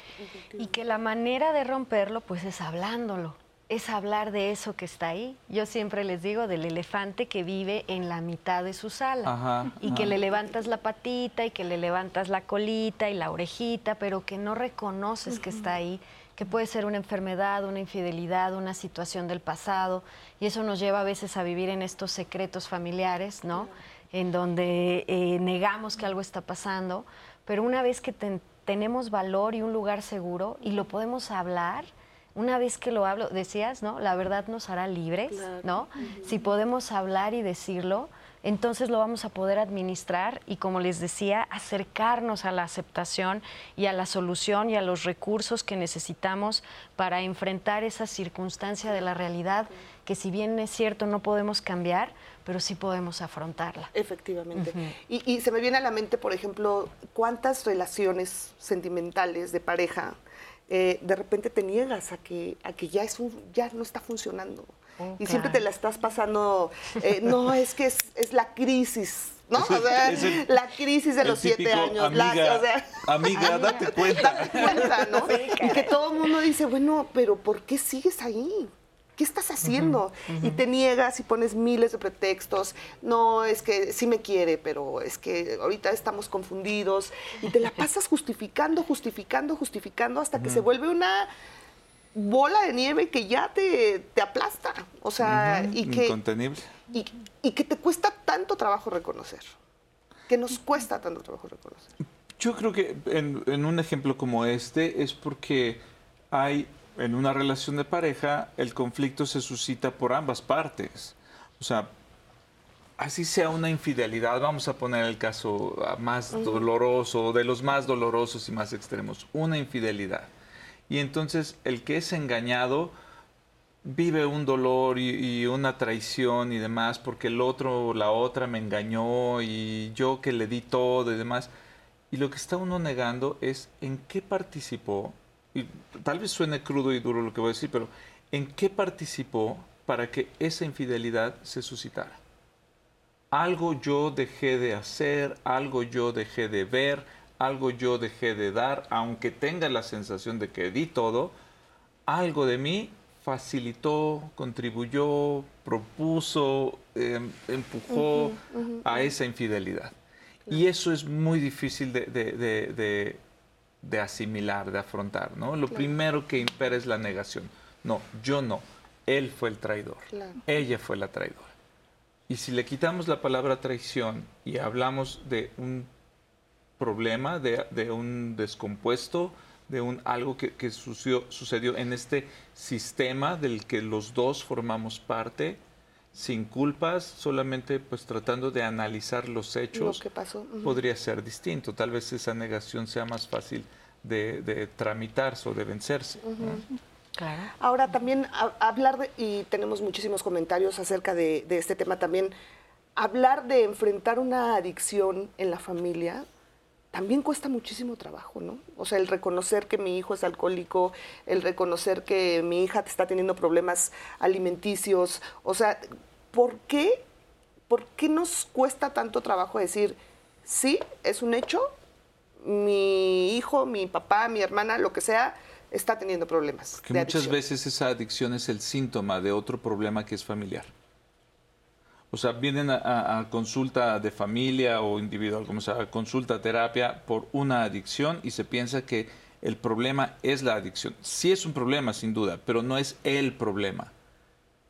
Y 0.58 0.68
que 0.68 0.84
la 0.84 0.97
manera 0.97 1.54
de 1.54 1.64
romperlo 1.64 2.22
pues 2.22 2.43
es 2.43 2.62
hablándolo 2.62 3.36
es 3.70 3.89
hablar 3.89 4.32
de 4.32 4.51
eso 4.51 4.76
que 4.76 4.86
está 4.86 5.10
ahí. 5.10 5.36
Yo 5.49 5.66
siempre 5.66 6.04
les 6.04 6.22
digo 6.22 6.47
del 6.47 6.66
elefante 6.66 7.28
que 7.28 7.43
vive 7.43 7.86
en 7.88 8.10
la 8.10 8.22
mitad 8.22 8.64
de 8.64 8.74
su 8.74 8.89
sala 8.89 9.72
y 9.82 9.93
que 9.93 10.06
le 10.06 10.18
levantas 10.18 10.68
la 10.68 10.78
patita 10.78 11.45
y 11.45 11.51
que 11.51 11.64
le 11.64 11.78
levantas 11.78 12.30
la 12.30 12.41
colita 12.41 13.10
y 13.10 13.14
la 13.14 13.32
orejita, 13.32 13.95
pero 13.95 14.26
que 14.26 14.38
no 14.38 14.54
reconoces 14.54 15.39
que 15.39 15.49
está 15.49 15.74
ahí, 15.74 15.99
que 16.36 16.45
puede 16.45 16.65
ser 16.65 16.86
una 16.86 16.97
enfermedad, 16.97 17.63
una 17.65 17.79
infidelidad, 17.79 18.55
una 18.55 18.73
situación 18.73 19.27
del 19.27 19.39
pasado 19.39 20.03
y 20.39 20.47
eso 20.47 20.63
nos 20.63 20.79
lleva 20.79 21.01
a 21.01 21.03
veces 21.03 21.38
a 21.38 21.43
vivir 21.43 21.69
en 21.69 21.81
estos 21.81 22.11
secretos 22.11 22.67
familiares, 22.67 23.43
¿no? 23.43 23.67
En 24.11 24.31
donde 24.31 25.05
eh, 25.07 25.38
negamos 25.39 25.97
que 25.97 26.05
algo 26.05 26.21
está 26.21 26.41
pasando, 26.41 27.05
pero 27.45 27.63
una 27.63 27.81
vez 27.81 28.01
que 28.01 28.13
tenemos 28.65 29.09
valor 29.09 29.55
y 29.55 29.61
un 29.61 29.73
lugar 29.73 30.01
seguro 30.01 30.57
y 30.61 30.71
lo 30.71 30.86
podemos 30.86 31.31
hablar, 31.31 31.86
una 32.36 32.57
vez 32.57 32.77
que 32.79 32.91
lo 32.91 33.05
hablo, 33.05 33.29
decías, 33.29 33.84
¿no? 33.84 33.99
La 33.99 34.15
verdad 34.15 34.47
nos 34.47 34.69
hará 34.69 34.88
libres, 34.88 35.34
¿no? 35.63 35.88
Si 36.25 36.39
podemos 36.39 36.91
hablar 36.91 37.36
y 37.36 37.43
decirlo, 37.43 38.09
entonces 38.43 38.89
lo 38.89 38.99
vamos 38.99 39.25
a 39.25 39.29
poder 39.29 39.57
administrar 39.57 40.41
y, 40.45 40.57
como 40.57 40.79
les 40.79 40.99
decía, 40.99 41.47
acercarnos 41.49 42.45
a 42.45 42.51
la 42.51 42.63
aceptación 42.63 43.41
y 43.75 43.85
a 43.87 43.93
la 43.93 44.05
solución 44.05 44.69
y 44.69 44.75
a 44.75 44.81
los 44.81 45.03
recursos 45.03 45.63
que 45.63 45.75
necesitamos 45.75 46.63
para 46.95 47.21
enfrentar 47.21 47.83
esa 47.83 48.05
circunstancia 48.05 48.91
de 48.91 49.01
la 49.01 49.13
realidad 49.13 49.67
que 50.05 50.15
si 50.15 50.31
bien 50.31 50.59
es 50.59 50.69
cierto 50.69 51.05
no 51.05 51.19
podemos 51.19 51.61
cambiar, 51.61 52.11
pero 52.45 52.59
sí 52.59 52.75
podemos 52.75 53.21
afrontarla. 53.21 53.89
Efectivamente. 53.93 54.73
y, 55.07 55.23
y 55.25 55.39
se 55.39 55.49
me 55.49 55.61
viene 55.61 55.77
a 55.77 55.81
la 55.81 55.91
mente, 55.91 56.17
por 56.17 56.33
ejemplo, 56.33 56.89
cuántas 57.13 57.65
relaciones 57.65 58.51
sentimentales 58.59 59.53
de 59.53 59.61
pareja 59.61 60.15
eh, 60.69 60.99
de 61.01 61.15
repente 61.15 61.49
te 61.49 61.61
niegas 61.61 62.11
a 62.11 62.17
que, 62.17 62.57
a 62.63 62.73
que 62.73 62.87
ya, 62.87 63.03
es 63.03 63.17
ya 63.53 63.69
no 63.73 63.83
está 63.83 63.99
funcionando. 63.99 64.65
Y 65.19 65.25
siempre 65.25 65.49
te 65.49 65.59
la 65.59 65.69
estás 65.69 65.97
pasando, 65.97 66.71
eh, 67.01 67.19
no, 67.21 67.53
es 67.53 67.73
que 67.73 67.85
es, 67.85 68.33
la 68.33 68.53
crisis, 68.53 69.31
¿no? 69.49 69.59
O 69.59 69.65
sea, 69.65 70.11
la 70.47 70.67
crisis 70.67 71.15
de 71.15 71.25
los 71.25 71.39
siete 71.39 71.73
años. 71.73 72.11
Amiga, 73.07 73.57
date 73.57 73.91
cuenta. 73.91 74.33
Date 74.33 74.49
cuenta, 74.49 75.07
¿no? 75.11 75.27
y 75.61 75.69
que 75.69 75.83
todo 75.83 76.13
el 76.13 76.19
mundo 76.19 76.39
dice, 76.39 76.65
bueno, 76.65 77.07
pero 77.13 77.35
¿por 77.37 77.61
qué 77.63 77.77
sigues 77.77 78.21
ahí? 78.21 78.69
¿Qué 79.15 79.23
estás 79.23 79.51
haciendo? 79.51 80.11
Y 80.41 80.49
te 80.51 80.65
niegas 80.65 81.19
y 81.19 81.23
pones 81.23 81.53
miles 81.53 81.91
de 81.91 81.99
pretextos. 81.99 82.73
No, 83.03 83.45
es 83.45 83.61
que 83.61 83.93
sí 83.93 84.07
me 84.07 84.21
quiere, 84.21 84.57
pero 84.57 85.01
es 85.01 85.19
que 85.19 85.59
ahorita 85.61 85.91
estamos 85.91 86.29
confundidos. 86.29 87.13
Y 87.43 87.49
te 87.49 87.59
la 87.59 87.69
pasas 87.69 88.07
justificando, 88.07 88.81
justificando, 88.81 89.55
justificando 89.55 90.19
hasta 90.19 90.41
que 90.41 90.49
se 90.49 90.61
vuelve 90.61 90.89
una 90.89 91.29
bola 92.14 92.61
de 92.64 92.74
nieve 92.74 93.09
que 93.09 93.28
ya 93.28 93.51
te, 93.53 94.03
aplasta. 94.22 94.74
O 95.01 95.11
sea, 95.11 95.68
y 95.72 95.88
que. 95.88 96.05
Incontenible. 96.05 96.61
Y, 96.91 97.51
que 97.51 97.64
te 97.64 97.78
cuesta 97.78 98.14
tanto 98.26 98.55
trabajo 98.55 98.89
reconocer. 98.89 99.41
Que 100.30 100.38
nos 100.38 100.59
cuesta 100.59 101.01
tanto 101.01 101.22
trabajo 101.22 101.47
reconocer. 101.47 101.91
Yo 102.39 102.55
creo 102.55 102.72
que 102.72 102.95
en 103.05 103.66
un 103.66 103.80
ejemplo 103.80 104.18
como 104.18 104.45
este 104.45 105.01
es 105.01 105.14
porque 105.14 105.80
hay 106.30 106.68
en 106.97 107.16
una 107.16 107.34
relación 107.34 107.76
de 107.76 107.86
pareja 107.86 108.49
el 108.57 108.74
conflicto 108.74 109.26
se 109.26 109.41
suscita 109.41 109.91
por 109.91 110.14
ambas 110.14 110.41
partes. 110.41 111.16
O 111.59 111.64
sea, 111.64 111.88
así 112.97 113.26
sea 113.26 113.49
una 113.49 113.70
infidelidad, 113.70 114.39
vamos 114.39 114.68
a 114.68 114.74
poner 114.74 115.05
el 115.05 115.18
caso 115.18 115.76
más 115.99 116.32
doloroso, 116.32 117.34
de 117.34 117.43
los 117.43 117.64
más 117.64 117.88
dolorosos 117.88 118.47
y 118.49 118.51
más 118.51 118.74
extremos, 118.74 119.28
una 119.34 119.57
infidelidad. 119.57 120.28
Y 120.93 120.99
entonces 120.99 121.57
el 121.63 121.81
que 121.81 121.97
es 121.97 122.13
engañado 122.13 122.91
vive 123.83 124.27
un 124.27 124.45
dolor 124.45 124.99
y, 124.99 125.47
una 125.47 125.79
traición 125.79 126.53
y 126.53 126.59
demás 126.59 126.99
porque 126.99 127.29
el 127.29 127.41
otro 127.41 127.87
o 127.87 127.93
la 127.95 128.11
otra 128.11 128.45
me 128.45 128.59
engañó 128.59 129.41
y 129.41 129.91
yo 129.95 130.21
que 130.21 130.31
le 130.31 130.45
di 130.45 130.61
todo 130.61 131.11
y 131.11 131.17
demás. 131.17 131.49
Y 132.11 132.17
lo 132.17 132.29
que 132.29 132.35
está 132.35 132.57
uno 132.57 132.77
negando 132.77 133.39
es 133.41 133.69
en 133.81 133.97
qué 134.07 134.21
participó 134.21 135.15
y 135.55 135.65
tal 136.03 136.19
vez 136.19 136.29
suene 136.29 136.61
crudo 136.61 136.93
y 136.93 136.99
duro 136.99 137.23
lo 137.23 137.33
que 137.33 137.41
voy 137.41 137.49
a 137.49 137.53
decir, 137.53 137.71
pero 137.71 137.87
¿en 138.31 138.45
qué 138.45 138.69
participó 138.69 139.57
para 139.87 140.11
que 140.11 140.27
esa 140.37 140.63
infidelidad 140.63 141.33
se 141.41 141.63
suscitara? 141.63 142.19
Algo 143.31 143.81
yo 143.81 144.11
dejé 144.11 144.59
de 144.59 144.75
hacer, 144.75 145.39
algo 145.43 145.81
yo 145.81 146.11
dejé 146.11 146.49
de 146.49 146.65
ver, 146.65 147.03
algo 147.45 147.69
yo 147.69 147.97
dejé 147.97 148.35
de 148.35 148.51
dar, 148.51 148.87
aunque 148.89 149.31
tenga 149.31 149.69
la 149.69 149.83
sensación 149.83 150.39
de 150.39 150.49
que 150.49 150.71
di 150.71 150.85
todo, 150.85 151.31
algo 152.05 152.45
de 152.45 152.57
mí 152.57 152.89
facilitó, 153.23 154.31
contribuyó, 154.35 155.43
propuso, 155.63 156.79
em, 156.95 157.31
empujó 157.47 158.31
a 158.83 159.01
esa 159.01 159.25
infidelidad. 159.25 159.91
Y 160.49 160.67
eso 160.67 160.91
es 160.91 161.05
muy 161.05 161.39
difícil 161.39 161.93
de, 161.93 163.15
de 163.81 163.99
asimilar, 163.99 164.71
de 164.71 164.79
afrontar, 164.79 165.37
¿no? 165.37 165.55
Lo 165.55 165.67
primero 165.67 166.27
que 166.27 166.39
impera 166.39 166.75
es 166.75 166.85
la 166.85 166.97
negación. 166.97 167.49
No, 167.83 168.01
yo 168.23 168.41
no. 168.41 168.61
Él 169.05 169.31
fue 169.31 169.49
el 169.49 169.57
traidor. 169.57 169.97
Ella 170.47 170.79
fue 170.79 170.97
la 170.97 171.09
traidora. 171.09 171.53
Y 172.29 172.37
si 172.37 172.51
le 172.51 172.65
quitamos 172.65 173.07
la 173.07 173.21
palabra 173.21 173.59
traición 173.59 174.25
y 174.45 174.57
hablamos 174.57 175.21
de 175.29 175.51
un 175.57 175.85
problema, 176.84 177.39
de, 177.39 177.91
un 177.91 178.36
descompuesto, 178.36 179.31
de 179.69 179.79
un 179.79 180.01
algo 180.03 180.36
que, 180.36 180.69
sucedió, 180.69 181.23
sucedió, 181.29 181.77
en 181.77 181.93
este 181.93 182.27
sistema 182.53 183.38
del 183.38 183.65
que 183.65 183.81
los 183.81 184.13
dos 184.13 184.43
formamos 184.43 184.99
parte, 184.99 185.57
sin 186.11 186.43
culpas, 186.43 187.05
solamente 187.05 187.79
pues 187.79 188.05
tratando 188.05 188.51
de 188.51 188.63
analizar 188.63 189.29
los 189.29 189.55
hechos, 189.55 190.01
que 190.01 190.09
pasó. 190.09 190.45
podría 190.61 190.95
ser 190.97 191.23
distinto. 191.23 191.73
Tal 191.73 191.89
vez 191.89 192.11
esa 192.11 192.34
negación 192.34 192.86
sea 192.86 193.05
más 193.05 193.29
fácil 193.29 193.63
de, 194.03 194.67
tramitarse 194.75 195.47
o 195.47 195.53
de 195.53 195.63
vencerse. 195.63 196.19
Claro. 197.15 197.41
Ahora 197.59 197.91
también 197.91 198.27
hablar 198.59 198.97
de, 198.97 199.09
y 199.17 199.43
tenemos 199.43 199.81
muchísimos 199.81 200.21
comentarios 200.21 200.79
acerca 200.79 201.13
de, 201.15 201.45
de 201.47 201.59
este 201.59 201.75
tema 201.75 201.97
también, 201.97 202.31
hablar 202.95 203.47
de 203.47 203.63
enfrentar 203.63 204.19
una 204.19 204.57
adicción 204.57 205.29
en 205.38 205.49
la 205.49 205.59
familia 205.59 206.25
también 206.93 207.23
cuesta 207.23 207.49
muchísimo 207.49 207.95
trabajo, 207.95 208.39
¿no? 208.39 208.59
O 208.77 208.85
sea, 208.85 208.99
el 208.99 209.07
reconocer 209.07 209.65
que 209.65 209.79
mi 209.79 209.97
hijo 209.97 210.13
es 210.13 210.23
alcohólico, 210.23 210.93
el 211.25 211.41
reconocer 211.41 212.03
que 212.03 212.43
mi 212.43 212.63
hija 212.63 212.83
está 212.85 213.07
teniendo 213.07 213.35
problemas 213.35 213.91
alimenticios, 214.19 215.19
o 215.41 215.55
sea, 215.55 215.81
¿por 216.29 216.53
qué, 216.67 217.03
¿por 217.67 217.83
qué 217.97 218.09
nos 218.09 218.47
cuesta 218.53 218.93
tanto 218.93 219.21
trabajo 219.21 219.57
decir, 219.57 219.95
sí, 220.43 220.77
es 221.03 221.23
un 221.23 221.33
hecho, 221.33 221.63
mi 222.45 223.37
hijo, 223.37 223.65
mi 223.65 223.87
papá, 223.87 224.27
mi 224.27 224.41
hermana, 224.43 224.77
lo 224.77 224.93
que 224.93 225.01
sea, 225.01 225.33
está 225.71 225.97
teniendo 225.97 226.27
problemas? 226.27 226.73
Porque 226.75 226.93
muchas 226.93 227.27
veces 227.27 227.65
esa 227.65 227.87
adicción 227.87 228.35
es 228.35 228.49
el 228.49 228.61
síntoma 228.61 229.19
de 229.19 229.31
otro 229.31 229.59
problema 229.59 230.05
que 230.05 230.13
es 230.13 230.23
familiar. 230.23 230.65
O 232.14 232.18
sea, 232.18 232.32
vienen 232.32 232.70
a, 232.70 233.26
consulta 233.32 233.99
de 233.99 234.11
familia 234.11 234.82
o 234.82 234.99
individual, 234.99 235.47
como 235.47 235.61
sea, 235.61 235.89
consulta 235.89 236.39
terapia 236.39 237.01
por 237.07 237.28
una 237.32 237.64
adicción 237.64 238.20
y 238.22 238.30
se 238.30 238.45
piensa 238.45 238.86
que 238.86 239.09
el 239.41 239.57
problema 239.57 240.14
es 240.22 240.43
la 240.43 240.53
adicción. 240.53 240.93
Sí 241.01 241.32
es 241.32 241.43
un 241.43 241.53
problema, 241.53 241.91
sin 241.91 242.14
duda, 242.14 242.39
pero 242.45 242.61
no 242.61 242.78
es 242.78 242.97
el 243.03 243.34
problema. 243.34 243.91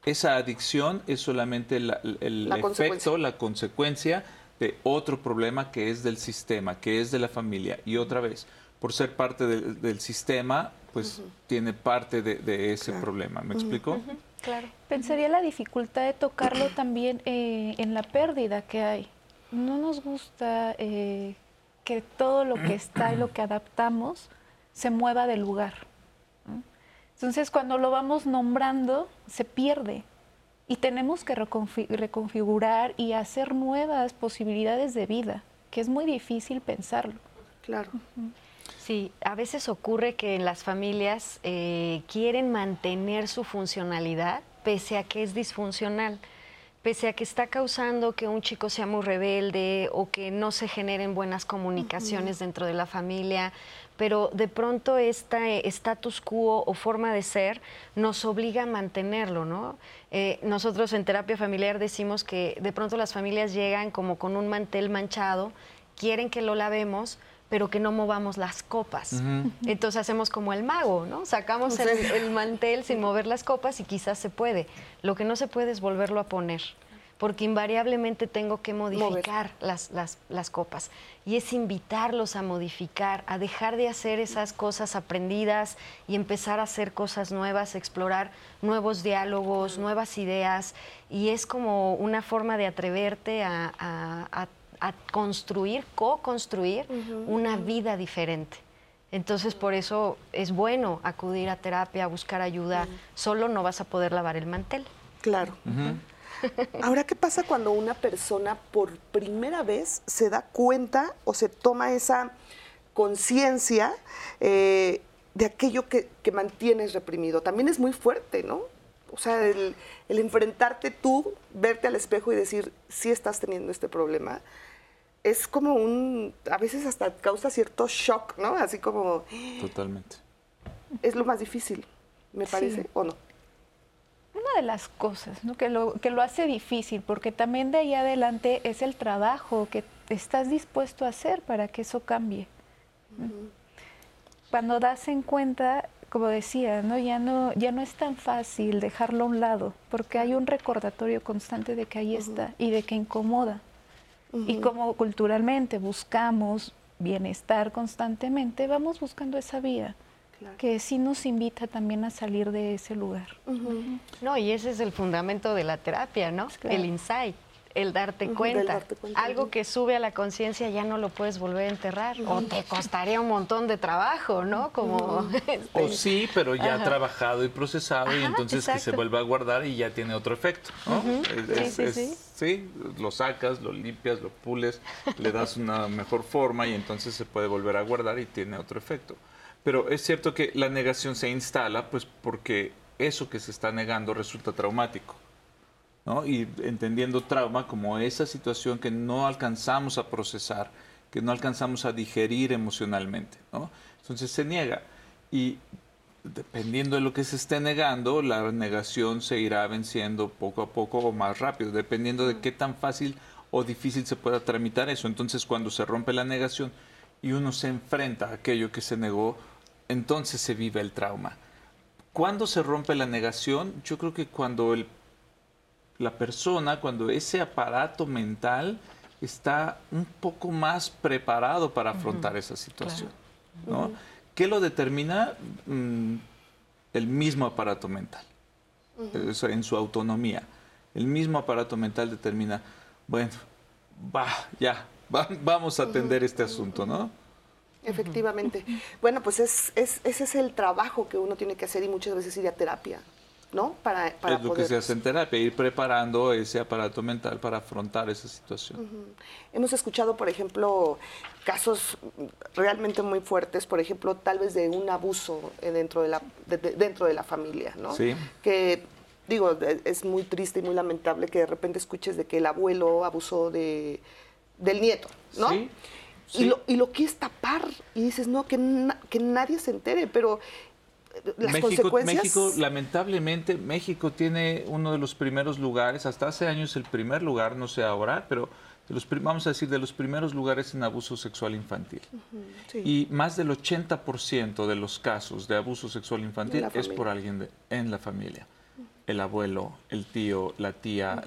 Esa 0.05 0.37
adicción 0.37 1.01
es 1.05 1.19
solamente 1.19 1.75
el 1.75 2.49
efecto, 2.65 3.17
la 3.17 3.37
consecuencia 3.37 4.23
de 4.61 4.77
otro 4.83 5.21
problema 5.21 5.69
que 5.69 5.89
es 5.89 6.01
del 6.01 6.15
sistema, 6.15 6.79
que 6.79 7.01
es 7.01 7.11
de 7.11 7.19
la 7.19 7.27
familia. 7.27 7.77
Y 7.85 7.97
otra 7.97 8.21
vez, 8.21 8.47
por 8.83 8.91
ser 8.91 9.15
parte 9.15 9.47
del 9.47 10.01
sistema, 10.01 10.73
pues 10.91 11.21
tiene 11.47 11.71
parte 11.71 12.21
de, 12.21 12.73
ese 12.73 12.91
problema. 12.91 13.39
¿Me 13.39 13.53
explico? 13.53 14.01
Claro. 14.41 14.67
Pensaría 14.89 15.29
la 15.29 15.39
dificultad 15.39 16.01
de 16.01 16.11
tocarlo 16.11 16.67
también 16.67 17.21
eh, 17.23 17.75
en 17.77 17.93
la 17.93 18.03
pérdida 18.03 18.61
que 18.61 18.83
hay. 18.83 19.07
No 19.53 19.77
nos 19.77 20.03
gusta 20.03 20.75
eh, 20.79 21.37
que 21.85 22.01
todo 22.01 22.43
lo 22.43 22.55
que 22.55 22.73
está 22.73 23.13
y 23.13 23.15
lo 23.15 23.31
que 23.31 23.41
adaptamos 23.41 24.27
se 24.73 24.89
mueva 24.89 25.27
del 25.27 25.39
lugar. 25.39 25.75
Entonces, 27.13 27.51
cuando 27.51 27.77
lo 27.77 27.89
vamos 27.89 28.25
nombrando, 28.25 29.07
se 29.27 29.45
pierde. 29.45 30.03
Y 30.67 30.75
tenemos 30.75 31.23
que 31.23 31.35
reconfigurar 31.35 32.95
y 32.97 33.13
hacer 33.13 33.55
nuevas 33.55 34.11
posibilidades 34.11 34.93
de 34.93 35.05
vida, 35.05 35.41
que 35.71 35.79
es 35.79 35.87
muy 35.87 36.03
difícil 36.03 36.59
pensarlo. 36.59 37.15
Claro. 37.61 37.89
Sí, 38.85 39.13
a 39.23 39.33
veces 39.33 39.69
ocurre 39.69 40.15
que 40.15 40.37
las 40.39 40.65
familias 40.65 41.39
eh, 41.43 42.01
quieren 42.11 42.51
mantener 42.51 43.29
su 43.29 43.45
funcionalidad 43.45 44.41
pese 44.65 44.97
a 44.97 45.03
que 45.03 45.23
es 45.23 45.33
disfuncional, 45.33 46.19
pese 46.81 47.07
a 47.07 47.13
que 47.13 47.23
está 47.23 47.47
causando 47.47 48.11
que 48.11 48.27
un 48.27 48.41
chico 48.41 48.69
sea 48.69 48.85
muy 48.85 49.01
rebelde 49.01 49.87
o 49.93 50.09
que 50.09 50.31
no 50.31 50.51
se 50.51 50.67
generen 50.67 51.15
buenas 51.15 51.45
comunicaciones 51.45 52.39
dentro 52.39 52.65
de 52.65 52.73
la 52.73 52.85
familia, 52.85 53.53
pero 53.95 54.29
de 54.33 54.49
pronto 54.49 54.97
este 54.97 55.65
status 55.65 56.19
quo 56.19 56.65
o 56.65 56.73
forma 56.73 57.13
de 57.13 57.21
ser 57.21 57.61
nos 57.95 58.25
obliga 58.25 58.63
a 58.63 58.65
mantenerlo, 58.65 59.45
¿no? 59.45 59.77
Eh, 60.11 60.39
nosotros 60.43 60.91
en 60.91 61.05
terapia 61.05 61.37
familiar 61.37 61.79
decimos 61.79 62.25
que 62.25 62.57
de 62.59 62.73
pronto 62.73 62.97
las 62.97 63.13
familias 63.13 63.53
llegan 63.53 63.91
como 63.91 64.17
con 64.17 64.35
un 64.35 64.49
mantel 64.49 64.89
manchado, 64.89 65.53
quieren 65.95 66.29
que 66.29 66.41
lo 66.41 66.53
lavemos, 66.53 67.17
pero 67.53 67.69
que 67.69 67.79
no 67.79 67.91
movamos 67.91 68.37
las 68.37 68.63
copas. 68.63 69.21
Entonces 69.67 70.01
hacemos 70.01 70.31
como 70.31 70.53
el 70.53 70.63
mago, 70.63 71.05
¿no? 71.05 71.23
Sacamos 71.27 71.77
el, 71.77 72.31
mantel 72.31 72.83
sin 72.83 72.99
mover 72.99 73.27
las 73.27 73.43
copas 73.43 73.79
y 73.79 73.83
quizás 73.83 74.17
se 74.17 74.31
puede. 74.31 74.65
Lo 75.03 75.13
que 75.13 75.23
no 75.23 75.35
se 75.35 75.45
puede 75.45 75.69
es 75.69 75.79
volverlo 75.79 76.19
a 76.19 76.23
poner, 76.23 76.63
porque 77.19 77.45
invariablemente 77.45 78.25
tengo 78.25 78.63
que 78.63 78.73
modificar 78.73 79.51
las, 79.59 79.91
las, 79.91 80.49
copas. 80.49 80.89
Y 81.27 81.35
es 81.35 81.53
invitarlos 81.53 82.35
a 82.35 82.41
modificar, 82.41 83.23
a 83.27 83.37
dejar 83.37 83.77
de 83.77 83.87
hacer 83.87 84.19
esas 84.19 84.51
cosas 84.51 84.95
aprendidas 84.95 85.77
y 86.07 86.15
empezar 86.15 86.59
a 86.59 86.63
hacer 86.63 86.91
cosas 86.91 87.31
nuevas, 87.31 87.75
explorar 87.75 88.31
nuevos 88.63 89.03
diálogos, 89.03 89.77
nuevas 89.77 90.17
ideas. 90.17 90.73
Y 91.11 91.29
es 91.29 91.45
como 91.45 91.93
una 91.93 92.23
forma 92.23 92.57
de 92.57 92.65
atreverte 92.65 93.43
a, 93.43 93.71
a 93.77 94.27
a 94.31 94.47
construir, 94.91 95.85
co-construir 95.95 96.85
una 97.27 97.55
vida 97.55 97.95
diferente. 97.95 98.57
Entonces, 99.13 99.53
por 99.53 99.75
eso 99.75 100.17
es 100.31 100.51
bueno 100.51 100.99
acudir 101.03 101.47
a 101.47 101.55
terapia, 101.55 102.07
buscar 102.07 102.41
ayuda. 102.41 102.87
Solo 103.13 103.47
no 103.47 103.61
vas 103.61 103.79
a 103.79 103.83
poder 103.83 104.11
lavar 104.11 104.37
el 104.37 104.47
mantel. 104.47 104.87
Claro. 105.21 105.55
Ahora, 106.81 107.03
¿qué 107.03 107.15
pasa 107.15 107.43
cuando 107.43 107.71
una 107.71 107.93
persona 107.93 108.57
por 108.71 108.97
primera 108.97 109.61
vez 109.61 110.01
se 110.07 110.31
da 110.31 110.41
cuenta 110.41 111.13
o 111.25 111.35
se 111.35 111.47
toma 111.47 111.93
esa 111.93 112.31
conciencia 112.95 113.93
eh, 114.39 115.01
de 115.35 115.45
aquello 115.45 115.87
que, 115.87 116.09
mantienes 116.33 116.93
reprimido? 116.93 117.41
También 117.41 117.67
es 117.67 117.77
muy 117.77 117.93
fuerte, 117.93 118.41
¿no? 118.41 118.61
O 119.11 119.17
sea, 119.17 119.45
el, 119.47 119.75
el, 120.09 120.17
enfrentarte 120.17 120.89
tú, 120.89 121.35
verte 121.53 121.85
al 121.85 121.95
espejo 121.95 122.33
y 122.33 122.35
decir, 122.35 122.73
sí 122.89 123.11
estás 123.11 123.39
teniendo 123.39 123.71
este 123.71 123.87
problema, 123.87 124.41
es 125.23 125.47
como 125.47 125.73
un, 125.73 126.33
a 126.51 126.57
veces 126.57 126.85
hasta 126.85 127.15
causa 127.15 127.49
cierto 127.49 127.87
shock, 127.87 128.37
¿no? 128.37 128.55
Así 128.55 128.79
como... 128.79 129.23
Totalmente. 129.61 130.17
Es 131.01 131.15
lo 131.15 131.25
más 131.25 131.39
difícil, 131.39 131.85
me 132.33 132.45
parece, 132.45 132.89
¿o 132.93 133.03
no? 133.03 133.15
Una 134.33 134.53
de 134.55 134.63
las 134.63 134.89
cosas 134.89 135.43
¿no? 135.43 135.55
que, 135.55 135.69
lo, 135.69 135.93
que 135.93 136.09
lo 136.09 136.21
hace 136.21 136.45
difícil, 136.45 137.01
porque 137.01 137.31
también 137.31 137.71
de 137.71 137.79
ahí 137.79 137.93
adelante 137.93 138.61
es 138.63 138.81
el 138.81 138.95
trabajo 138.95 139.67
que 139.71 139.83
estás 140.09 140.49
dispuesto 140.49 141.05
a 141.05 141.09
hacer 141.09 141.41
para 141.41 141.67
que 141.67 141.83
eso 141.83 142.01
cambie. 142.01 142.47
Cuando 144.49 144.79
das 144.79 145.07
en 145.07 145.21
cuenta, 145.21 145.87
como 146.09 146.27
decía, 146.27 146.81
¿no? 146.81 146.97
Ya, 146.97 147.19
no, 147.19 147.53
ya 147.53 147.71
no 147.71 147.81
es 147.81 147.93
tan 147.93 148.15
fácil 148.17 148.79
dejarlo 148.79 149.23
a 149.23 149.27
un 149.27 149.39
lado, 149.39 149.73
porque 149.89 150.19
hay 150.19 150.33
un 150.33 150.47
recordatorio 150.47 151.23
constante 151.23 151.75
de 151.75 151.85
que 151.85 151.99
ahí 151.99 152.15
está 152.15 152.53
y 152.57 152.71
de 152.71 152.83
que 152.83 152.95
incomoda. 152.95 153.61
Y 154.47 154.57
como 154.57 154.93
culturalmente 154.93 155.77
buscamos 155.77 156.73
bienestar 156.99 157.71
constantemente, 157.71 158.67
vamos 158.67 158.99
buscando 158.99 159.37
esa 159.37 159.59
vía. 159.59 159.95
que 160.57 160.77
sí 160.79 160.97
nos 160.97 161.25
invita 161.25 161.67
también 161.67 162.03
a 162.03 162.09
salir 162.09 162.51
de 162.51 162.73
ese 162.73 162.95
lugar. 162.95 163.27
No, 164.21 164.35
y 164.37 164.51
ese 164.51 164.71
es 164.71 164.81
el 164.81 164.91
fundamento 164.91 165.53
de 165.55 165.63
la 165.63 165.77
terapia, 165.77 166.31
¿no? 166.31 166.49
El 166.63 166.83
insight 166.83 167.35
el 167.75 167.93
darte, 167.93 168.29
cuenta. 168.29 168.83
Algo 169.15 169.49
que 169.49 169.63
sube 169.63 169.95
a 169.95 169.99
la 169.99 170.11
conciencia 170.11 170.69
ya 170.69 170.83
no 170.83 170.97
lo 170.97 171.09
puedes 171.09 171.39
volver 171.39 171.67
a 171.67 171.69
enterrar 171.69 172.17
o 172.27 172.41
te 172.41 172.63
costaría 172.63 173.19
un 173.19 173.27
montón 173.27 173.67
de 173.67 173.77
trabajo, 173.77 174.45
¿no? 174.45 174.71
Como 174.71 175.27
este, 175.47 175.61
O 175.73 175.89
sí, 175.89 176.29
pero 176.33 176.55
ya 176.55 176.75
ha 176.75 176.83
trabajado 176.83 177.43
y 177.43 177.47
procesado 177.47 178.15
y 178.17 178.23
entonces 178.23 178.67
que 178.67 178.79
se 178.79 178.91
vuelva 178.91 179.19
a 179.19 179.21
guardar 179.23 179.65
y 179.65 179.75
ya 179.75 179.89
tiene 179.89 180.13
otro 180.13 180.33
efecto, 180.33 180.71
¿no? 180.85 181.23
sí, 181.69 181.91
sí, 181.91 182.13
sí, 182.35 182.71
lo 182.97 183.11
sacas, 183.11 183.61
lo 183.61 183.71
limpias, 183.71 184.21
lo 184.21 184.29
pules, 184.29 184.81
le 185.17 185.31
das 185.31 185.57
una 185.57 185.87
mejor 185.87 186.23
forma 186.23 186.67
y 186.67 186.73
entonces 186.73 187.15
se 187.15 187.25
puede 187.25 187.47
volver 187.47 187.77
a 187.77 187.81
guardar 187.81 188.19
y 188.19 188.25
tiene 188.25 188.57
otro 188.57 188.77
efecto. 188.77 189.15
Pero 189.63 189.89
es 189.89 190.01
cierto 190.01 190.33
que 190.33 190.51
la 190.53 190.69
negación 190.69 191.15
se 191.15 191.29
instala 191.29 191.89
pues 191.89 192.05
porque 192.05 192.73
eso 192.99 193.29
que 193.29 193.39
se 193.39 193.51
está 193.51 193.71
negando 193.71 194.13
resulta 194.13 194.51
traumático. 194.51 195.15
Y 196.25 196.47
entendiendo 196.63 197.21
trauma 197.21 197.65
como 197.65 197.97
esa 197.97 198.25
situación 198.25 198.77
que 198.77 198.91
no 198.91 199.25
alcanzamos 199.25 199.97
a 199.97 200.09
procesar, 200.09 200.69
que 201.09 201.21
no 201.21 201.31
alcanzamos 201.31 201.85
a 201.85 201.93
digerir 201.93 202.51
emocionalmente, 202.51 203.37
¿no? 203.53 203.69
Entonces 204.01 204.29
se 204.29 204.43
niega. 204.43 204.81
Y 205.31 205.57
dependiendo 206.23 206.97
de 206.97 207.01
lo 207.01 207.13
que 207.13 207.23
se 207.23 207.37
esté 207.37 207.61
negando, 207.61 208.21
la 208.21 208.51
negación 208.51 209.21
se 209.21 209.39
irá 209.39 209.65
venciendo 209.67 210.27
poco 210.29 210.61
a 210.61 210.69
poco 210.69 210.99
o 210.99 211.11
más 211.13 211.39
rápido, 211.39 211.71
dependiendo 211.71 212.27
de 212.27 212.39
qué 212.39 212.51
tan 212.51 212.75
fácil 212.75 213.15
o 213.51 213.63
difícil 213.63 214.05
se 214.05 214.17
pueda 214.17 214.41
tramitar 214.41 214.89
eso. 214.89 215.07
Entonces, 215.07 215.45
cuando 215.45 215.69
se 215.69 215.85
rompe 215.85 216.11
la 216.11 216.25
negación 216.25 216.71
y 217.21 217.31
uno 217.31 217.53
se 217.53 217.69
enfrenta 217.69 218.27
a 218.27 218.33
aquello 218.33 218.71
que 218.71 218.81
se 218.81 218.97
negó, 218.97 219.37
entonces 219.87 220.41
se 220.41 220.53
vive 220.53 220.81
el 220.81 220.91
trauma. 220.91 221.37
¿Cuándo 222.11 222.45
se 222.45 222.61
rompe 222.61 222.93
la 222.95 223.05
negación? 223.05 223.73
Yo 223.85 223.97
creo 223.97 224.13
que 224.13 224.27
cuando 224.27 224.73
el 224.73 224.85
la 225.97 226.11
persona, 226.11 226.79
cuando 226.79 227.09
ese 227.09 227.41
aparato 227.41 228.05
mental 228.05 228.79
está 229.21 229.77
un 229.91 230.05
poco 230.05 230.51
más 230.51 230.89
preparado 230.89 231.73
para 231.73 231.91
afrontar 231.91 232.35
esa 232.35 232.55
situación. 232.55 233.09
¿no? 233.67 233.91
¿Qué 234.35 234.47
lo 234.47 234.59
determina? 234.59 235.33
Mm, 235.65 236.15
el 236.93 237.07
mismo 237.07 237.45
aparato 237.45 237.87
mental, 237.87 238.23
en 239.13 239.63
su 239.63 239.75
autonomía. 239.75 240.43
el 240.93 241.07
mismo 241.07 241.39
aparato 241.39 241.75
mental 241.75 242.11
determina, 242.11 242.61
bueno, 243.07 243.31
va, 244.15 244.27
ya, 244.59 244.85
vamos 245.09 245.79
a 245.79 245.83
atender 245.83 246.23
este 246.23 246.43
asunto, 246.43 246.85
¿no? 246.85 247.09
Efectivamente. 247.83 248.63
Bueno, 249.01 249.21
pues 249.21 249.39
es, 249.39 249.71
ese 249.75 250.23
es 250.23 250.35
el 250.35 250.53
trabajo 250.53 251.09
que 251.09 251.17
uno 251.17 251.35
tiene 251.35 251.55
que 251.55 251.65
hacer 251.65 251.83
y 251.83 251.89
muchas 251.89 252.15
veces 252.15 252.37
ir 252.37 252.47
a 252.47 252.51
terapia. 252.51 253.01
¿No? 253.53 253.75
Para, 253.83 254.07
es 254.07 254.43
lo 254.43 254.53
que 254.53 254.65
se 254.65 254.75
hace 254.75 254.93
en 254.93 255.01
terapia, 255.01 255.39
ir 255.39 255.55
preparando 255.55 256.33
ese 256.33 256.59
aparato 256.59 257.01
mental 257.01 257.39
para 257.39 257.57
afrontar 257.57 258.09
esa 258.09 258.27
situación. 258.27 258.89
Hemos 259.53 259.73
escuchado, 259.73 260.17
por 260.17 260.29
ejemplo, 260.29 260.97
casos 261.45 261.97
realmente 262.55 263.01
muy 263.01 263.19
fuertes, 263.19 263.65
por 263.65 263.79
ejemplo, 263.79 264.15
tal 264.15 264.39
vez 264.39 264.53
de 264.53 264.69
un 264.69 264.89
abuso 264.89 265.51
dentro 265.61 266.01
de 266.01 266.09
la, 266.09 266.21
dentro 266.47 267.05
de 267.05 267.13
la 267.13 267.23
familia, 267.23 267.73
¿no? 267.77 267.93
Sí. 267.93 268.15
Que 268.41 268.83
digo, 269.27 269.57
es 269.85 270.03
muy 270.03 270.23
triste 270.23 270.59
y 270.59 270.63
muy 270.63 270.75
lamentable 270.75 271.27
que 271.27 271.39
de 271.39 271.45
repente 271.45 271.79
escuches 271.79 272.17
de 272.17 272.25
que 272.25 272.37
el 272.37 272.45
abuelo 272.45 273.05
abusó 273.05 273.51
de, 273.51 274.01
del 274.57 274.81
nieto, 274.81 275.07
¿no? 275.37 275.49
Sí. 275.49 275.69
Y, 276.35 276.45
lo, 276.45 276.61
y 276.65 276.77
lo 276.77 276.91
quieres 276.91 277.15
tapar 277.17 277.63
y 277.93 278.01
dices, 278.01 278.27
no, 278.27 278.47
que, 278.47 278.57
que 279.09 279.19
nadie 279.19 279.59
se 279.59 279.69
entere, 279.69 280.07
pero 280.07 280.39
eh, 280.39 280.72
las 281.37 281.51
México, 281.51 281.67
consecuencias... 281.67 282.23
México, 282.23 282.51
lamentablemente, 282.57 283.55
México 283.55 284.11
tiene 284.11 284.65
uno 284.67 284.91
de 284.91 284.97
los 284.97 285.15
primeros 285.15 285.59
lugares, 285.59 286.05
hasta 286.05 286.27
hace 286.27 286.47
años 286.47 286.75
el 286.75 286.83
primer 286.83 287.21
lugar, 287.21 287.55
no 287.55 287.67
sé 287.67 287.83
ahora, 287.83 288.25
pero 288.27 288.49
de 288.87 288.93
los, 288.93 289.07
vamos 289.09 289.47
a 289.47 289.51
decir, 289.51 289.69
de 289.69 289.79
los 289.79 289.93
primeros 289.93 290.33
lugares 290.33 290.73
en 290.73 290.83
abuso 290.83 291.15
sexual 291.15 291.55
infantil. 291.55 292.01
Y 292.73 293.07
más 293.11 293.37
del 293.37 293.49
80% 293.49 294.67
de 294.67 294.75
los 294.75 294.99
casos 294.99 295.47
de 295.47 295.55
abuso 295.55 295.87
sexual 295.87 296.21
infantil 296.21 296.65
es 296.73 296.89
por 296.89 297.07
alguien 297.07 297.47
en 297.69 297.91
la 297.91 297.97
familia. 297.97 298.47
El 299.07 299.19
abuelo, 299.19 299.73
el 299.89 300.05
tío, 300.05 300.53
la 300.57 300.73
tía, 300.73 301.23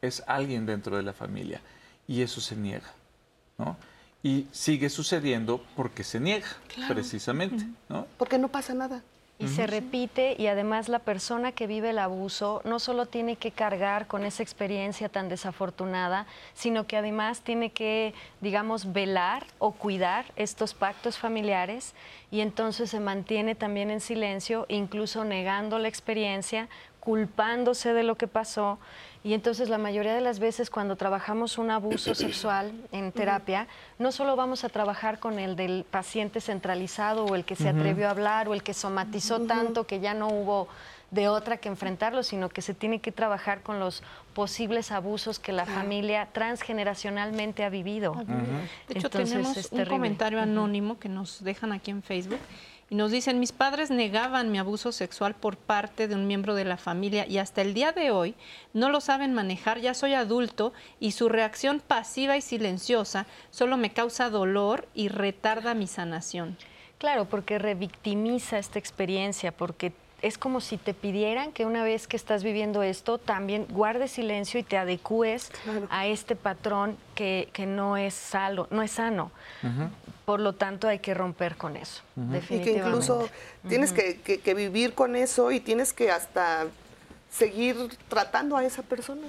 es 0.00 0.24
alguien 0.26 0.66
dentro 0.66 0.96
de 0.96 1.02
la 1.02 1.12
familia. 1.12 1.60
Y 2.08 2.22
eso 2.22 2.40
se 2.40 2.56
niega. 2.56 2.92
¿no? 3.58 3.76
Y 4.22 4.46
sigue 4.52 4.88
sucediendo 4.88 5.64
porque 5.76 6.04
se 6.04 6.20
niega, 6.20 6.46
precisamente. 6.88 7.66
¿no? 7.88 8.06
Porque 8.18 8.38
no 8.38 8.48
pasa 8.48 8.74
nada. 8.74 9.02
Y 9.38 9.48
se 9.48 9.66
repite 9.66 10.36
y 10.38 10.46
además 10.46 10.88
la 10.88 11.00
persona 11.00 11.50
que 11.50 11.66
vive 11.66 11.90
el 11.90 11.98
abuso 11.98 12.62
no 12.64 12.78
solo 12.78 13.06
tiene 13.06 13.34
que 13.34 13.50
cargar 13.50 14.06
con 14.06 14.24
esa 14.24 14.40
experiencia 14.40 15.08
tan 15.08 15.28
desafortunada, 15.28 16.26
sino 16.54 16.86
que 16.86 16.96
además 16.96 17.40
tiene 17.40 17.72
que, 17.72 18.14
digamos, 18.40 18.92
velar 18.92 19.44
o 19.58 19.72
cuidar 19.72 20.26
estos 20.36 20.74
pactos 20.74 21.18
familiares 21.18 21.94
y 22.30 22.40
entonces 22.40 22.90
se 22.90 23.00
mantiene 23.00 23.56
también 23.56 23.90
en 23.90 24.00
silencio, 24.00 24.64
incluso 24.68 25.24
negando 25.24 25.80
la 25.80 25.88
experiencia, 25.88 26.68
culpándose 27.00 27.94
de 27.94 28.04
lo 28.04 28.14
que 28.14 28.28
pasó 28.28 28.78
y 29.24 29.34
entonces 29.34 29.68
la 29.68 29.78
mayoría 29.78 30.14
de 30.14 30.20
las 30.20 30.38
veces 30.38 30.68
cuando 30.68 30.96
trabajamos 30.96 31.58
un 31.58 31.70
abuso 31.70 32.14
sexual 32.14 32.72
en 32.90 33.12
terapia, 33.12 33.68
no 33.98 34.12
solo 34.12 34.36
vamos 34.36 34.64
a 34.64 34.68
trabajar 34.68 35.20
con 35.20 35.38
el 35.38 35.56
del 35.56 35.84
paciente 35.88 36.40
centralizado 36.40 37.24
o 37.24 37.34
el 37.34 37.44
que 37.44 37.56
se 37.56 37.68
atrevió 37.68 38.08
a 38.08 38.10
hablar 38.10 38.48
o 38.48 38.54
el 38.54 38.62
que 38.62 38.74
somatizó 38.74 39.40
tanto 39.40 39.86
que 39.86 40.00
ya 40.00 40.14
no 40.14 40.28
hubo 40.28 40.68
de 41.12 41.28
otra 41.28 41.58
que 41.58 41.68
enfrentarlo, 41.68 42.22
sino 42.22 42.48
que 42.48 42.62
se 42.62 42.72
tiene 42.72 43.00
que 43.00 43.12
trabajar 43.12 43.62
con 43.62 43.78
los 43.78 44.02
posibles 44.32 44.90
abusos 44.90 45.38
que 45.38 45.52
la 45.52 45.66
familia 45.66 46.28
transgeneracionalmente 46.32 47.64
ha 47.64 47.68
vivido. 47.68 48.14
De 48.88 48.98
hecho, 48.98 49.10
tenemos 49.10 49.70
un 49.70 49.84
comentario 49.84 50.40
anónimo 50.40 50.98
que 50.98 51.10
nos 51.10 51.44
dejan 51.44 51.72
aquí 51.72 51.90
en 51.90 52.02
Facebook 52.02 52.40
y 52.92 52.94
nos 52.94 53.10
dicen, 53.10 53.40
mis 53.40 53.52
padres 53.52 53.90
negaban 53.90 54.52
mi 54.52 54.58
abuso 54.58 54.92
sexual 54.92 55.34
por 55.34 55.56
parte 55.56 56.08
de 56.08 56.14
un 56.14 56.26
miembro 56.26 56.54
de 56.54 56.66
la 56.66 56.76
familia 56.76 57.26
y 57.26 57.38
hasta 57.38 57.62
el 57.62 57.72
día 57.72 57.92
de 57.92 58.10
hoy 58.10 58.34
no 58.74 58.90
lo 58.90 59.00
saben 59.00 59.32
manejar, 59.32 59.80
ya 59.80 59.94
soy 59.94 60.12
adulto 60.12 60.74
y 61.00 61.12
su 61.12 61.30
reacción 61.30 61.80
pasiva 61.80 62.36
y 62.36 62.42
silenciosa 62.42 63.24
solo 63.48 63.78
me 63.78 63.94
causa 63.94 64.28
dolor 64.28 64.88
y 64.92 65.08
retarda 65.08 65.72
mi 65.72 65.86
sanación. 65.86 66.58
Claro, 66.98 67.24
porque 67.30 67.58
revictimiza 67.58 68.58
esta 68.58 68.78
experiencia, 68.78 69.56
porque 69.56 69.94
es 70.22 70.38
como 70.38 70.60
si 70.60 70.78
te 70.78 70.94
pidieran 70.94 71.52
que 71.52 71.66
una 71.66 71.82
vez 71.82 72.06
que 72.06 72.16
estás 72.16 72.44
viviendo 72.44 72.82
esto, 72.82 73.18
también 73.18 73.66
guardes 73.68 74.12
silencio 74.12 74.60
y 74.60 74.62
te 74.62 74.78
adecúes 74.78 75.50
a 75.90 76.06
este 76.06 76.36
patrón 76.36 76.96
que, 77.16 77.50
no 77.66 77.96
es 77.96 78.14
sano. 78.14 78.68
No 78.70 78.82
es 78.82 78.92
sano. 78.92 79.32
Por 80.24 80.40
lo 80.40 80.54
tanto, 80.54 80.86
hay 80.86 81.00
que 81.00 81.12
romper 81.12 81.56
con 81.56 81.76
eso. 81.76 82.02
Y 82.48 82.60
que 82.60 82.72
incluso 82.72 83.28
tienes 83.68 83.92
que, 83.92 84.54
vivir 84.54 84.94
con 84.94 85.16
eso 85.16 85.50
y 85.50 85.58
tienes 85.58 85.92
que 85.92 86.10
hasta 86.10 86.66
seguir 87.30 87.76
tratando 88.08 88.56
a 88.56 88.64
esa 88.64 88.82
persona. 88.82 89.26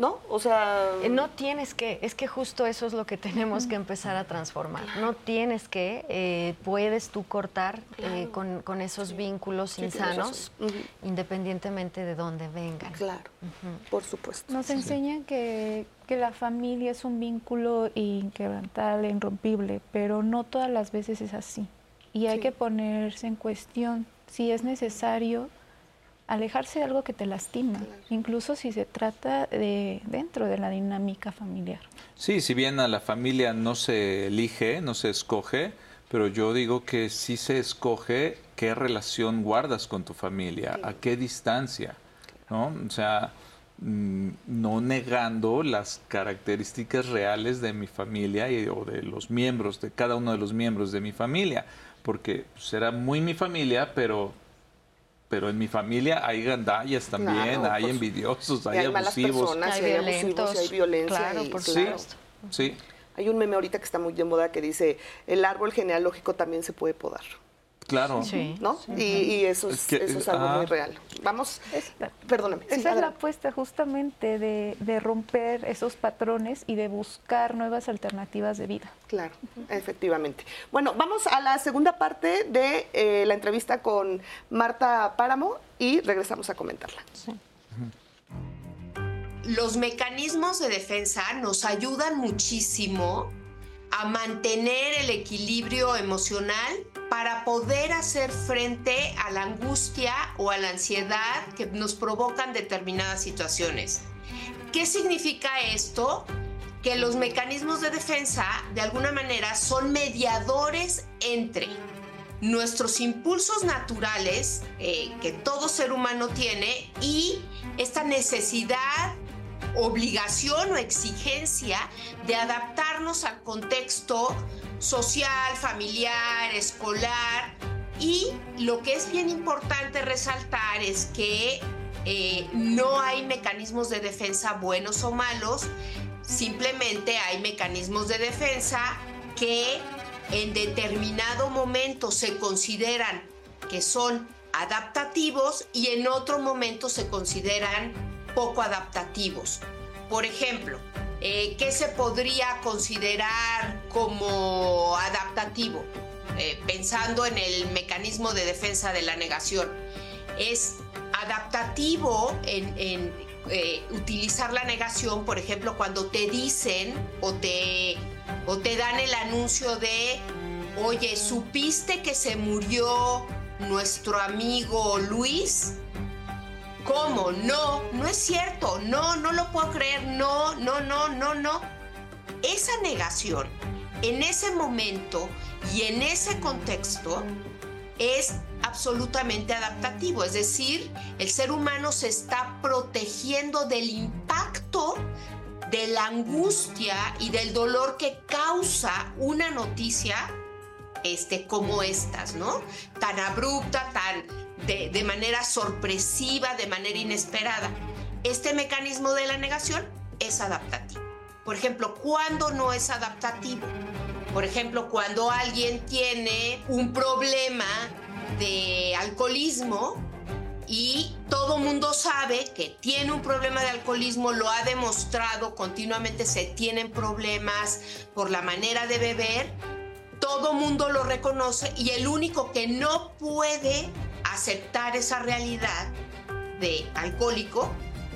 ¿No? 0.00 0.18
O 0.30 0.40
sea... 0.40 0.88
Eh, 1.02 1.10
no 1.10 1.28
tienes 1.28 1.74
que, 1.74 1.98
es 2.00 2.14
que 2.14 2.26
justo 2.26 2.64
eso 2.64 2.86
es 2.86 2.94
lo 2.94 3.04
que 3.04 3.18
tenemos 3.18 3.66
que 3.66 3.74
empezar 3.74 4.16
a 4.16 4.24
transformar. 4.24 4.82
No 4.98 5.12
tienes 5.12 5.68
que, 5.68 6.06
eh, 6.08 6.54
puedes 6.64 7.10
tú 7.10 7.22
cortar 7.24 7.80
eh, 7.98 8.28
con, 8.32 8.80
esos 8.80 9.14
vínculos 9.14 9.78
insanos, 9.78 10.52
independientemente 11.02 12.02
de 12.02 12.14
dónde 12.14 12.48
vengan. 12.48 12.92
Claro, 12.94 13.30
por 13.90 14.02
supuesto. 14.02 14.50
Nos 14.50 14.70
enseñan 14.70 15.24
que, 15.24 15.84
que 16.06 16.16
la 16.16 16.32
familia 16.32 16.92
es 16.92 17.04
un 17.04 17.20
vínculo 17.20 17.90
inquebrantable, 17.94 19.10
irrompible, 19.10 19.82
pero 19.92 20.22
no 20.22 20.44
todas 20.44 20.70
las 20.70 20.92
veces 20.92 21.20
es 21.20 21.34
así. 21.34 21.68
Y 22.14 22.26
hay 22.26 22.40
que 22.40 22.52
ponerse 22.52 23.26
en 23.26 23.36
cuestión. 23.36 24.06
Si 24.28 24.50
es 24.50 24.64
necesario 24.64 25.50
alejarse 26.30 26.78
de 26.78 26.84
algo 26.84 27.02
que 27.02 27.12
te 27.12 27.26
lastima, 27.26 27.80
incluso 28.08 28.54
si 28.54 28.70
se 28.70 28.84
trata 28.84 29.46
de 29.46 30.00
dentro 30.04 30.46
de 30.46 30.58
la 30.58 30.70
dinámica 30.70 31.32
familiar. 31.32 31.80
Sí, 32.14 32.40
si 32.40 32.54
bien 32.54 32.78
a 32.78 32.86
la 32.86 33.00
familia 33.00 33.52
no 33.52 33.74
se 33.74 34.28
elige, 34.28 34.80
no 34.80 34.94
se 34.94 35.10
escoge, 35.10 35.72
pero 36.08 36.28
yo 36.28 36.54
digo 36.54 36.84
que 36.84 37.10
sí 37.10 37.36
se 37.36 37.58
escoge 37.58 38.38
qué 38.54 38.76
relación 38.76 39.42
guardas 39.42 39.88
con 39.88 40.04
tu 40.04 40.14
familia, 40.14 40.78
a 40.84 40.92
qué 40.92 41.16
distancia, 41.16 41.96
¿no? 42.48 42.72
O 42.86 42.90
sea, 42.90 43.32
mm, 43.78 44.28
no 44.46 44.80
negando 44.80 45.64
las 45.64 46.00
características 46.06 47.08
reales 47.08 47.60
de 47.60 47.72
mi 47.72 47.88
familia 47.88 48.48
y, 48.48 48.68
o 48.68 48.84
de 48.84 49.02
los 49.02 49.30
miembros, 49.30 49.80
de 49.80 49.90
cada 49.90 50.14
uno 50.14 50.30
de 50.30 50.38
los 50.38 50.52
miembros 50.52 50.92
de 50.92 51.00
mi 51.00 51.10
familia, 51.10 51.66
porque 52.04 52.44
será 52.56 52.92
muy 52.92 53.20
mi 53.20 53.34
familia, 53.34 53.92
pero 53.96 54.32
pero 55.30 55.48
en 55.48 55.56
mi 55.56 55.68
familia 55.68 56.26
hay 56.26 56.42
gandallas 56.42 57.06
también, 57.06 57.64
hay 57.64 57.84
envidiosos, 57.84 58.66
hay, 58.66 58.84
abusivos. 58.84 59.56
hay, 59.62 59.80
violentos, 59.80 60.58
hay 60.58 60.68
violencia. 60.68 61.16
Claro, 61.16 61.48
por 61.48 61.62
supuesto. 61.62 62.16
Sí, 62.50 62.76
Hay 63.16 63.28
un 63.28 63.38
meme 63.38 63.54
ahorita 63.54 63.78
que 63.78 63.84
está 63.84 64.00
muy 64.00 64.12
de 64.12 64.24
moda 64.24 64.50
que 64.50 64.60
dice, 64.60 64.98
el 65.28 65.44
árbol 65.44 65.70
genealógico 65.70 66.34
también 66.34 66.64
se 66.64 66.72
puede 66.72 66.94
podar. 66.94 67.22
Claro. 67.90 68.22
¿No? 68.60 68.78
Y, 68.96 69.44
eso, 69.46 69.68
es, 69.68 69.92
eso 69.92 70.18
es 70.20 70.28
algo 70.28 70.46
muy 70.46 70.66
real. 70.66 70.96
Vamos, 71.24 71.60
perdóname. 72.28 72.64
Esa 72.70 72.90
es 72.90 73.00
la 73.00 73.08
apuesta 73.08 73.50
justamente 73.50 74.38
de, 74.38 75.00
romper 75.00 75.64
esos 75.64 75.96
patrones 75.96 76.62
y 76.68 76.76
de 76.76 76.86
buscar 76.86 77.56
nuevas 77.56 77.88
alternativas 77.88 78.58
de 78.58 78.68
vida. 78.68 78.92
Claro, 79.08 79.34
efectivamente. 79.68 80.44
Bueno, 80.70 80.94
vamos 80.96 81.26
a 81.26 81.40
la 81.40 81.58
segunda 81.58 81.98
parte 81.98 82.44
de 82.44 82.86
eh, 82.92 83.24
la 83.26 83.34
entrevista 83.34 83.82
con 83.82 84.22
Marta 84.50 85.14
Páramo 85.16 85.56
y 85.80 86.00
regresamos 86.00 86.48
a 86.48 86.54
comentarla. 86.54 87.02
Los 89.42 89.76
mecanismos 89.76 90.60
de 90.60 90.68
defensa 90.68 91.24
nos 91.40 91.64
ayudan 91.64 92.18
muchísimo 92.18 93.32
a 93.90 94.04
mantener 94.06 94.94
el 95.00 95.10
equilibrio 95.10 95.96
emocional 95.96 96.86
para 97.10 97.44
poder 97.44 97.92
hacer 97.92 98.30
frente 98.30 99.14
a 99.18 99.32
la 99.32 99.42
angustia 99.42 100.14
o 100.38 100.50
a 100.50 100.56
la 100.56 100.70
ansiedad 100.70 101.44
que 101.56 101.66
nos 101.66 101.94
provocan 101.94 102.52
determinadas 102.52 103.20
situaciones. 103.20 104.02
¿Qué 104.72 104.86
significa 104.86 105.50
esto? 105.60 106.24
Que 106.84 106.94
los 106.96 107.16
mecanismos 107.16 107.80
de 107.80 107.90
defensa 107.90 108.46
de 108.74 108.80
alguna 108.80 109.10
manera 109.10 109.56
son 109.56 109.90
mediadores 109.90 111.06
entre 111.18 111.68
nuestros 112.40 113.00
impulsos 113.00 113.64
naturales 113.64 114.62
eh, 114.78 115.12
que 115.20 115.32
todo 115.32 115.68
ser 115.68 115.92
humano 115.92 116.28
tiene 116.28 116.90
y 117.00 117.42
esta 117.76 118.04
necesidad 118.04 119.14
obligación 119.74 120.72
o 120.72 120.76
exigencia 120.76 121.78
de 122.26 122.36
adaptarnos 122.36 123.24
al 123.24 123.42
contexto 123.42 124.34
social, 124.80 125.56
familiar, 125.56 126.52
escolar. 126.54 127.54
Y 128.00 128.32
lo 128.58 128.82
que 128.82 128.94
es 128.94 129.12
bien 129.12 129.28
importante 129.28 130.02
resaltar 130.02 130.82
es 130.82 131.06
que 131.14 131.60
eh, 132.06 132.48
no 132.52 133.00
hay 133.00 133.24
mecanismos 133.24 133.90
de 133.90 134.00
defensa 134.00 134.54
buenos 134.54 135.04
o 135.04 135.12
malos, 135.12 135.66
simplemente 136.22 137.18
hay 137.18 137.40
mecanismos 137.40 138.08
de 138.08 138.18
defensa 138.18 138.80
que 139.36 139.78
en 140.32 140.54
determinado 140.54 141.50
momento 141.50 142.10
se 142.10 142.38
consideran 142.38 143.22
que 143.68 143.82
son 143.82 144.26
adaptativos 144.52 145.66
y 145.72 145.88
en 145.88 146.08
otro 146.08 146.38
momento 146.38 146.88
se 146.88 147.08
consideran 147.08 147.92
poco 148.34 148.62
adaptativos. 148.62 149.60
Por 150.08 150.24
ejemplo, 150.24 150.78
eh, 151.20 151.56
¿qué 151.58 151.70
se 151.70 151.88
podría 151.88 152.60
considerar 152.62 153.82
como 153.88 154.96
adaptativo? 154.96 155.84
Eh, 156.38 156.58
pensando 156.66 157.26
en 157.26 157.36
el 157.36 157.70
mecanismo 157.72 158.32
de 158.32 158.44
defensa 158.46 158.92
de 158.92 159.02
la 159.02 159.16
negación. 159.16 159.68
Es 160.38 160.76
adaptativo 161.12 162.34
en, 162.44 163.12
eh, 163.50 163.82
utilizar 163.90 164.52
la 164.52 164.64
negación, 164.64 165.24
por 165.24 165.38
ejemplo, 165.38 165.76
cuando 165.76 166.06
te 166.06 166.30
dicen 166.30 166.94
o 167.20 167.34
te, 167.34 167.96
o 168.46 168.58
te 168.58 168.76
dan 168.76 168.98
el 169.00 169.12
anuncio 169.12 169.76
de, 169.76 170.18
oye, 170.82 171.16
¿supiste 171.16 172.00
que 172.02 172.14
se 172.14 172.36
murió 172.36 173.26
nuestro 173.58 174.18
amigo 174.18 174.98
Luis? 174.98 175.74
¿Cómo? 176.90 177.30
No, 177.30 177.84
no 177.92 178.06
es 178.08 178.16
cierto, 178.16 178.80
no, 178.80 179.14
no 179.14 179.30
lo 179.30 179.52
puedo 179.52 179.70
creer, 179.70 180.02
no, 180.08 180.56
no, 180.56 180.80
no, 180.80 181.08
no, 181.08 181.34
no. 181.34 181.60
Esa 182.42 182.72
negación 182.82 183.48
en 184.02 184.24
ese 184.24 184.50
momento 184.56 185.28
y 185.72 185.82
en 185.82 186.02
ese 186.02 186.40
contexto 186.40 187.22
es 188.00 188.34
absolutamente 188.62 189.54
adaptativo, 189.54 190.24
es 190.24 190.32
decir, 190.32 190.90
el 191.18 191.30
ser 191.30 191.52
humano 191.52 191.92
se 191.92 192.08
está 192.08 192.58
protegiendo 192.60 193.66
del 193.66 193.88
impacto 193.88 194.96
de 195.70 195.86
la 195.88 196.06
angustia 196.06 196.96
y 197.20 197.30
del 197.30 197.52
dolor 197.52 197.98
que 197.98 198.18
causa 198.26 199.12
una 199.16 199.50
noticia 199.50 200.16
este, 201.04 201.46
como 201.46 201.84
estas, 201.84 202.34
¿no? 202.34 202.62
Tan 202.98 203.20
abrupta, 203.20 203.88
tan 203.92 204.49
de, 204.66 204.90
de 204.90 205.04
manera 205.04 205.44
sorpresiva, 205.44 206.54
de 206.54 206.66
manera 206.66 206.98
inesperada. 206.98 207.70
Este 208.22 208.52
mecanismo 208.54 209.12
de 209.12 209.26
la 209.26 209.38
negación 209.38 209.86
es 210.18 210.40
adaptativo. 210.40 211.00
Por 211.44 211.56
ejemplo, 211.56 211.94
¿cuándo 211.96 212.50
no 212.50 212.72
es 212.72 212.90
adaptativo? 212.90 213.66
Por 214.32 214.44
ejemplo, 214.44 214.88
cuando 214.88 215.30
alguien 215.30 215.84
tiene 215.86 216.62
un 216.68 216.92
problema 216.92 217.64
de 218.38 218.94
alcoholismo 218.96 219.96
y 220.68 221.16
todo 221.28 221.58
mundo 221.58 221.92
sabe 221.92 222.44
que 222.54 222.76
tiene 222.80 223.10
un 223.10 223.22
problema 223.22 223.60
de 223.60 223.70
alcoholismo, 223.70 224.30
lo 224.30 224.48
ha 224.48 224.62
demostrado 224.62 225.56
continuamente, 225.56 226.24
se 226.26 226.44
tienen 226.44 226.92
problemas 226.92 227.80
por 228.14 228.30
la 228.30 228.42
manera 228.42 228.86
de 228.86 228.98
beber, 228.98 229.52
todo 230.20 230.52
mundo 230.52 230.90
lo 230.90 231.02
reconoce 231.02 231.72
y 231.76 231.90
el 231.90 232.06
único 232.06 232.52
que 232.52 232.68
no 232.68 233.16
puede 233.18 233.90
aceptar 234.24 234.96
esa 234.96 235.20
realidad 235.20 235.88
de 236.60 236.86
alcohólico 236.94 237.70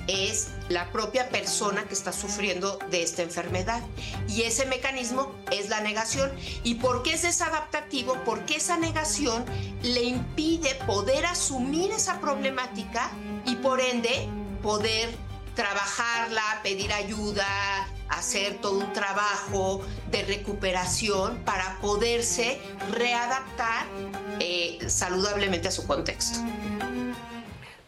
es 0.07 0.49
la 0.69 0.91
propia 0.91 1.29
persona 1.29 1.83
que 1.85 1.93
está 1.93 2.13
sufriendo 2.13 2.77
de 2.91 3.03
esta 3.03 3.23
enfermedad. 3.23 3.81
Y 4.27 4.43
ese 4.43 4.65
mecanismo 4.65 5.33
es 5.51 5.69
la 5.69 5.81
negación. 5.81 6.31
¿Y 6.63 6.75
por 6.75 7.03
qué 7.03 7.13
es 7.13 7.23
desadaptativo? 7.23 8.17
Porque 8.23 8.57
esa 8.57 8.77
negación 8.77 9.45
le 9.81 10.03
impide 10.03 10.75
poder 10.85 11.25
asumir 11.25 11.91
esa 11.91 12.19
problemática 12.19 13.11
y 13.45 13.55
por 13.55 13.81
ende 13.81 14.29
poder 14.61 15.15
trabajarla, 15.55 16.59
pedir 16.63 16.91
ayuda, 16.93 17.47
hacer 18.09 18.59
todo 18.61 18.79
un 18.79 18.93
trabajo 18.93 19.81
de 20.11 20.23
recuperación 20.23 21.37
para 21.45 21.79
poderse 21.81 22.59
readaptar 22.91 23.85
eh, 24.39 24.79
saludablemente 24.87 25.67
a 25.67 25.71
su 25.71 25.85
contexto. 25.87 26.39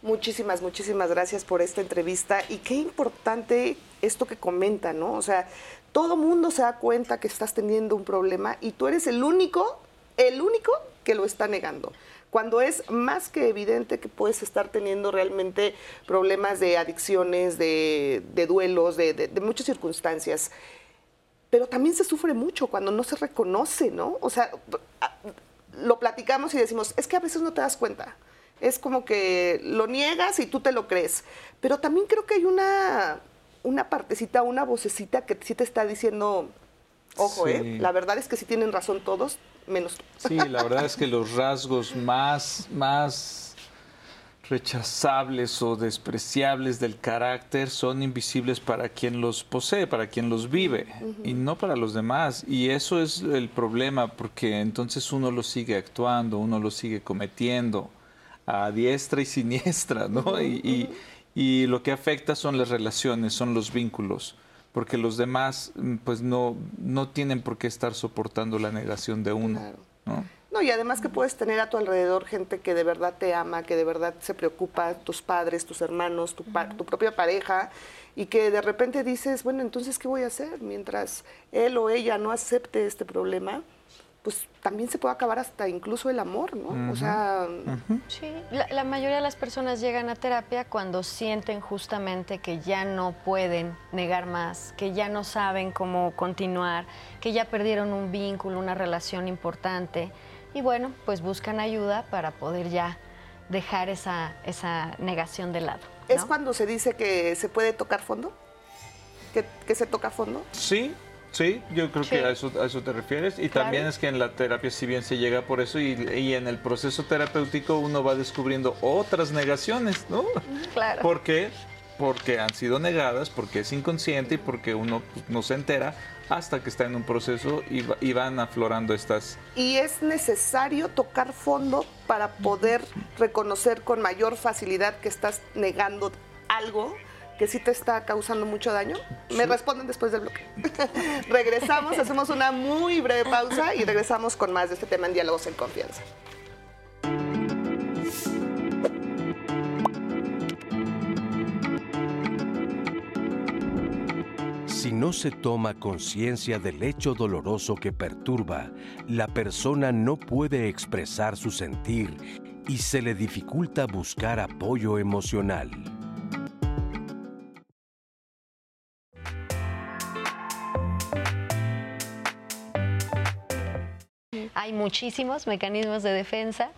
Muchísimas, 0.02 0.62
muchísimas 0.62 1.10
gracias 1.10 1.44
por 1.44 1.62
esta 1.62 1.82
entrevista 1.82 2.42
y 2.48 2.58
qué 2.58 2.76
importante 2.76 3.78
esto 4.02 4.26
que 4.26 4.38
comenta, 4.38 4.94
¿no? 4.94 5.14
O 5.14 5.22
sea, 5.22 5.50
todo 5.92 6.16
mundo 6.16 6.52
se 6.52 6.62
da 6.62 6.78
cuenta 6.78 7.20
que 7.20 7.28
estás 7.28 7.54
teniendo 7.54 7.96
un 7.96 8.04
problema 8.04 8.58
y 8.62 8.72
tú 8.72 8.88
eres 8.88 9.08
el 9.08 9.24
único, 9.24 9.80
el 10.16 10.42
único 10.42 10.72
que 11.04 11.16
lo 11.16 11.26
está 11.26 11.48
negando. 11.48 11.92
Cuando 12.38 12.62
es 12.62 12.88
más 12.92 13.30
que 13.30 13.50
evidente 13.50 14.00
que 14.00 14.10
puedes 14.10 14.44
estar 14.44 14.70
teniendo 14.70 15.12
realmente 15.12 15.74
problemas 16.06 16.60
de 16.60 16.78
adicciones, 16.78 17.58
de, 17.58 18.22
duelos, 18.48 18.96
de, 18.96 19.16
de 19.16 19.42
muchas 19.42 19.66
circunstancias. 19.66 20.52
Pero 21.50 21.66
también 21.66 21.96
se 21.96 22.04
sufre 22.04 22.36
mucho 22.36 22.68
cuando 22.68 22.92
no 22.92 23.04
se 23.04 23.16
reconoce, 23.16 23.90
¿no? 23.90 24.20
O 24.22 24.30
sea, 24.30 24.52
lo 25.80 25.98
platicamos 25.98 26.54
y 26.54 26.60
decimos, 26.60 26.94
es 26.96 27.08
que 27.08 27.16
a 27.16 27.22
veces 27.22 27.42
no 27.42 27.54
te 27.54 27.62
das 27.62 27.76
cuenta 27.76 28.16
es 28.62 28.78
como 28.78 29.04
que 29.04 29.60
lo 29.64 29.88
niegas 29.88 30.38
y 30.38 30.46
tú 30.46 30.60
te 30.60 30.72
lo 30.72 30.88
crees. 30.88 31.24
Pero 31.60 31.80
también 31.80 32.06
creo 32.06 32.28
que 32.28 32.36
hay 32.36 32.46
una, 32.46 33.20
una 33.64 33.90
partecita, 33.90 34.44
una 34.44 34.64
vocecita 34.64 35.26
que 35.26 35.40
sí 35.42 35.56
te 35.56 35.64
está 35.64 35.88
diciendo, 35.88 36.52
ojo, 37.16 37.48
¿eh? 37.48 37.80
la 37.80 37.92
verdad 37.92 38.20
es 38.20 38.28
que 38.28 38.36
sí 38.36 38.46
tienen 38.46 38.72
razón 38.72 39.04
todos, 39.04 39.40
Sí, 40.18 40.38
la 40.38 40.64
verdad 40.64 40.86
es 40.86 40.96
que 40.96 41.08
los 41.08 41.34
rasgos 41.34 41.96
más, 41.96 42.68
más 42.74 43.48
rechazables 44.50 45.62
o 45.62 45.76
despreciables 45.76 46.80
del 46.80 46.98
carácter 47.00 47.70
son 47.70 48.02
invisibles 48.02 48.60
para 48.60 48.90
quien 48.90 49.20
los 49.20 49.44
posee, 49.44 49.88
para 49.88 50.08
quien 50.08 50.30
los 50.30 50.50
vive, 50.50 50.88
y 51.24 51.34
no 51.34 51.58
para 51.58 51.76
los 51.76 51.94
demás. 51.94 52.46
Y 52.48 52.70
eso 52.70 53.02
es 53.02 53.22
el 53.22 53.50
problema, 53.50 54.08
porque 54.08 54.60
entonces 54.60 55.12
uno 55.12 55.32
lo 55.32 55.44
sigue 55.44 55.76
actuando, 55.76 56.38
uno 56.38 56.60
lo 56.60 56.72
sigue 56.72 57.02
cometiendo 57.02 57.90
a 58.46 58.72
diestra 58.72 59.22
y 59.22 59.26
siniestra, 59.26 60.08
¿no? 60.08 60.42
y, 60.42 60.90
lo 61.68 61.84
que 61.84 61.92
afecta 61.92 62.36
son 62.36 62.58
las 62.58 62.70
relaciones, 62.70 63.34
son 63.34 63.54
los 63.54 63.72
vínculos, 63.72 64.36
porque 64.78 65.00
los 65.00 65.18
demás 65.18 65.72
mm, 65.74 65.96
pues 66.04 66.22
no, 66.22 66.56
no 66.78 67.10
tienen 67.10 67.42
por 67.42 67.58
qué 67.58 67.66
estar 67.66 67.96
soportando 67.96 68.60
la 68.60 68.72
negación 68.72 69.24
de 69.24 69.34
uno. 69.34 69.60
¿no? 70.06 70.24
No, 70.52 70.62
y 70.62 70.70
además 70.70 71.02
que 71.02 71.10
puedes 71.10 71.36
tener 71.36 71.60
a 71.60 71.72
tu 71.72 71.78
alrededor 71.78 72.26
gente 72.26 72.60
que 72.60 72.76
de 72.76 72.84
verdad 72.84 73.16
te 73.18 73.34
ama, 73.34 73.64
que 73.64 73.76
de 73.76 73.84
verdad 73.84 74.14
se 74.20 74.36
preocupa, 74.36 74.94
tus 74.94 75.24
padres, 75.24 75.66
tus 75.66 75.82
hermanos, 75.82 76.36
tu, 76.36 76.46
tu 76.78 76.86
propia 76.86 77.16
pareja, 77.16 77.72
y 78.16 78.28
que 78.28 78.52
de 78.52 78.62
repente 78.62 79.04
dices, 79.04 79.42
bueno, 79.44 79.64
entonces, 79.64 79.98
¿qué 79.98 80.08
voy 80.08 80.22
a 80.22 80.28
hacer? 80.28 80.62
Mientras 80.62 81.26
él 81.52 81.76
o 81.80 81.90
ella 81.90 82.20
no 82.20 82.30
acepte 82.30 82.86
este 82.86 83.04
problema, 83.04 83.64
pues 84.28 84.46
también 84.62 84.90
se 84.90 84.98
puede 84.98 85.14
acabar 85.14 85.40
hasta 85.40 85.70
incluso 85.70 86.10
el 86.10 86.20
amor, 86.20 86.58
¿no? 86.58 86.92
O 86.92 86.96
sea... 86.98 87.48
Sí, 88.10 88.30
la, 88.52 88.84
mayoría 88.84 89.16
de 89.16 89.22
las 89.22 89.38
personas 89.38 89.80
llegan 89.80 90.10
a 90.10 90.16
terapia 90.16 90.66
cuando 90.66 91.02
sienten 91.02 91.62
justamente 91.62 92.40
que 92.40 92.60
ya 92.60 92.84
no 92.84 93.14
pueden 93.24 93.78
negar 93.94 94.26
más, 94.26 94.74
que 94.76 94.92
ya 94.92 95.08
no 95.08 95.24
saben 95.24 95.72
cómo 95.72 96.12
continuar, 96.18 96.86
que 97.22 97.32
ya 97.32 97.46
perdieron 97.46 97.94
un 97.94 98.12
vínculo, 98.12 98.60
una 98.60 98.76
relación 98.76 99.30
importante. 99.30 100.12
Y 100.54 100.60
bueno, 100.60 100.92
pues 101.06 101.22
buscan 101.22 101.62
ayuda 101.62 102.04
para 102.12 102.32
poder 102.32 102.70
ya 102.70 102.98
dejar 103.48 103.88
esa, 103.88 104.36
esa 104.44 104.92
negación 104.98 105.54
de 105.54 105.62
lado. 105.62 105.80
¿Es 106.10 106.26
cuando 106.26 106.54
se 106.54 106.66
dice 106.66 106.98
que 106.98 107.34
se 107.38 107.48
puede 107.48 107.72
tocar 107.72 108.02
fondo? 108.02 108.34
¿Que, 109.34 109.46
que 109.66 109.74
se 109.74 109.86
toca 109.86 110.10
fondo? 110.10 110.44
Sí, 110.52 110.94
Sí, 111.38 111.62
yo 111.72 111.92
creo 111.92 112.04
que 112.04 112.18
a 112.26 112.32
eso, 112.32 112.52
a 112.60 112.66
eso 112.66 112.82
te 112.82 112.92
refieres. 112.92 113.38
Y 113.38 113.48
también 113.50 113.86
es 113.86 114.00
que 114.00 114.08
en 114.08 114.18
la 114.18 114.32
terapia, 114.32 114.72
si 114.72 114.88
bien 114.88 115.04
se 115.04 115.20
llega 115.20 115.44
por 115.44 115.62
eso, 115.62 115.80
y, 115.80 115.94
en 116.34 116.48
el 116.48 116.58
proceso 116.58 117.04
terapéutico 117.04 117.78
uno 117.78 118.04
va 118.04 118.16
descubriendo 118.16 118.76
otras 118.82 119.32
negaciones, 119.32 120.08
¿no? 120.10 120.26
Claro. 120.74 121.04
¿Por 121.04 121.22
qué? 121.22 121.52
Porque 122.00 122.40
han 122.40 122.52
sido 122.56 122.80
negadas, 122.80 123.30
porque 123.30 123.60
es 123.60 123.72
inconsciente 123.72 124.36
y 124.36 124.38
porque 124.40 124.74
uno 124.74 125.04
pues, 125.14 125.30
no 125.30 125.44
se 125.44 125.54
entera 125.54 125.94
hasta 126.28 126.64
que 126.64 126.70
está 126.70 126.86
en 126.86 126.96
un 126.96 127.04
proceso 127.04 127.62
y, 127.70 127.86
y, 128.02 128.14
van 128.14 128.40
aflorando 128.40 128.96
estas. 128.96 129.38
Y 129.56 129.78
es 129.78 130.02
necesario 130.02 130.90
tocar 130.90 131.34
fondo 131.34 131.86
para 132.08 132.30
poder 132.30 132.82
reconocer 133.20 133.84
con 133.84 134.02
mayor 134.02 134.38
facilidad 134.38 134.98
que 135.02 135.08
estás 135.08 135.42
negando 135.54 136.12
algo 136.48 136.96
que 137.38 137.48
sí 137.48 137.60
te 137.60 137.72
está 137.72 138.04
causando 138.04 138.46
mucho 138.46 138.74
daño? 138.74 138.98
Me 139.36 139.46
responden 139.46 139.88
después 139.88 140.12
del 140.12 140.22
bloque. 140.22 140.46
regresamos, 141.30 141.98
hacemos 142.00 142.30
una 142.30 142.52
muy 142.52 143.00
breve 143.02 143.30
pausa 143.30 143.76
y 143.76 143.84
regresamos 143.84 144.36
con 144.36 144.52
más 144.52 144.70
de 144.70 144.76
este 144.76 144.88
tema 144.88 145.08
en 145.08 145.14
Diálogos 145.14 145.48
en 145.48 145.54
Confianza. 145.54 146.02
Si 154.66 154.94
no 154.94 155.12
se 155.12 155.32
toma 155.32 155.74
conciencia 155.74 156.60
del 156.60 156.82
hecho 156.82 157.14
doloroso 157.14 157.76
que 157.76 157.92
perturba, 157.92 158.72
la 159.08 159.28
persona 159.28 159.92
no 159.92 160.18
puede 160.18 160.70
expresar 160.70 161.36
su 161.36 161.52
sentir 161.52 162.16
y 162.68 162.78
se 162.78 163.02
le 163.02 163.14
dificulta 163.14 163.86
buscar 163.86 164.40
apoyo 164.40 164.98
emocional. 164.98 165.97
Hay 174.54 174.74
muchísimos 174.74 175.48
mecanismos 175.48 176.04
de 176.04 176.12
defensa, 176.12 176.72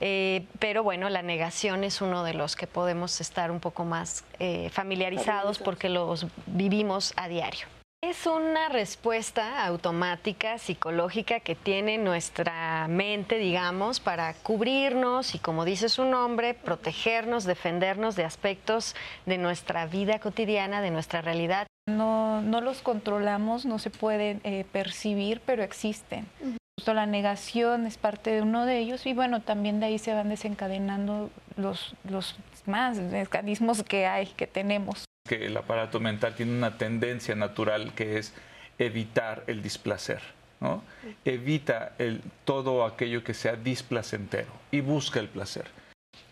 eh, 0.00 0.44
pero 0.58 0.82
bueno, 0.82 1.08
la 1.08 1.22
negación 1.22 1.84
es 1.84 2.00
uno 2.00 2.24
de 2.24 2.34
los 2.34 2.56
que 2.56 2.66
podemos 2.66 3.20
estar 3.20 3.50
un 3.50 3.60
poco 3.60 3.84
más 3.84 4.24
eh, 4.38 4.70
familiarizados 4.70 5.58
porque 5.58 5.88
los 5.88 6.26
vivimos 6.46 7.12
a 7.16 7.28
diario. 7.28 7.66
Es 8.02 8.26
una 8.26 8.68
respuesta 8.68 9.64
automática, 9.64 10.58
psicológica 10.58 11.40
que 11.40 11.54
tiene 11.54 11.96
nuestra 11.96 12.86
mente, 12.88 13.38
digamos, 13.38 14.00
para 14.00 14.34
cubrirnos 14.34 15.34
y, 15.34 15.38
como 15.38 15.64
dice 15.64 15.88
su 15.88 16.04
nombre, 16.04 16.54
protegernos, 16.54 17.44
defendernos 17.44 18.14
de 18.14 18.24
aspectos 18.24 18.94
de 19.24 19.38
nuestra 19.38 19.86
vida 19.86 20.18
cotidiana, 20.18 20.82
de 20.82 20.90
nuestra 20.90 21.22
realidad. 21.22 21.66
No, 21.88 22.42
no 22.42 22.60
los 22.60 22.82
controlamos, 22.82 23.64
no 23.64 23.78
se 23.78 23.90
pueden 23.90 24.40
eh, 24.44 24.64
percibir, 24.70 25.40
pero 25.44 25.62
existen. 25.62 26.26
Justo 26.78 26.94
la 26.94 27.06
negación 27.06 27.86
es 27.86 27.96
parte 27.96 28.30
de 28.30 28.42
uno 28.42 28.66
de 28.66 28.78
ellos 28.78 29.06
y 29.06 29.14
bueno, 29.14 29.40
también 29.40 29.80
de 29.80 29.86
ahí 29.86 29.98
se 29.98 30.12
van 30.12 30.28
desencadenando 30.28 31.30
los, 31.56 31.94
los 32.04 32.36
más 32.66 32.98
mecanismos 32.98 33.82
que 33.82 34.06
hay, 34.06 34.26
que 34.26 34.46
tenemos 34.46 35.06
que 35.26 35.46
el 35.46 35.56
aparato 35.56 36.00
mental 36.00 36.34
tiene 36.34 36.52
una 36.52 36.78
tendencia 36.78 37.34
natural 37.34 37.92
que 37.94 38.18
es 38.18 38.32
evitar 38.78 39.44
el 39.46 39.62
displacer. 39.62 40.22
¿no? 40.60 40.82
Evita 41.24 41.92
el, 41.98 42.22
todo 42.44 42.86
aquello 42.86 43.22
que 43.22 43.34
sea 43.34 43.56
displacentero 43.56 44.48
y 44.70 44.80
busca 44.80 45.20
el 45.20 45.28
placer. 45.28 45.66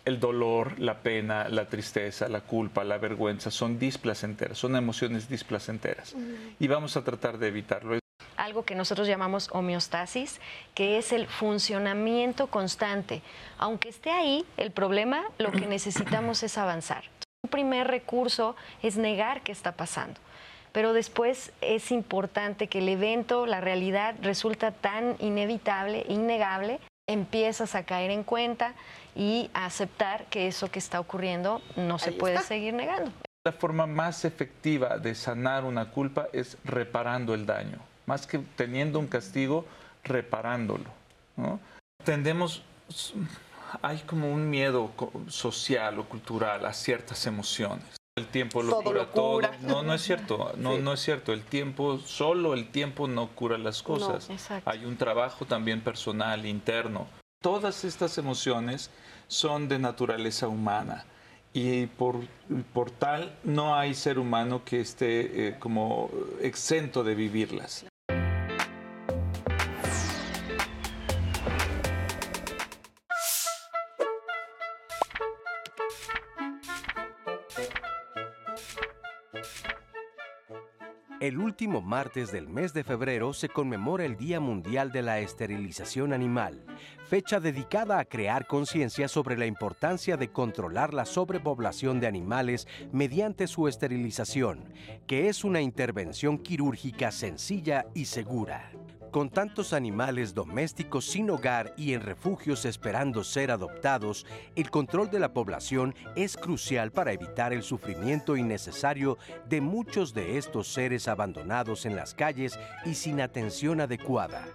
El 0.03 0.19
dolor, 0.19 0.79
la 0.79 0.99
pena, 1.01 1.49
la 1.49 1.67
tristeza, 1.67 2.27
la 2.27 2.41
culpa, 2.41 2.83
la 2.83 2.97
vergüenza 2.97 3.51
son 3.51 3.77
displacenteras, 3.77 4.57
son 4.57 4.75
emociones 4.75 5.29
displacenteras. 5.29 6.15
Y 6.59 6.67
vamos 6.67 6.95
a 6.97 7.03
tratar 7.03 7.37
de 7.37 7.47
evitarlo. 7.47 7.99
Algo 8.45 8.63
que 8.63 8.75
nosotros 8.75 9.07
llamamos 9.07 9.49
homeostasis, 9.53 10.39
que 10.75 10.99
es 10.99 11.11
el 11.11 11.25
funcionamiento 11.25 12.45
constante. 12.45 13.23
Aunque 13.57 13.89
esté 13.89 14.11
ahí, 14.11 14.45
el 14.57 14.69
problema, 14.69 15.23
lo 15.39 15.51
que 15.51 15.65
necesitamos 15.65 16.43
es 16.43 16.59
avanzar. 16.59 17.05
Un 17.43 17.49
primer 17.49 17.87
recurso 17.87 18.55
es 18.83 18.97
negar 18.97 19.41
qué 19.41 19.51
está 19.51 19.71
pasando, 19.71 20.21
pero 20.73 20.93
después 20.93 21.53
es 21.61 21.91
importante 21.91 22.67
que 22.67 22.77
el 22.77 22.89
evento, 22.89 23.47
la 23.47 23.61
realidad 23.61 24.13
resulta 24.21 24.69
tan 24.69 25.15
inevitable, 25.17 26.05
innegable, 26.07 26.79
empiezas 27.09 27.73
a 27.73 27.83
caer 27.83 28.11
en 28.11 28.23
cuenta 28.23 28.75
y 29.15 29.49
a 29.55 29.65
aceptar 29.65 30.25
que 30.25 30.45
eso 30.45 30.69
que 30.69 30.77
está 30.77 30.99
ocurriendo 30.99 31.63
no 31.77 31.97
se 31.97 32.11
puede 32.11 32.37
seguir 32.43 32.75
negando. 32.75 33.11
La 33.43 33.53
forma 33.53 33.87
más 33.87 34.23
efectiva 34.23 34.99
de 34.99 35.15
sanar 35.15 35.63
una 35.63 35.89
culpa 35.89 36.27
es 36.31 36.59
reparando 36.63 37.33
el 37.33 37.47
daño, 37.47 37.79
más 38.05 38.27
que 38.27 38.39
teniendo 38.55 38.99
un 38.99 39.07
castigo, 39.07 39.65
reparándolo. 40.03 40.85
Tendemos 42.03 42.63
hay 43.81 43.99
como 43.99 44.31
un 44.31 44.49
miedo 44.49 44.91
social 45.27 45.99
o 45.99 46.05
cultural 46.05 46.65
a 46.65 46.73
ciertas 46.73 47.25
emociones. 47.25 47.85
El 48.17 48.27
tiempo 48.27 48.63
lo 48.63 48.81
cura, 48.81 49.11
todo. 49.11 49.41
No, 49.61 49.83
no 49.83 49.93
es 49.93 50.01
cierto. 50.01 50.53
No, 50.57 50.77
no 50.77 50.93
es 50.93 51.01
cierto. 51.01 51.33
El 51.33 51.43
tiempo, 51.43 51.99
solo 51.99 52.53
el 52.53 52.69
tiempo 52.69 53.07
no 53.07 53.27
cura 53.27 53.57
las 53.57 53.83
cosas. 53.83 54.29
hay 54.63 54.85
un 54.85 54.95
trabajo 54.95 55.45
también 55.45 55.81
personal, 55.81 56.45
interno. 56.45 57.07
Todas 57.41 57.83
estas 57.83 58.17
emociones 58.17 58.89
son 59.27 59.67
de 59.67 59.79
naturaleza 59.79 60.47
humana 60.47 61.05
y 61.51 61.87
por, 61.87 62.21
por 62.73 62.89
tal 62.89 63.37
no 63.43 63.75
hay 63.75 63.93
ser 63.93 64.17
humano 64.17 64.63
que 64.63 64.79
esté 64.79 65.49
eh, 65.49 65.55
como 65.59 66.09
exento 66.41 67.03
de 67.03 67.15
vivirlas. 67.15 67.85
El 81.25 81.39
último 81.39 81.81
martes 81.81 82.31
del 82.31 82.47
mes 82.47 82.71
de 82.75 82.83
febrero 82.83 83.33
se 83.33 83.49
conmemora 83.49 84.05
el 84.05 84.15
Día 84.15 84.39
Mundial 84.39 84.91
de 84.91 85.01
la 85.01 85.19
Esterilización 85.21 86.13
Animal, 86.13 86.63
fecha 87.07 87.39
dedicada 87.39 87.97
a 87.97 88.05
crear 88.05 88.45
conciencia 88.45 89.07
sobre 89.07 89.35
la 89.35 89.47
importancia 89.47 90.17
de 90.17 90.31
controlar 90.31 90.93
la 90.93 91.03
sobrepoblación 91.03 91.99
de 91.99 92.05
animales 92.05 92.67
mediante 92.91 93.47
su 93.47 93.67
esterilización, 93.67 94.71
que 95.07 95.27
es 95.27 95.43
una 95.43 95.61
intervención 95.61 96.37
quirúrgica 96.37 97.11
sencilla 97.11 97.87
y 97.95 98.05
segura. 98.05 98.69
Con 99.15 99.29
tantos 99.29 99.71
animales 99.71 100.33
domésticos 100.33 101.05
sin 101.05 101.29
hogar 101.29 101.73
y 101.77 101.93
en 101.93 102.01
refugios 102.01 102.65
esperando 102.65 103.23
ser 103.23 103.49
adoptados, 103.49 104.25
el 104.57 104.69
control 104.69 105.09
de 105.09 105.19
la 105.19 105.31
población 105.31 105.95
es 106.17 106.35
crucial 106.35 106.91
para 106.91 107.13
evitar 107.13 107.53
el 107.53 107.63
sufrimiento 107.63 108.35
innecesario 108.35 109.17
de 109.47 109.61
muchos 109.61 110.13
de 110.13 110.37
estos 110.37 110.67
seres 110.67 111.07
abandonados 111.07 111.85
en 111.85 111.95
las 111.95 112.13
calles 112.13 112.59
y 112.85 112.95
sin 112.95 113.21
atención 113.21 113.79
adecuada. 113.79 114.49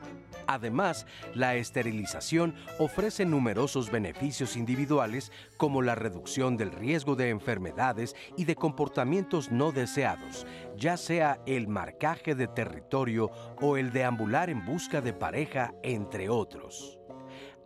Además, 0.50 1.06
la 1.32 1.54
esterilización 1.54 2.56
ofrece 2.80 3.24
numerosos 3.24 3.88
beneficios 3.88 4.56
individuales 4.56 5.30
como 5.56 5.80
la 5.80 5.94
reducción 5.94 6.56
del 6.56 6.72
riesgo 6.72 7.14
de 7.14 7.28
enfermedades 7.28 8.16
y 8.36 8.46
de 8.46 8.56
comportamientos 8.56 9.52
no 9.52 9.70
deseados, 9.70 10.48
ya 10.76 10.96
sea 10.96 11.40
el 11.46 11.68
marcaje 11.68 12.34
de 12.34 12.48
territorio 12.48 13.30
o 13.60 13.76
el 13.76 13.92
deambular 13.92 14.50
en 14.50 14.66
busca 14.66 15.00
de 15.00 15.12
pareja, 15.12 15.72
entre 15.84 16.28
otros. 16.28 16.99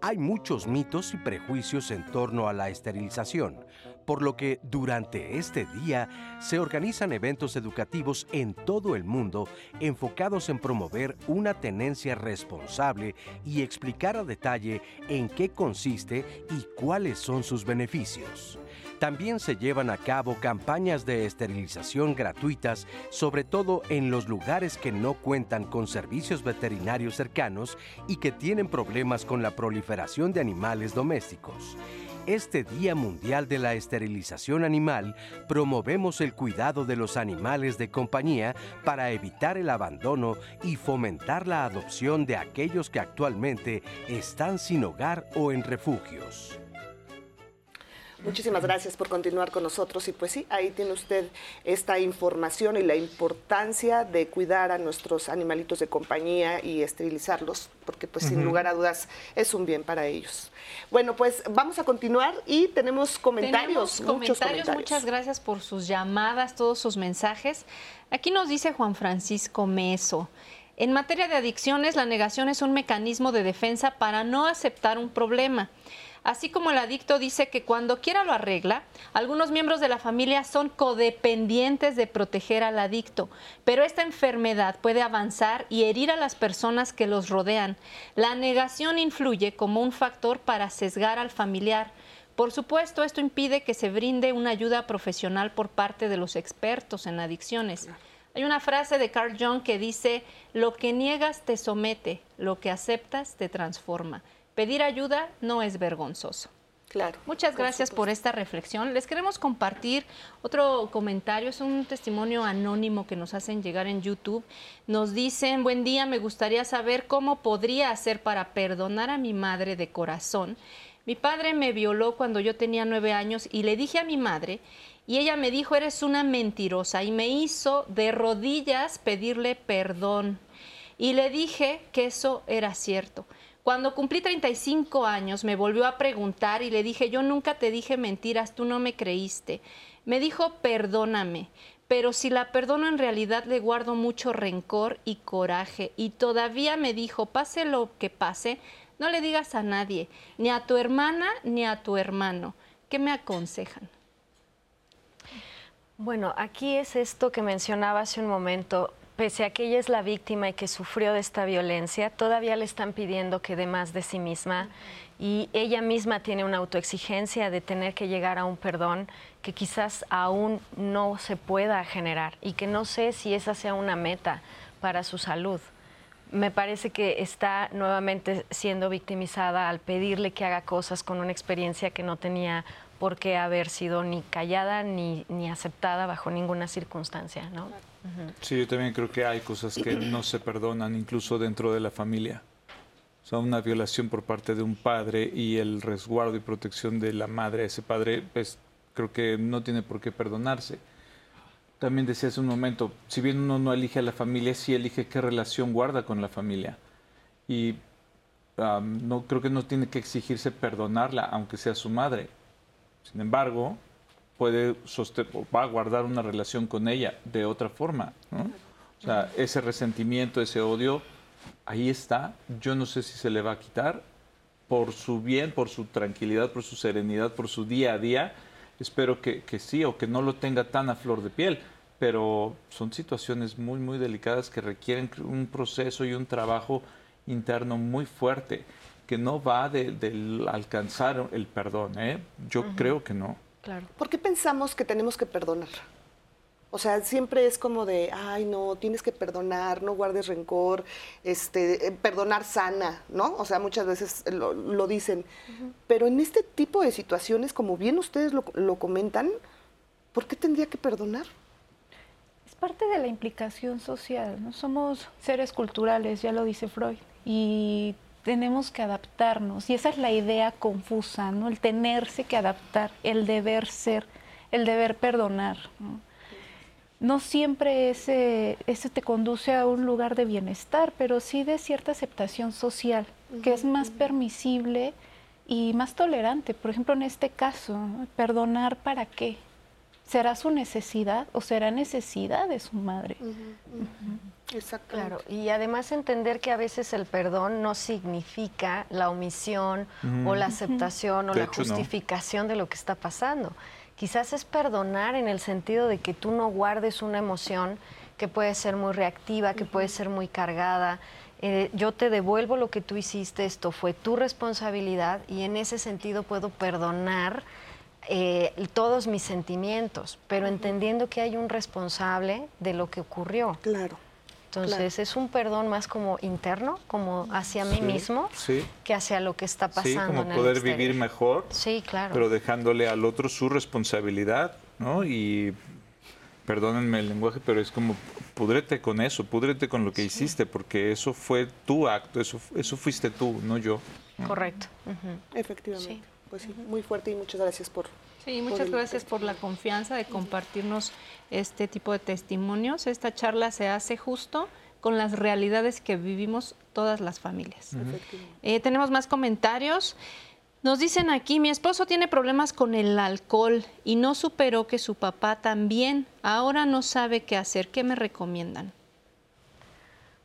Hay 0.07 0.19
muchos 0.19 0.67
mitos 0.67 1.15
y 1.15 1.17
prejuicios 1.17 1.91
en 1.91 2.05
torno 2.05 2.47
a 2.47 2.53
la 2.53 2.69
esterilización, 2.69 3.65
por 4.05 4.21
lo 4.21 4.37
que 4.37 4.61
durante 4.63 5.39
este 5.39 5.65
día 5.65 6.37
se 6.43 6.59
organizan 6.59 7.15
eventos 7.15 7.57
educativos 7.57 8.27
en 8.31 8.53
todo 8.53 8.97
el 8.97 9.05
mundo 9.05 9.49
enfocados 9.81 10.51
en 10.51 10.59
promover 10.59 11.17
una 11.27 11.55
tenencia 11.55 12.15
responsable 12.17 13.15
y 13.47 13.63
explicar 13.63 14.19
a 14.19 14.25
detalle 14.25 14.83
en 15.09 15.31
qué 15.31 15.49
consiste 15.49 16.45
y 16.51 16.67
cuáles 16.79 17.19
son 17.19 17.43
sus 17.43 17.65
beneficios. 17.65 18.59
También 19.05 19.39
se 19.39 19.57
llevan 19.57 19.91
a 19.91 19.99
cabo 19.99 20.35
campañas 20.41 21.05
de 21.05 21.27
esterilización 21.27 22.15
gratuitas, 22.15 22.87
sobre 23.11 23.45
todo 23.45 23.83
en 23.91 24.11
los 24.11 24.31
lugares 24.31 24.79
que 24.79 24.93
no 24.93 25.13
cuentan 25.13 25.65
con 25.65 25.87
servicios 25.87 26.43
veterinarios 26.43 27.15
cercanos 27.15 27.77
y 28.09 28.17
que 28.17 28.33
tienen 28.33 28.67
problemas 28.67 29.27
con 29.27 29.43
la 29.43 29.51
proliferación 29.51 30.33
de 30.33 30.41
animales 30.41 30.95
domésticos. 30.95 31.77
Este 32.25 32.65
Día 32.65 32.95
Mundial 32.95 33.47
de 33.47 33.59
la 33.59 33.75
Esterilización 33.75 34.65
Animal 34.65 35.15
promovemos 35.49 36.23
el 36.23 36.33
cuidado 36.33 36.87
de 36.87 36.97
los 36.97 37.19
animales 37.19 37.77
de 37.77 37.91
compañía 37.91 38.57
para 38.85 39.11
evitar 39.11 39.59
el 39.59 39.69
abandono 39.69 40.37
y 40.63 40.77
fomentar 40.77 41.47
la 41.47 41.67
adopción 41.67 42.25
de 42.25 42.39
aquellos 42.39 42.89
que 42.89 43.01
actualmente 43.01 43.83
están 44.09 44.59
sin 44.59 44.83
hogar 44.83 45.29
o 45.35 45.53
en 45.53 45.63
refugios. 45.63 46.59
Muchísimas 48.25 48.63
gracias 48.63 48.97
por 48.97 49.11
continuar 49.11 49.51
con 49.51 49.63
nosotros 49.63 50.09
y 50.09 50.13
pues 50.13 50.33
sí, 50.33 50.47
ahí 50.49 50.71
tiene 50.71 50.93
usted 50.93 51.29
esta 51.63 51.99
información 51.99 52.79
y 52.79 52.83
la 52.83 52.97
importancia 52.97 54.05
de 54.05 54.29
cuidar 54.29 54.73
a 54.73 54.79
nuestros 54.79 55.29
animalitos 55.29 55.79
de 55.81 55.89
compañía 55.89 56.65
y 56.65 56.83
esterilizarlos, 56.83 57.69
porque 57.85 58.07
pues 58.07 58.25
sin 58.25 58.43
lugar 58.43 58.67
a 58.67 58.73
dudas 58.73 59.09
es 59.37 59.53
un 59.53 59.67
bien 59.67 59.85
para 59.85 60.07
ellos. 60.07 60.51
Bueno, 60.91 61.15
pues 61.17 61.43
vamos 61.51 61.79
a 61.79 61.85
continuar 61.85 62.35
y 62.47 62.69
tenemos 62.69 63.19
comentarios. 63.19 64.01
muchos 64.01 64.39
comentarios. 64.39 64.69
Muchas 64.69 65.05
gracias 65.05 65.39
por 65.39 65.61
sus 65.61 65.87
llamadas, 65.87 66.55
todos 66.55 66.79
sus 66.79 66.97
mensajes. 66.97 67.67
Aquí 68.11 68.31
nos 68.31 68.49
dice 68.49 68.73
Juan 68.73 68.95
Francisco 68.95 69.67
Meso. 69.67 70.31
En 70.77 70.93
materia 70.93 71.29
de 71.29 71.37
adicciones, 71.37 71.95
la 71.95 72.07
negación 72.07 72.49
es 72.49 72.63
un 72.63 72.73
mecanismo 72.73 73.33
de 73.33 73.43
defensa 73.43 73.93
para 73.93 74.25
no 74.25 74.47
aceptar 74.47 74.99
un 74.99 75.11
problema. 75.11 75.71
Así 76.25 76.49
como 76.49 76.71
el 76.71 76.79
adicto 76.79 77.19
dice 77.19 77.51
que 77.51 77.65
cuando 77.65 78.01
quiera 78.01 78.25
lo 78.25 78.33
arregla, 78.33 78.83
algunos 79.13 79.51
miembros 79.51 79.79
de 79.79 79.89
la 79.89 79.99
familia 79.99 80.43
son 80.43 80.71
codependientes 80.71 81.97
de 81.97 82.07
proteger 82.07 82.65
al 82.65 82.79
adicto, 82.79 83.29
pero 83.65 83.85
esta 83.85 84.01
enfermedad 84.01 84.77
puede 84.81 85.03
avanzar 85.03 85.67
y 85.69 85.85
herir 85.85 86.11
a 86.11 86.17
las 86.17 86.35
personas 86.35 86.95
que 86.95 87.07
los 87.07 87.29
rodean. 87.29 87.77
La 88.17 88.35
negación 88.35 88.99
influye 88.99 89.55
como 89.55 89.83
un 89.83 89.93
factor 89.93 90.39
para 90.39 90.71
sesgar 90.71 91.19
al 91.19 91.29
familiar. 91.29 91.93
Por 92.37 92.53
supuesto, 92.53 93.05
esto 93.05 93.21
impide 93.21 93.63
que 93.63 93.75
se 93.75 93.91
brinde 93.91 94.33
una 94.33 94.49
ayuda 94.49 94.87
profesional 94.87 95.53
por 95.53 95.69
parte 95.69 96.09
de 96.09 96.17
los 96.17 96.37
expertos 96.37 97.07
en 97.07 97.21
adicciones. 97.21 97.91
Hay 98.35 98.45
una 98.45 98.61
frase 98.61 98.97
de 98.97 99.11
Carl 99.11 99.37
Jung 99.39 99.63
que 99.63 99.79
dice, 99.79 100.25
lo 100.55 100.73
que 100.73 100.95
niegas 100.95 101.43
te 101.43 101.59
somete, 101.59 102.23
lo 102.39 102.59
que 102.61 102.71
aceptas 102.71 103.35
te 103.35 103.51
transforma. 103.51 104.23
Pedir 104.55 104.83
ayuda 104.83 105.31
no 105.41 105.63
es 105.63 105.79
vergonzoso. 105.79 106.51
Claro. 106.89 107.19
Muchas 107.27 107.57
gracias 107.57 107.91
por 107.91 108.09
esta 108.09 108.31
reflexión. 108.31 108.95
Les 108.95 109.09
queremos 109.09 109.37
compartir 109.37 110.07
otro 110.43 110.91
comentario, 110.93 111.49
es 111.49 111.61
un 111.61 111.87
testimonio 111.87 112.45
anónimo 112.45 113.05
que 113.05 113.17
nos 113.17 113.35
hacen 113.35 113.65
llegar 113.65 113.89
en 113.89 114.01
YouTube. 114.01 114.45
Nos 114.87 115.13
dicen, 115.13 115.65
buen 115.65 115.83
día, 115.83 116.07
me 116.07 116.19
gustaría 116.19 116.65
saber 116.65 117.09
cómo 117.09 117.43
podría 117.43 117.91
hacer 117.91 118.23
para 118.23 118.55
perdonar 118.55 119.11
a 119.11 119.19
mi 119.19 119.33
madre 119.33 119.75
de 119.75 119.91
corazón. 119.91 120.57
Mi 121.05 121.17
padre 121.17 121.53
me 121.53 121.73
violó 121.73 122.17
cuando 122.17 122.39
yo 122.39 122.55
tenía 122.55 122.85
nueve 122.85 123.13
años 123.13 123.49
y 123.51 123.65
le 123.65 123.77
dije 123.77 123.99
a 123.99 124.05
mi 124.05 124.17
madre 124.17 124.61
y 125.07 125.19
ella 125.19 125.37
me 125.37 125.51
dijo, 125.51 125.75
eres 125.75 126.03
una 126.03 126.23
mentirosa 126.23 127.03
y 127.03 127.11
me 127.11 127.27
hizo 127.29 127.85
de 127.89 128.13
rodillas 128.13 128.99
pedirle 128.99 129.57
perdón. 129.57 130.39
Y 130.97 131.15
le 131.15 131.29
dije 131.29 131.81
que 131.93 132.07
eso 132.07 132.45
era 132.47 132.73
cierto. 132.75 133.27
Cuando 133.65 133.95
cumplí 133.95 134.21
35 134.21 135.07
años 135.07 135.43
me 135.43 135.57
volvió 135.57 135.87
a 135.87 135.97
preguntar 135.97 136.61
y 136.61 136.69
le 136.69 136.83
dije, 136.83 137.09
yo 137.09 137.23
nunca 137.23 137.55
te 137.55 137.71
dije 137.71 137.97
mentiras, 137.97 138.55
tú 138.55 138.67
no 138.67 138.79
me 138.79 138.95
creíste. 138.95 139.63
Me 140.05 140.21
dijo, 140.21 140.57
perdóname, 140.61 141.49
pero 141.89 142.13
si 142.13 142.29
la 142.29 142.53
perdono 142.53 142.89
en 142.89 142.99
realidad 142.99 143.45
le 143.45 143.61
guardo 143.61 143.95
mucho 143.95 144.35
rencor 144.35 145.01
y 145.07 145.17
coraje. 145.17 145.93
Y 145.97 146.11
todavía 146.11 146.77
me 146.77 146.93
dijo, 146.93 147.25
pase 147.25 147.65
lo 147.65 147.89
que 147.97 148.11
pase, 148.11 148.59
no 148.99 149.09
le 149.09 149.23
digas 149.23 149.55
a 149.55 149.63
nadie, 149.63 150.11
ni 150.37 150.51
a 150.51 150.67
tu 150.67 150.77
hermana 150.77 151.31
ni 151.43 151.65
a 151.65 151.83
tu 151.83 151.97
hermano. 151.97 152.55
¿Qué 152.91 152.99
me 152.99 153.13
aconsejan? 153.13 153.89
Bueno, 155.97 156.35
aquí 156.37 156.77
es 156.77 156.97
esto 156.97 157.33
que 157.33 157.41
mencionaba 157.41 158.01
hace 158.01 158.21
un 158.21 158.27
momento 158.27 158.93
pese 159.17 159.45
a 159.45 159.51
que 159.51 159.67
ella 159.67 159.79
es 159.79 159.89
la 159.89 160.03
víctima 160.03 160.49
y 160.49 160.53
que 160.55 160.69
sufrió 160.69 161.13
de 161.13 161.21
esta 161.21 161.45
violencia, 161.45 162.11
todavía 162.11 162.57
le 162.57 162.65
están 162.65 162.93
pidiendo 162.93 163.41
que 163.41 163.57
dé 163.57 163.67
más 163.67 163.93
de 163.93 164.03
sí 164.03 164.19
misma 164.19 164.69
y 165.19 165.49
ella 165.53 165.81
misma 165.81 166.21
tiene 166.21 166.45
una 166.45 166.57
autoexigencia 166.57 167.51
de 167.51 167.61
tener 167.61 167.95
que 167.95 168.09
llegar 168.09 168.39
a 168.39 168.45
un 168.45 168.57
perdón 168.57 169.09
que 169.43 169.53
quizás 169.53 170.05
aún 170.11 170.61
no 170.77 171.19
se 171.19 171.37
pueda 171.37 171.85
generar 171.85 172.37
y 172.41 172.55
que 172.55 172.67
no 172.67 172.85
sé 172.85 173.13
si 173.13 173.35
esa 173.35 173.55
sea 173.55 173.75
una 173.75 173.95
meta 173.95 174.43
para 174.81 175.05
su 175.05 175.19
salud. 175.19 175.61
Me 176.33 176.51
parece 176.51 176.91
que 176.91 177.23
está 177.23 177.69
nuevamente 177.73 178.45
siendo 178.51 178.89
victimizada 178.89 179.69
al 179.69 179.79
pedirle 179.79 180.33
que 180.33 180.45
haga 180.45 180.63
cosas 180.63 181.05
con 181.05 181.21
una 181.21 181.31
experiencia 181.31 181.91
que 181.91 182.03
no 182.03 182.17
tenía 182.17 182.65
por 183.05 183.19
qué 183.19 183.37
haber 183.37 183.69
sido 183.69 184.03
ni 184.03 184.23
callada 184.23 184.83
ni, 184.83 185.27
ni 185.29 185.51
aceptada 185.51 186.07
bajo 186.07 186.31
ninguna 186.31 186.67
circunstancia. 186.69 187.51
¿no? 187.51 187.69
Sí, 188.41 188.59
yo 188.59 188.67
también 188.67 188.95
creo 188.95 189.11
que 189.11 189.27
hay 189.27 189.41
cosas 189.41 189.75
que 189.75 189.95
no 189.95 190.23
se 190.23 190.41
perdonan, 190.41 190.95
incluso 190.95 191.39
dentro 191.39 191.75
de 191.75 191.81
la 191.81 191.91
familia. 191.91 192.41
O 193.23 193.27
sea, 193.27 193.41
una 193.41 193.61
violación 193.61 194.09
por 194.09 194.23
parte 194.23 194.55
de 194.55 194.63
un 194.63 194.75
padre 194.75 195.31
y 195.35 195.59
el 195.59 195.83
resguardo 195.83 196.35
y 196.35 196.41
protección 196.41 196.99
de 196.99 197.13
la 197.13 197.27
madre 197.27 197.67
ese 197.67 197.83
padre, 197.83 198.25
pues 198.33 198.57
creo 198.95 199.13
que 199.13 199.37
no 199.37 199.63
tiene 199.63 199.83
por 199.83 200.01
qué 200.01 200.11
perdonarse. 200.11 200.79
También 201.79 202.07
decía 202.07 202.31
hace 202.31 202.41
un 202.41 202.47
momento, 202.47 202.91
si 203.09 203.21
bien 203.21 203.39
uno 203.39 203.59
no 203.59 203.75
elige 203.75 203.99
a 203.99 204.03
la 204.03 204.13
familia, 204.13 204.55
sí 204.55 204.75
elige 204.75 205.09
qué 205.09 205.21
relación 205.21 205.75
guarda 205.75 206.07
con 206.07 206.23
la 206.23 206.31
familia. 206.31 206.79
Y 207.49 207.75
no 208.57 209.27
creo 209.29 209.43
que 209.43 209.51
no 209.51 209.63
tiene 209.67 209.89
que 209.89 209.99
exigirse 209.99 210.51
perdonarla, 210.51 211.25
aunque 211.25 211.59
sea 211.59 211.75
su 211.75 211.91
madre. 211.91 212.31
Sin 213.11 213.21
embargo, 213.21 213.77
puede 214.37 214.75
va 215.55 215.63
a 215.63 215.67
guardar 215.67 216.05
una 216.05 216.23
relación 216.23 216.67
con 216.67 216.89
ella 216.89 217.19
de 217.25 217.45
otra 217.45 217.69
forma. 217.69 218.13
O 218.33 219.03
sea, 219.05 219.31
ese 219.37 219.61
resentimiento, 219.61 220.41
ese 220.41 220.61
odio, 220.61 221.03
ahí 221.67 221.89
está. 221.89 222.35
Yo 222.61 222.75
no 222.75 222.87
sé 222.87 223.03
si 223.03 223.17
se 223.17 223.31
le 223.31 223.43
va 223.43 223.53
a 223.53 223.59
quitar 223.59 224.03
por 224.69 224.93
su 224.93 225.21
bien, 225.21 225.53
por 225.53 225.69
su 225.69 225.85
tranquilidad, 225.85 226.51
por 226.51 226.63
su 226.63 226.75
serenidad, 226.77 227.35
por 227.35 227.49
su 227.49 227.65
día 227.65 227.95
a 227.95 227.99
día. 227.99 228.35
Espero 228.81 229.21
que, 229.21 229.43
que 229.43 229.59
sí 229.59 229.85
o 229.85 229.97
que 229.97 230.07
no 230.07 230.23
lo 230.23 230.35
tenga 230.35 230.65
tan 230.65 230.91
a 230.91 230.97
flor 230.97 231.23
de 231.23 231.31
piel. 231.31 231.59
Pero 231.99 232.57
son 232.71 232.93
situaciones 232.93 233.59
muy, 233.59 233.79
muy 233.79 233.99
delicadas 233.99 234.51
que 234.51 234.61
requieren 234.61 235.11
un 235.23 235.47
proceso 235.47 236.05
y 236.05 236.15
un 236.15 236.27
trabajo 236.27 236.83
interno 237.27 237.79
muy 237.79 238.05
fuerte 238.05 238.65
que 239.07 239.19
no 239.19 239.43
va 239.43 239.69
de, 239.69 240.47
alcanzar 240.51 241.29
el 241.33 241.47
perdón. 241.47 241.99
¿eh? 241.99 242.19
Yo 242.49 242.75
creo 242.77 243.03
que 243.03 243.15
no. 243.15 243.37
¿Por 243.97 244.09
qué 244.09 244.19
pensamos 244.19 244.75
que 244.75 244.85
tenemos 244.85 245.17
que 245.17 245.27
perdonar? 245.27 245.69
O 246.71 246.79
sea, 246.79 247.01
siempre 247.03 247.47
es 247.47 247.57
como 247.57 247.87
de, 247.87 248.11
ay, 248.13 248.45
no, 248.45 248.75
tienes 248.75 249.01
que 249.01 249.13
perdonar, 249.13 249.83
no 249.83 249.95
guardes 249.95 250.27
rencor, 250.27 250.85
este, 251.23 251.87
eh, 251.87 251.93
perdonar 251.93 252.43
sana, 252.43 253.01
¿no? 253.09 253.37
O 253.37 253.45
sea, 253.45 253.61
muchas 253.61 253.87
veces 253.87 254.25
lo, 254.33 254.87
dicen. 254.89 255.25
Pero 255.87 256.09
en 256.09 256.19
este 256.19 256.43
tipo 256.43 256.83
de 256.83 256.91
situaciones, 256.91 257.53
como 257.53 257.77
bien 257.77 257.97
ustedes 257.97 258.33
lo, 258.33 258.45
lo 258.55 258.75
comentan, 258.75 259.31
¿por 260.13 260.27
qué 260.27 260.35
tendría 260.35 260.67
que 260.67 260.77
perdonar? 260.77 261.27
Es 262.45 262.57
parte 262.57 262.87
de 262.87 262.99
la 262.99 263.07
implicación 263.07 263.79
social, 263.79 264.43
¿no? 264.43 264.53
Somos 264.53 265.07
seres 265.21 265.53
culturales, 265.53 266.23
ya 266.23 266.33
lo 266.33 266.43
dice 266.43 266.67
Freud, 266.67 266.99
y 267.25 267.95
tenemos 268.25 268.71
que 268.71 268.83
adaptarnos 268.83 269.71
y 269.71 269.75
esa 269.75 269.91
es 269.91 269.99
la 269.99 270.11
idea 270.11 270.51
confusa, 270.51 271.31
¿no? 271.31 271.49
El 271.49 271.61
tenerse 271.61 272.25
que 272.25 272.37
adaptar, 272.37 272.91
el 273.03 273.27
deber 273.27 273.67
ser, 273.67 274.07
el 274.51 274.65
deber 274.65 274.97
perdonar. 274.97 275.59
No, 277.01 277.21
siempre 277.21 277.91
ese, 277.91 278.57
ese 278.67 278.89
te 278.89 279.03
conduce 279.03 279.55
a 279.55 279.67
un 279.67 279.85
lugar 279.85 280.15
de 280.15 280.25
bienestar, 280.25 280.93
pero 280.97 281.21
sí 281.21 281.45
de 281.45 281.59
cierta 281.59 281.93
aceptación 281.93 282.53
social, 282.53 283.07
que 283.43 283.53
es 283.53 283.65
más 283.65 283.91
permisible 283.91 284.95
y 285.47 285.75
más 285.75 285.95
tolerante. 285.95 286.55
Por 286.55 286.71
ejemplo, 286.71 286.95
en 286.95 287.03
este 287.03 287.29
caso, 287.29 287.79
¿perdonar 288.17 288.77
para 288.77 289.05
qué? 289.05 289.37
¿Será 290.07 290.35
su 290.35 290.51
necesidad 290.51 291.27
o 291.33 291.41
será 291.43 291.71
necesidad 291.71 292.49
de 292.49 292.59
su 292.59 292.77
madre? 292.77 293.17
Exacto. 293.21 294.34
Claro, 294.89 295.21
y 295.29 295.49
además 295.49 295.91
entender 295.91 296.41
que 296.41 296.53
a 296.53 296.57
veces 296.57 296.93
el 296.93 297.07
perdón 297.07 297.63
no 297.63 297.75
significa 297.75 298.87
la 298.91 299.11
omisión 299.11 299.87
o 300.27 300.35
la 300.35 300.47
aceptación 300.47 301.31
o 301.31 301.35
la 301.35 301.47
justificación 301.47 302.47
de 302.47 302.57
lo 302.57 302.69
que 302.69 302.75
está 302.75 302.95
pasando. 302.95 303.53
Quizás 303.97 304.33
es 304.33 304.45
perdonar 304.45 305.15
en 305.15 305.29
el 305.29 305.41
sentido 305.41 305.89
de 305.89 305.99
que 305.99 306.15
tú 306.15 306.31
no 306.31 306.49
guardes 306.49 307.03
una 307.03 307.19
emoción 307.19 307.79
que 308.17 308.29
puede 308.29 308.55
ser 308.55 308.77
muy 308.77 308.93
reactiva, 308.93 309.55
que 309.55 309.65
puede 309.65 309.89
ser 309.89 310.09
muy 310.09 310.29
cargada. 310.29 311.01
Eh, 311.41 311.71
yo 311.73 311.93
te 311.93 312.11
devuelvo 312.11 312.57
lo 312.57 312.71
que 312.71 312.81
tú 312.81 312.97
hiciste, 312.97 313.45
esto 313.45 313.73
fue 313.73 313.93
tu 313.93 314.17
responsabilidad 314.17 315.21
y 315.29 315.43
en 315.43 315.57
ese 315.57 315.79
sentido 315.79 316.23
puedo 316.23 316.49
perdonar 316.49 317.43
eh, 318.09 318.53
todos 318.73 319.07
mis 319.07 319.23
sentimientos, 319.23 320.19
pero 320.29 320.47
entendiendo 320.47 321.09
que 321.09 321.21
hay 321.21 321.37
un 321.37 321.49
responsable 321.49 322.47
de 322.61 322.75
lo 322.75 322.91
que 322.91 323.01
ocurrió. 323.01 323.59
Claro. 323.63 323.97
Entonces 324.57 324.99
es 324.99 325.17
un 325.17 325.29
perdón 325.29 325.69
más 325.69 325.89
como 325.89 326.19
interno, 326.23 326.79
como 326.87 327.27
hacia 327.31 327.65
mí 327.65 327.81
mismo, 327.81 328.29
que 328.85 328.95
hacia 328.95 329.21
lo 329.21 329.35
que 329.35 329.45
está 329.45 329.69
pasando. 329.69 330.01
Sí, 330.01 330.07
como 330.07 330.35
poder 330.35 330.61
vivir 330.61 330.95
mejor. 330.95 331.47
Sí, 331.51 331.83
claro. 331.87 332.15
Pero 332.15 332.29
dejándole 332.29 332.89
al 332.89 333.05
otro 333.05 333.29
su 333.29 333.49
responsabilidad, 333.49 334.57
¿no? 334.79 335.05
Y 335.05 335.55
perdónenme 336.47 337.01
el 337.01 337.09
lenguaje, 337.09 337.41
pero 337.45 337.61
es 337.61 337.71
como 337.71 337.97
pudrete 338.35 338.81
con 338.81 339.01
eso, 339.01 339.25
pudrete 339.25 339.69
con 339.69 339.85
lo 339.85 339.93
que 339.93 340.05
hiciste, 340.05 340.47
porque 340.47 340.93
eso 340.93 341.15
fue 341.15 341.49
tu 341.65 341.89
acto, 341.89 342.21
eso, 342.21 342.41
eso 342.55 342.77
fuiste 342.77 343.11
tú, 343.11 343.41
no 343.43 343.59
yo. 343.59 343.81
Correcto. 344.27 344.67
Efectivamente. 345.35 346.01
Pues 346.31 346.43
sí, 346.43 346.55
muy 346.69 346.83
fuerte 346.83 347.11
y 347.11 347.15
muchas 347.15 347.41
gracias 347.41 347.71
por 347.71 347.87
Sí, 348.25 348.41
muchas 348.41 348.71
gracias 348.71 349.05
por 349.05 349.23
la 349.23 349.35
confianza 349.35 349.97
de 349.97 350.07
compartirnos 350.07 350.93
este 351.31 351.69
tipo 351.69 351.93
de 351.93 351.99
testimonios. 351.99 352.87
Esta 352.87 353.15
charla 353.15 353.51
se 353.51 353.69
hace 353.69 353.97
justo 353.97 354.49
con 354.81 354.97
las 354.97 355.13
realidades 355.13 355.81
que 355.81 355.97
vivimos 355.97 356.57
todas 356.73 357.01
las 357.01 357.21
familias. 357.21 357.77
Eh, 358.43 358.61
tenemos 358.61 358.91
más 358.91 359.07
comentarios. 359.07 359.97
Nos 360.63 360.79
dicen 360.79 361.11
aquí, 361.11 361.41
mi 361.41 361.51
esposo 361.51 361.85
tiene 361.85 362.09
problemas 362.09 362.55
con 362.55 362.75
el 362.75 362.99
alcohol 362.99 363.65
y 363.85 363.97
no 363.97 364.15
superó 364.15 364.67
que 364.67 364.79
su 364.79 364.95
papá 364.95 365.37
también. 365.43 366.07
Ahora 366.23 366.65
no 366.65 366.81
sabe 366.81 367.25
qué 367.25 367.37
hacer. 367.37 367.69
¿Qué 367.69 367.85
me 367.85 367.95
recomiendan? 367.95 368.73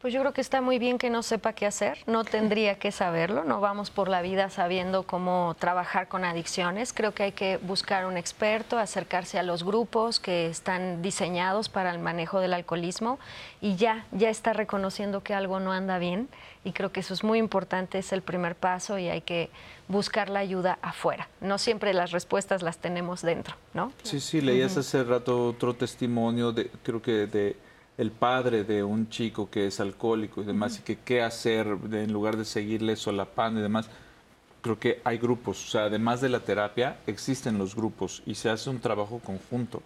Pues 0.02 0.14
yo 0.14 0.22
creo 0.22 0.32
que 0.32 0.40
está 0.40 0.62
muy 0.62 0.80
bien 0.80 0.98
que 0.98 1.10
no 1.10 1.24
sepa 1.24 1.52
qué 1.52 1.66
hacer, 1.66 1.98
no 2.08 2.24
tendría 2.24 2.80
que 2.80 2.90
saberlo, 2.90 3.44
no 3.44 3.60
vamos 3.60 3.90
por 3.90 4.08
la 4.08 4.22
vida 4.22 4.50
sabiendo 4.50 5.04
cómo 5.04 5.58
trabajar 5.60 6.08
con 6.08 6.24
adicciones, 6.24 6.94
creo 6.94 7.14
que 7.14 7.24
hay 7.24 7.32
que 7.34 7.58
buscar 7.58 8.06
un 8.06 8.16
experto, 8.16 8.78
acercarse 8.78 9.38
a 9.40 9.44
los 9.44 9.66
grupos 9.66 10.22
que 10.22 10.48
están 10.48 11.02
diseñados 11.02 11.68
para 11.68 11.92
el 11.92 12.00
manejo 12.00 12.40
del 12.40 12.54
alcoholismo 12.54 13.20
y 13.60 13.76
ya, 13.76 14.06
ya 14.14 14.30
está 14.30 14.54
reconociendo 14.54 15.22
que 15.22 15.34
algo 15.34 15.60
no 15.60 15.74
anda 15.74 15.98
bien 15.98 16.30
y 16.64 16.72
creo 16.72 16.94
que 16.94 17.02
eso 17.02 17.14
es 17.14 17.26
muy 17.26 17.38
importante, 17.38 17.98
es 17.98 18.14
el 18.14 18.22
primer 18.22 18.56
paso 18.56 18.98
y 19.00 19.10
hay 19.10 19.20
que 19.20 19.50
buscar 19.90 20.30
la 20.30 20.40
ayuda 20.40 20.80
afuera, 20.82 21.28
no 21.42 21.58
siempre 21.58 21.94
las 21.94 22.12
respuestas 22.12 22.62
las 22.62 22.78
tenemos 22.78 23.22
dentro, 23.22 23.56
¿no? 23.74 23.92
Sí, 24.04 24.22
sí, 24.22 24.40
leías 24.40 24.78
hace 24.78 25.04
rato 25.04 25.50
otro 25.50 25.74
testimonio, 25.74 26.54
de, 26.54 26.70
creo 26.84 27.02
que 27.02 27.28
de 27.28 27.58
el 28.00 28.12
padre 28.12 28.64
de 28.64 28.82
un 28.82 29.10
chico 29.10 29.50
que 29.50 29.68
es 29.68 29.82
alcohólico 29.82 30.42
y 30.42 30.46
demás, 30.46 30.80
y 30.80 30.84
que 30.84 31.00
qué 31.00 31.22
hacer 31.22 31.68
en 31.92 32.14
lugar 32.14 32.38
de 32.38 32.46
seguirle 32.46 32.96
solapando 32.96 33.60
y 33.60 33.64
demás. 33.64 33.90
creo 34.62 34.80
que 34.80 35.02
hay 35.04 35.18
grupos, 35.18 35.68
o 35.68 35.70
sea, 35.70 35.84
además 35.84 36.22
de 36.22 36.30
la 36.30 36.40
terapia, 36.40 36.98
existen 37.08 37.58
los 37.58 37.76
grupos 37.76 38.24
y 38.26 38.36
se 38.36 38.50
hace 38.50 38.70
un 38.70 38.80
trabajo 38.80 39.20
conjunto, 39.20 39.84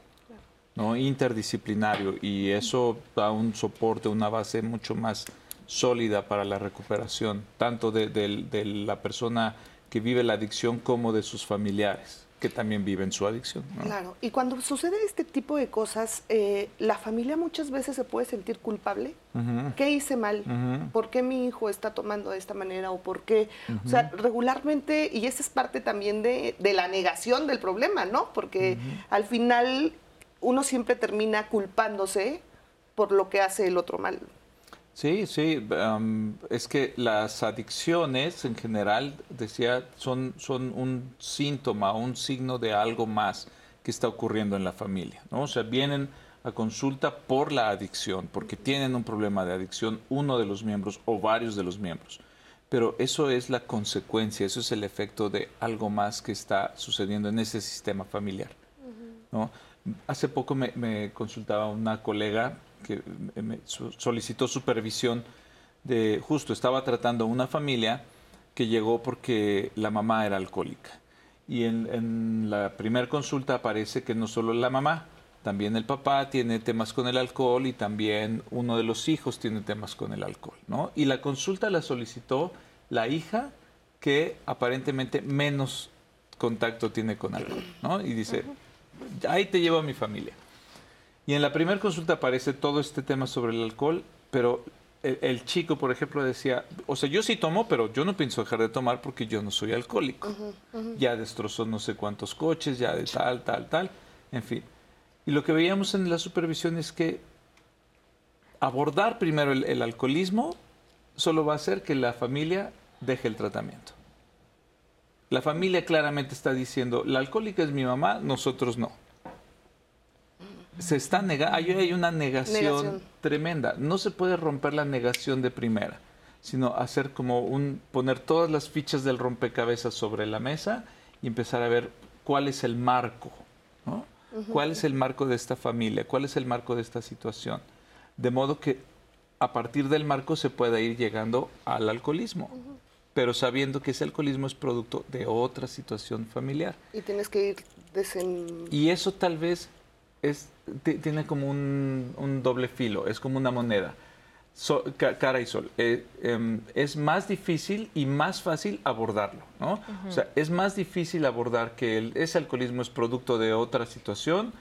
¿no? 0.76 0.95
Interdisciplinario 0.95 2.16
y 2.22 2.51
eso 2.51 2.97
da 3.16 3.32
un 3.32 3.55
soporte, 3.55 4.09
una 4.09 4.30
base 4.30 4.61
mucho 4.61 4.93
más 4.93 5.26
sólida 5.66 6.28
para 6.28 6.45
la 6.45 6.59
recuperación, 6.59 7.43
tanto 7.57 7.91
de 7.91 8.76
la 8.86 9.01
persona 9.01 9.55
que 9.89 9.99
vive 9.99 10.24
la 10.24 10.34
adicción 10.34 10.78
como 10.78 11.14
de 11.14 11.24
sus 11.24 11.45
familiares 11.47 12.22
que 12.43 12.49
también 12.49 12.83
viven 12.83 13.13
su 13.13 13.25
adicción. 13.25 13.63
Claro, 13.83 14.17
y 14.19 14.29
cuando 14.29 14.59
sucede 14.59 14.97
este 15.05 15.23
tipo 15.23 15.55
de 15.55 15.67
cosas, 15.67 16.23
eh, 16.27 16.69
la 16.77 16.97
familia 16.97 17.37
muchas 17.37 17.71
veces 17.71 17.95
se 17.95 18.03
puede 18.03 18.25
sentir 18.25 18.59
culpable. 18.59 19.15
¿Qué 19.77 19.91
hice 19.91 20.17
mal? 20.17 20.43
¿Por 20.91 21.09
qué 21.09 21.23
mi 21.23 21.45
hijo 21.45 21.69
está 21.69 21.93
tomando 21.93 22.31
de 22.31 22.37
esta 22.37 22.53
manera? 22.53 22.91
¿O 22.91 22.99
por 22.99 23.21
qué? 23.21 23.47
O 23.85 23.87
sea, 23.87 24.09
regularmente, 24.09 25.09
y 25.13 25.25
esa 25.25 25.41
es 25.41 25.47
parte 25.47 25.79
también 25.79 26.21
de, 26.21 26.57
de 26.59 26.73
la 26.73 26.89
negación 26.89 27.47
del 27.47 27.59
problema, 27.59 28.03
¿no? 28.03 28.33
Porque 28.33 28.77
al 29.09 29.23
final 29.23 29.93
uno 30.41 30.63
siempre 30.63 30.97
termina 30.97 31.47
culpándose 31.47 32.41
por 32.93 33.13
lo 33.13 33.29
que 33.29 33.39
hace 33.39 33.67
el 33.67 33.77
otro 33.77 33.99
mal. 33.99 34.19
Sí, 34.93 35.25
sí, 35.25 35.67
es 36.51 36.67
que 36.67 36.93
las 36.97 37.41
adicciones 37.41 38.45
en 38.45 38.55
general, 38.55 39.15
decía, 39.29 39.89
son, 39.97 40.35
son 40.37 40.71
un 40.75 41.15
síntoma, 41.17 41.93
un 41.93 42.15
signo 42.15 42.59
de 42.59 42.73
algo 42.73 43.07
más 43.07 43.47
que 43.81 43.89
está 43.89 44.07
ocurriendo 44.07 44.55
en 44.55 44.63
la 44.63 44.71
familia, 44.71 45.23
¿no? 45.31 45.41
O 45.41 45.47
sea, 45.47 45.63
vienen 45.63 46.09
a 46.43 46.51
consulta 46.51 47.17
por 47.17 47.51
la 47.51 47.69
adicción, 47.69 48.29
porque 48.31 48.55
tienen 48.55 48.95
un 48.95 49.03
problema 49.03 49.45
de 49.45 49.53
adicción 49.53 49.99
uno 50.09 50.37
de 50.37 50.45
los 50.45 50.63
miembros 50.63 50.99
o 51.05 51.19
varios 51.19 51.55
de 51.55 51.63
los 51.63 51.79
miembros. 51.79 52.19
Pero 52.69 52.95
eso 52.99 53.31
es 53.31 53.49
la 53.49 53.61
consecuencia, 53.61 54.45
eso 54.45 54.59
es 54.59 54.71
el 54.71 54.83
efecto 54.83 55.29
de 55.29 55.49
algo 55.59 55.89
más 55.89 56.21
que 56.21 56.31
está 56.31 56.73
sucediendo 56.75 57.29
en 57.29 57.39
ese 57.39 57.61
sistema 57.61 58.03
familiar, 58.03 58.51
¿no? 59.31 59.49
Hace 60.07 60.29
poco 60.29 60.55
me 60.55 61.11
consultaba 61.13 61.67
una 61.67 62.01
colega 62.01 62.57
que 62.84 63.01
me 63.41 63.59
solicitó 63.65 64.47
supervisión 64.47 65.23
de, 65.84 66.21
justo 66.21 66.53
estaba 66.53 66.84
tratando 66.84 67.25
una 67.25 67.47
familia 67.47 68.03
que 68.53 68.67
llegó 68.67 69.01
porque 69.01 69.71
la 69.75 69.91
mamá 69.91 70.25
era 70.25 70.38
alcohólica. 70.38 70.99
Y 71.47 71.63
en, 71.63 72.49
la 72.49 72.77
primera 72.77 73.09
consulta 73.09 73.55
aparece 73.55 74.03
que 74.03 74.15
no 74.15 74.27
solo 74.27 74.53
la 74.53 74.69
mamá, 74.69 75.07
también 75.43 75.75
el 75.75 75.86
papá 75.86 76.29
tiene 76.29 76.59
temas 76.59 76.93
con 76.93 77.07
el 77.07 77.17
alcohol 77.17 77.65
y 77.67 77.73
también 77.73 78.43
uno 78.51 78.77
de 78.77 78.84
los 78.84 79.09
hijos 79.09 79.39
tiene 79.39 79.61
temas 79.61 79.95
con 79.95 80.13
el 80.13 80.23
alcohol, 80.23 80.57
¿no? 80.67 80.91
Y 80.95 81.05
la 81.05 81.19
consulta 81.19 81.69
la 81.69 81.81
solicitó 81.81 82.53
la 82.89 83.09
hija 83.09 83.51
que 83.99 84.38
aparentemente 84.45 85.21
menos 85.21 85.89
contacto 86.38 86.91
tiene 86.91 87.17
con 87.17 87.36
alcohol, 87.36 87.63
¿no? 87.81 87.99
Y 87.99 88.13
dice, 88.13 88.43
ahí 89.27 89.45
te 89.45 89.59
llevo 89.59 89.79
a 89.79 89.84
mi 89.84 89.93
familia. 89.93 90.34
Y 91.26 91.34
en 91.34 91.41
la 91.41 91.53
primera 91.53 91.80
consulta 91.80 92.13
aparece 92.13 92.53
todo 92.53 92.80
este 92.80 93.01
tema 93.01 93.28
sobre 93.28 93.55
el 93.55 93.63
alcohol, 93.63 94.03
pero 94.30 94.65
el, 95.03 95.45
chico, 95.45 95.78
por 95.78 95.91
ejemplo, 95.91 96.24
decía, 96.24 96.65
o 96.86 96.95
sea, 96.95 97.09
yo 97.09 97.24
sí 97.24 97.36
tomo, 97.36 97.67
pero 97.67 97.91
yo 97.91 98.03
no 98.03 98.15
pienso 98.15 98.43
dejar 98.43 98.59
de 98.59 98.69
tomar 98.69 99.01
porque 99.01 99.28
yo 99.28 99.41
no 99.41 99.51
soy 99.51 99.74
alcohólico. 99.74 100.34
Ya 100.97 101.15
destrozó 101.15 101.65
no 101.65 101.80
sé 101.80 101.95
cuántos 101.95 102.36
coches, 102.36 102.80
ya 102.80 102.95
de 102.95 103.03
tal, 103.05 103.43
tal, 103.43 103.69
tal, 103.69 103.89
en 104.32 104.43
fin. 104.43 104.63
Y 105.26 105.32
lo 105.32 105.43
que 105.43 105.53
veíamos 105.53 105.93
en 105.93 106.09
la 106.09 106.17
supervisión 106.17 106.78
es 106.78 106.91
que 106.91 107.21
abordar 108.59 109.19
primero 109.19 109.51
el, 109.51 109.63
el 109.65 109.82
alcoholismo 109.82 110.55
solo 111.15 111.45
va 111.45 111.53
a 111.53 111.55
hacer 111.57 111.84
que 111.84 111.95
la 111.95 112.13
familia 112.13 112.74
deje 112.99 113.30
el 113.30 113.36
tratamiento. 113.36 113.93
La 115.30 115.41
familia 115.41 115.86
claramente 115.86 116.34
está 116.34 116.53
diciendo, 116.53 117.03
la 117.05 117.19
alcohólica 117.19 117.63
es 117.63 117.71
mi 117.71 117.86
mamá, 117.86 118.19
nosotros 118.19 118.78
no 118.78 119.02
se 120.80 120.95
está 120.95 121.21
negando, 121.21 121.55
hay 121.55 121.93
una 121.93 122.11
negación, 122.11 123.01
tremenda. 123.21 123.76
No 123.78 123.97
se 123.97 124.11
puede 124.11 124.38
romper 124.38 124.74
la 124.74 124.86
negación 124.86 125.41
de 125.41 125.51
primera, 125.51 125.99
sino 126.41 126.76
hacer 126.76 127.11
como 127.11 127.41
un, 127.41 127.82
poner 127.91 128.19
todas 128.19 128.49
las 128.49 128.69
fichas 128.69 129.03
del 129.03 129.17
rompecabezas 129.17 129.93
sobre 129.93 130.26
la 130.26 130.39
mesa 130.39 130.86
y 131.21 131.28
empezar 131.28 131.61
a 131.61 131.69
ver 131.69 131.89
cuál 132.24 132.47
es 132.47 132.63
el 132.63 132.76
marco, 132.76 133.32
¿no? 133.86 134.05
¿Cuál 134.51 134.71
es 134.71 134.84
el 134.84 134.95
marco 134.95 135.28
de 135.28 135.36
esta 135.36 135.55
familia? 135.55 136.07
¿Cuál 136.07 136.26
es 136.26 136.36
el 136.38 136.45
marco 136.45 136.76
de 136.76 136.82
esta 136.82 137.03
situación? 137.03 137.61
De 138.17 138.32
modo 138.32 138.59
que 138.59 138.80
a 139.39 139.53
partir 139.53 139.89
del 139.89 140.05
marco 140.05 140.36
se 140.36 140.49
pueda 140.49 140.80
ir 140.80 140.97
llegando 140.97 141.49
al 141.65 141.89
alcoholismo. 141.89 142.49
pero 143.13 143.36
sabiendo 143.36 143.80
que 143.80 143.91
ese 143.91 144.03
alcoholismo 144.03 144.47
es 144.47 144.55
producto 144.55 145.05
de 145.09 145.28
otra 145.28 145.67
situación 145.67 146.26
familiar. 146.26 146.74
Y 146.93 147.01
tienes 147.01 147.30
que 147.30 147.49
ir 147.49 147.55
desen... 147.93 148.65
Y 148.71 148.89
eso 148.89 149.13
tal 149.13 149.38
vez 149.38 149.69
es, 150.24 150.49
tiene 150.84 151.26
como 151.26 151.49
un, 151.49 152.41
doble 152.41 152.67
filo, 152.67 153.07
es 153.07 153.19
como 153.19 153.38
una 153.38 153.51
moneda. 153.51 153.93
cara 154.97 155.41
y 155.41 155.45
sol. 155.45 155.69
Eh, 155.78 156.05
em, 156.21 156.61
es 156.74 156.95
más 156.95 157.28
difícil 157.28 157.91
y 157.93 158.05
más 158.05 158.41
fácil 158.41 158.80
abordarlo, 158.84 159.43
¿no? 159.59 159.80
O 160.07 160.11
sea, 160.11 160.30
es 160.36 160.49
más 160.49 160.76
difícil 160.76 161.26
abordar 161.26 161.76
que 161.76 162.11
ese 162.15 162.38
alcoholismo 162.39 162.82
es 162.82 162.89
producto 162.89 163.38
de 163.38 163.53
otra 163.53 163.86
situación 163.86 164.53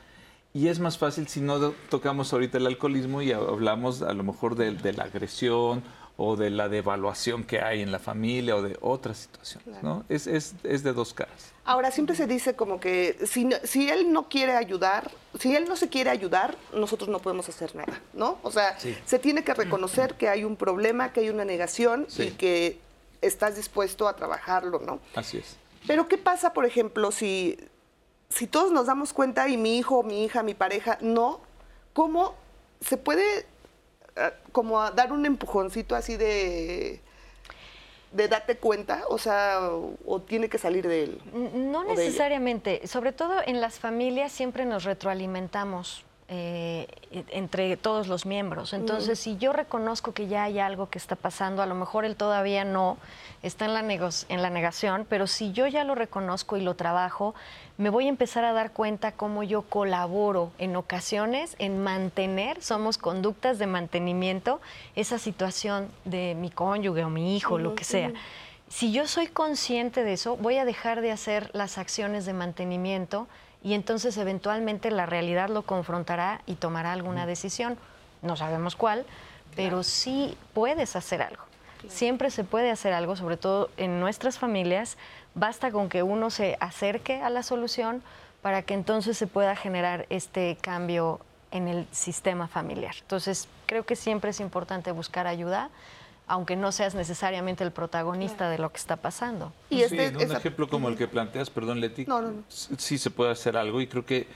y 0.54 0.68
es 0.68 0.80
más 0.80 0.98
fácil 0.98 1.28
si 1.28 1.40
no 1.40 1.70
tocamos 1.88 2.32
ahorita 2.32 2.58
el 2.58 2.66
alcoholismo 2.66 3.22
y 3.22 3.32
hablamos 3.32 4.02
a 4.02 4.12
lo 4.12 4.22
mejor 4.22 4.54
de, 4.54 4.72
de 4.72 4.92
la 4.92 5.04
agresión 5.04 5.82
o 6.16 6.36
de 6.36 6.50
la 6.50 6.68
devaluación 6.68 7.44
que 7.44 7.60
hay 7.60 7.80
en 7.80 7.90
la 7.90 7.98
familia 7.98 8.56
o 8.56 8.62
de 8.62 8.76
otras 8.80 9.18
situaciones, 9.18 9.82
¿no? 9.82 10.04
Es, 10.08 10.26
es, 10.26 10.54
es, 10.62 10.82
de 10.82 10.92
dos 10.92 11.14
caras. 11.14 11.52
Ahora, 11.64 11.90
siempre 11.90 12.14
se 12.14 12.26
dice 12.26 12.54
como 12.54 12.80
que 12.80 13.16
si, 13.26 13.48
si 13.64 13.88
él 13.88 14.12
no 14.12 14.28
quiere 14.28 14.52
ayudar, 14.52 15.10
si 15.38 15.56
él 15.56 15.64
no 15.68 15.76
se 15.76 15.88
quiere 15.88 16.10
ayudar, 16.10 16.56
nosotros 16.74 17.08
no 17.08 17.18
podemos 17.20 17.48
hacer 17.48 17.74
nada, 17.74 18.00
¿no? 18.12 18.38
O 18.42 18.50
sea, 18.50 18.78
se 18.78 19.18
tiene 19.18 19.42
que 19.42 19.54
reconocer 19.54 20.14
que 20.14 20.28
hay 20.28 20.44
un 20.44 20.56
problema, 20.56 21.12
que 21.12 21.20
hay 21.20 21.30
una 21.30 21.44
negación 21.44 22.06
y 22.18 22.30
que 22.32 22.78
estás 23.22 23.56
dispuesto 23.56 24.06
a 24.06 24.14
trabajarlo, 24.14 24.80
¿no? 24.80 25.00
Así 25.14 25.38
es. 25.38 25.56
Pero 25.86 26.08
¿qué 26.08 26.18
pasa, 26.18 26.52
por 26.52 26.66
ejemplo, 26.66 27.10
si, 27.10 27.58
si 28.28 28.46
todos 28.46 28.70
nos 28.70 28.86
damos 28.86 29.12
cuenta 29.12 29.48
y 29.48 29.56
mi 29.56 29.78
hijo, 29.78 30.02
mi 30.02 30.24
hija, 30.24 30.42
mi 30.42 30.54
pareja, 30.54 30.98
no? 31.00 31.40
¿Cómo 31.94 32.34
se 32.80 32.96
puede 32.96 33.46
como 34.52 34.80
a 34.80 34.90
dar 34.90 35.12
un 35.12 35.24
empujoncito 35.26 35.94
así 35.94 36.16
de 36.16 37.00
de 38.12 38.28
darte 38.28 38.56
cuenta, 38.56 39.04
o 39.08 39.18
sea, 39.18 39.70
o 40.04 40.20
tiene 40.20 40.48
que 40.48 40.58
salir 40.58 40.86
de 40.86 41.04
él. 41.04 41.20
No 41.54 41.84
necesariamente, 41.84 42.86
sobre 42.86 43.12
todo 43.12 43.36
en 43.46 43.60
las 43.60 43.78
familias 43.78 44.32
siempre 44.32 44.64
nos 44.64 44.84
retroalimentamos 44.84 46.04
eh, 46.34 46.86
entre 47.28 47.76
todos 47.76 48.08
los 48.08 48.24
miembros. 48.24 48.72
Entonces, 48.72 49.18
si 49.18 49.36
yo 49.36 49.52
reconozco 49.52 50.14
que 50.14 50.28
ya 50.28 50.44
hay 50.44 50.60
algo 50.60 50.88
que 50.88 50.96
está 50.96 51.14
pasando, 51.14 51.60
a 51.60 51.66
lo 51.66 51.74
mejor 51.74 52.06
él 52.06 52.16
todavía 52.16 52.64
no 52.64 52.96
está 53.42 53.66
en 53.66 53.74
la, 53.74 54.10
en 54.30 54.40
la 54.40 54.48
negación, 54.48 55.06
pero 55.06 55.26
si 55.26 55.52
yo 55.52 55.66
ya 55.66 55.84
lo 55.84 55.94
reconozco 55.94 56.56
y 56.56 56.62
lo 56.62 56.74
trabajo, 56.74 57.34
me 57.76 57.90
voy 57.90 58.06
a 58.06 58.08
empezar 58.08 58.46
a 58.46 58.54
dar 58.54 58.72
cuenta 58.72 59.12
cómo 59.12 59.42
yo 59.42 59.60
colaboro 59.60 60.52
en 60.56 60.74
ocasiones 60.74 61.54
en 61.58 61.82
mantener, 61.82 62.62
somos 62.62 62.96
conductas 62.96 63.58
de 63.58 63.66
mantenimiento, 63.66 64.62
esa 64.96 65.18
situación 65.18 65.90
de 66.06 66.34
mi 66.34 66.48
cónyuge 66.48 67.04
o 67.04 67.10
mi 67.10 67.36
hijo, 67.36 67.58
lo 67.58 67.74
que 67.74 67.84
sea. 67.84 68.10
Si 68.68 68.90
yo 68.90 69.06
soy 69.06 69.26
consciente 69.26 70.02
de 70.02 70.14
eso, 70.14 70.38
voy 70.38 70.56
a 70.56 70.64
dejar 70.64 71.02
de 71.02 71.12
hacer 71.12 71.50
las 71.52 71.76
acciones 71.76 72.24
de 72.24 72.32
mantenimiento 72.32 73.28
y 73.62 73.74
entonces 73.74 74.16
eventualmente 74.16 74.90
la 74.90 75.06
realidad 75.06 75.48
lo 75.48 75.62
confrontará 75.62 76.42
y 76.46 76.54
tomará 76.54 76.92
alguna 76.92 77.26
decisión. 77.26 77.78
No 78.22 78.36
sabemos 78.36 78.76
cuál, 78.76 79.04
pero 79.54 79.82
sí 79.82 80.36
puedes 80.52 80.96
hacer 80.96 81.22
algo. 81.22 81.44
Siempre 81.88 82.30
se 82.30 82.44
puede 82.44 82.70
hacer 82.70 82.92
algo, 82.92 83.16
sobre 83.16 83.36
todo 83.36 83.70
en 83.76 84.00
nuestras 84.00 84.38
familias. 84.38 84.96
Basta 85.34 85.70
con 85.70 85.88
que 85.88 86.02
uno 86.02 86.30
se 86.30 86.56
acerque 86.60 87.20
a 87.22 87.30
la 87.30 87.42
solución 87.42 88.02
para 88.40 88.62
que 88.62 88.74
entonces 88.74 89.16
se 89.16 89.26
pueda 89.26 89.56
generar 89.56 90.06
este 90.10 90.56
cambio 90.60 91.20
en 91.50 91.68
el 91.68 91.86
sistema 91.92 92.48
familiar. 92.48 92.94
Entonces, 93.00 93.48
creo 93.66 93.84
que 93.84 93.96
siempre 93.96 94.30
es 94.30 94.40
importante 94.40 94.90
buscar 94.92 95.26
ayuda, 95.26 95.70
aunque 96.32 96.56
no 96.56 96.72
seas 96.72 96.94
necesariamente 96.94 97.62
el 97.62 97.72
protagonista 97.72 98.48
de 98.48 98.56
lo 98.56 98.72
que 98.72 98.78
está 98.78 98.96
pasando. 98.96 99.52
Y 99.68 99.82
este, 99.82 100.08
sí, 100.08 100.16
un 100.16 100.32
ejemplo 100.32 100.66
como 100.66 100.88
el 100.88 100.96
que 100.96 101.06
planteas, 101.06 101.50
perdón, 101.50 101.78
Leti, 101.78 102.06
sí 102.48 102.96
se 102.96 103.10
puede 103.10 103.32
hacer 103.32 103.54
algo 103.54 103.82
y 103.82 103.86
creo 103.86 104.06
que 104.06 104.26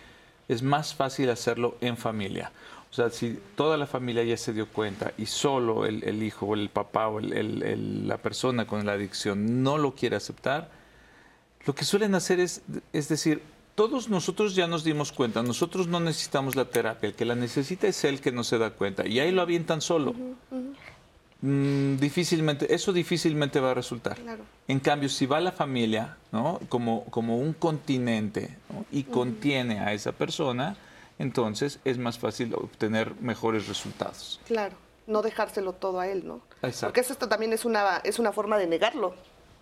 es 0.47 0.63
más 0.63 0.95
fácil 0.95 1.31
hacerlo 1.31 1.79
en 1.81 1.97
familia. 1.97 2.53
O 2.91 2.95
sea, 2.95 3.09
si 3.09 3.41
toda 3.55 3.79
la 3.79 3.87
familia 3.87 4.23
ya 4.25 4.37
se 4.37 4.53
dio 4.53 4.69
cuenta 4.69 5.13
y 5.17 5.25
solo 5.25 5.87
el, 5.87 6.23
hijo 6.23 6.45
o 6.45 6.55
el 6.55 6.69
papá 6.69 7.09
o 7.09 7.19
la 7.19 8.19
persona 8.19 8.67
con 8.67 8.85
la 8.85 8.93
adicción 8.93 9.63
no 9.63 9.79
lo 9.79 9.95
quiere 9.95 10.17
aceptar, 10.17 10.69
lo 11.65 11.75
que 11.75 11.87
suelen 11.87 12.15
hacer 12.15 12.41
es, 12.41 12.61
es 12.93 13.09
decir, 13.09 13.41
todos 13.75 14.11
nosotros 14.11 14.55
ya 14.55 14.67
nos 14.67 14.85
dimos 14.85 15.13
cuenta, 15.13 15.43
nosotros 15.43 15.89
no 15.89 15.99
necesitamos 16.01 16.57
la 16.57 16.67
terapia, 16.67 17.09
el 17.09 17.15
que 17.15 17.25
la 17.25 17.37
necesita 17.37 17.87
es 17.87 18.05
él 18.05 18.21
que 18.21 18.33
no 18.33 18.45
se 18.45 18.59
da 18.59 18.73
cuenta 18.73 19.07
y 19.07 19.19
ahí 19.19 19.33
lo 19.33 19.41
avientan 19.41 19.81
solo. 19.81 20.15
Mm, 21.47 21.97
difícilmente, 21.97 22.75
eso 22.75 22.93
difícilmente 22.93 23.61
va 23.61 23.71
a 23.71 23.75
resultar. 23.75 24.19
En 24.69 24.81
cambio, 24.81 25.09
si 25.09 25.27
va 25.27 25.41
la 25.41 25.53
familia, 25.53 26.17
¿no? 26.33 26.61
Como, 26.69 27.05
como 27.07 27.39
un 27.39 27.53
continente 27.53 28.57
y 28.91 29.05
contiene 29.05 29.81
a 29.81 29.93
esa 29.93 30.13
persona, 30.13 30.77
entonces 31.19 31.81
es 31.85 31.99
más 31.99 32.19
fácil 32.19 32.55
obtener 32.55 33.15
mejores 33.21 33.69
resultados. 33.69 34.41
Claro, 34.47 34.77
no 35.07 35.23
dejárselo 35.23 35.73
todo 35.73 36.01
a 36.01 36.09
él, 36.09 36.27
¿no? 36.27 36.41
Exacto. 36.63 36.89
Porque 36.89 37.01
esto 37.01 37.29
también 37.29 37.53
es 37.53 37.65
una, 37.65 37.99
es 37.99 38.19
una 38.19 38.33
forma 38.33 38.59
de 38.59 38.67
negarlo. 38.67 39.15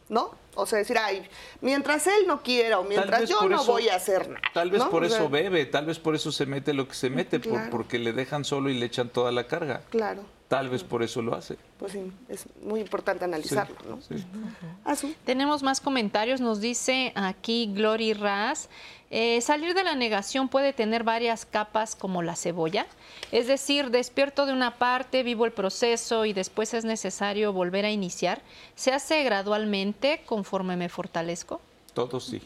¿no? 0.08 0.34
O 0.54 0.66
sea, 0.66 0.78
decir, 0.78 0.98
ay, 0.98 1.26
mientras 1.60 2.06
él 2.06 2.26
no 2.26 2.42
quiera 2.42 2.78
o 2.78 2.84
mientras 2.84 3.28
yo 3.28 3.48
no 3.48 3.64
voy 3.64 3.88
a 3.88 3.96
hacer 3.96 4.28
nada. 4.28 4.42
Tal 4.52 4.70
vez 4.70 4.82
por 4.84 5.04
eso 5.04 5.28
bebe, 5.28 5.66
tal 5.66 5.86
vez 5.86 5.98
por 5.98 6.14
eso 6.14 6.30
se 6.30 6.46
mete 6.46 6.72
lo 6.72 6.86
que 6.86 6.94
se 6.94 7.10
mete, 7.10 7.40
porque 7.70 7.98
le 7.98 8.12
dejan 8.12 8.44
solo 8.44 8.68
y 8.70 8.74
le 8.74 8.86
echan 8.86 9.08
toda 9.08 9.32
la 9.32 9.46
carga. 9.46 9.82
Claro. 9.90 10.22
Tal 10.54 10.68
vez 10.68 10.84
por 10.84 11.02
eso 11.02 11.20
lo 11.20 11.34
hace. 11.34 11.56
Pues 11.78 11.90
sí, 11.90 12.12
es 12.28 12.46
muy 12.62 12.78
importante 12.78 13.24
analizarlo, 13.24 13.74
¿no? 13.88 13.98
Ah, 14.84 14.94
Tenemos 15.24 15.64
más 15.64 15.80
comentarios, 15.80 16.40
nos 16.40 16.60
dice 16.60 17.12
aquí 17.16 17.72
Glory 17.74 18.12
Raz. 18.12 18.68
Eh, 19.10 19.40
salir 19.40 19.74
de 19.74 19.82
la 19.82 19.96
negación 19.96 20.48
puede 20.48 20.72
tener 20.72 21.02
varias 21.02 21.44
capas 21.44 21.96
como 21.96 22.22
la 22.22 22.36
cebolla, 22.36 22.86
es 23.32 23.48
decir, 23.48 23.90
despierto 23.90 24.46
de 24.46 24.52
una 24.52 24.76
parte, 24.78 25.24
vivo 25.24 25.44
el 25.44 25.50
proceso 25.50 26.24
y 26.24 26.32
después 26.32 26.72
es 26.72 26.84
necesario 26.84 27.52
volver 27.52 27.84
a 27.84 27.90
iniciar. 27.90 28.40
¿Se 28.76 28.92
hace 28.92 29.24
gradualmente 29.24 30.22
conforme 30.24 30.76
me 30.76 30.88
fortalezco? 30.88 31.60
Todo 31.94 32.20
sí. 32.20 32.40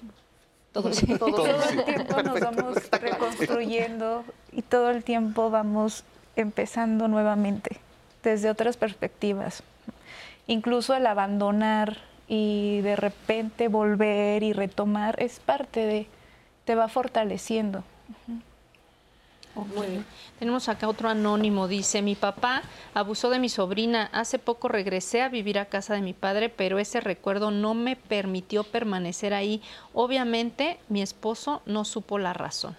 Todo, 0.72 0.94
sí. 0.94 1.06
todo, 1.18 1.46
el 1.46 1.84
tiempo 1.84 2.22
nos 2.22 2.40
vamos 2.40 2.90
reconstruyendo 2.90 4.24
y 4.50 4.62
todo 4.62 4.88
el 4.88 5.04
tiempo 5.04 5.50
vamos 5.50 6.04
empezando 6.36 7.06
nuevamente 7.06 7.80
desde 8.22 8.50
otras 8.50 8.76
perspectivas. 8.76 9.62
Incluso 10.46 10.94
el 10.94 11.06
abandonar 11.06 11.98
y 12.26 12.80
de 12.82 12.96
repente 12.96 13.68
volver 13.68 14.42
y 14.42 14.52
retomar 14.52 15.22
es 15.22 15.40
parte 15.40 15.80
de 15.80 16.06
te 16.64 16.74
va 16.74 16.88
fortaleciendo. 16.88 17.82
Tenemos 20.38 20.68
acá 20.68 20.88
otro 20.88 21.08
anónimo, 21.08 21.66
dice, 21.66 22.02
mi 22.02 22.14
papá 22.14 22.62
abusó 22.94 23.30
de 23.30 23.38
mi 23.38 23.48
sobrina, 23.48 24.08
hace 24.12 24.38
poco 24.38 24.68
regresé 24.68 25.22
a 25.22 25.28
vivir 25.28 25.58
a 25.58 25.64
casa 25.64 25.94
de 25.94 26.00
mi 26.00 26.12
padre, 26.12 26.48
pero 26.48 26.78
ese 26.78 27.00
recuerdo 27.00 27.50
no 27.50 27.74
me 27.74 27.96
permitió 27.96 28.62
permanecer 28.64 29.34
ahí. 29.34 29.62
Obviamente 29.92 30.78
mi 30.88 31.02
esposo 31.02 31.62
no 31.66 31.84
supo 31.84 32.18
la 32.18 32.34
razón. 32.34 32.76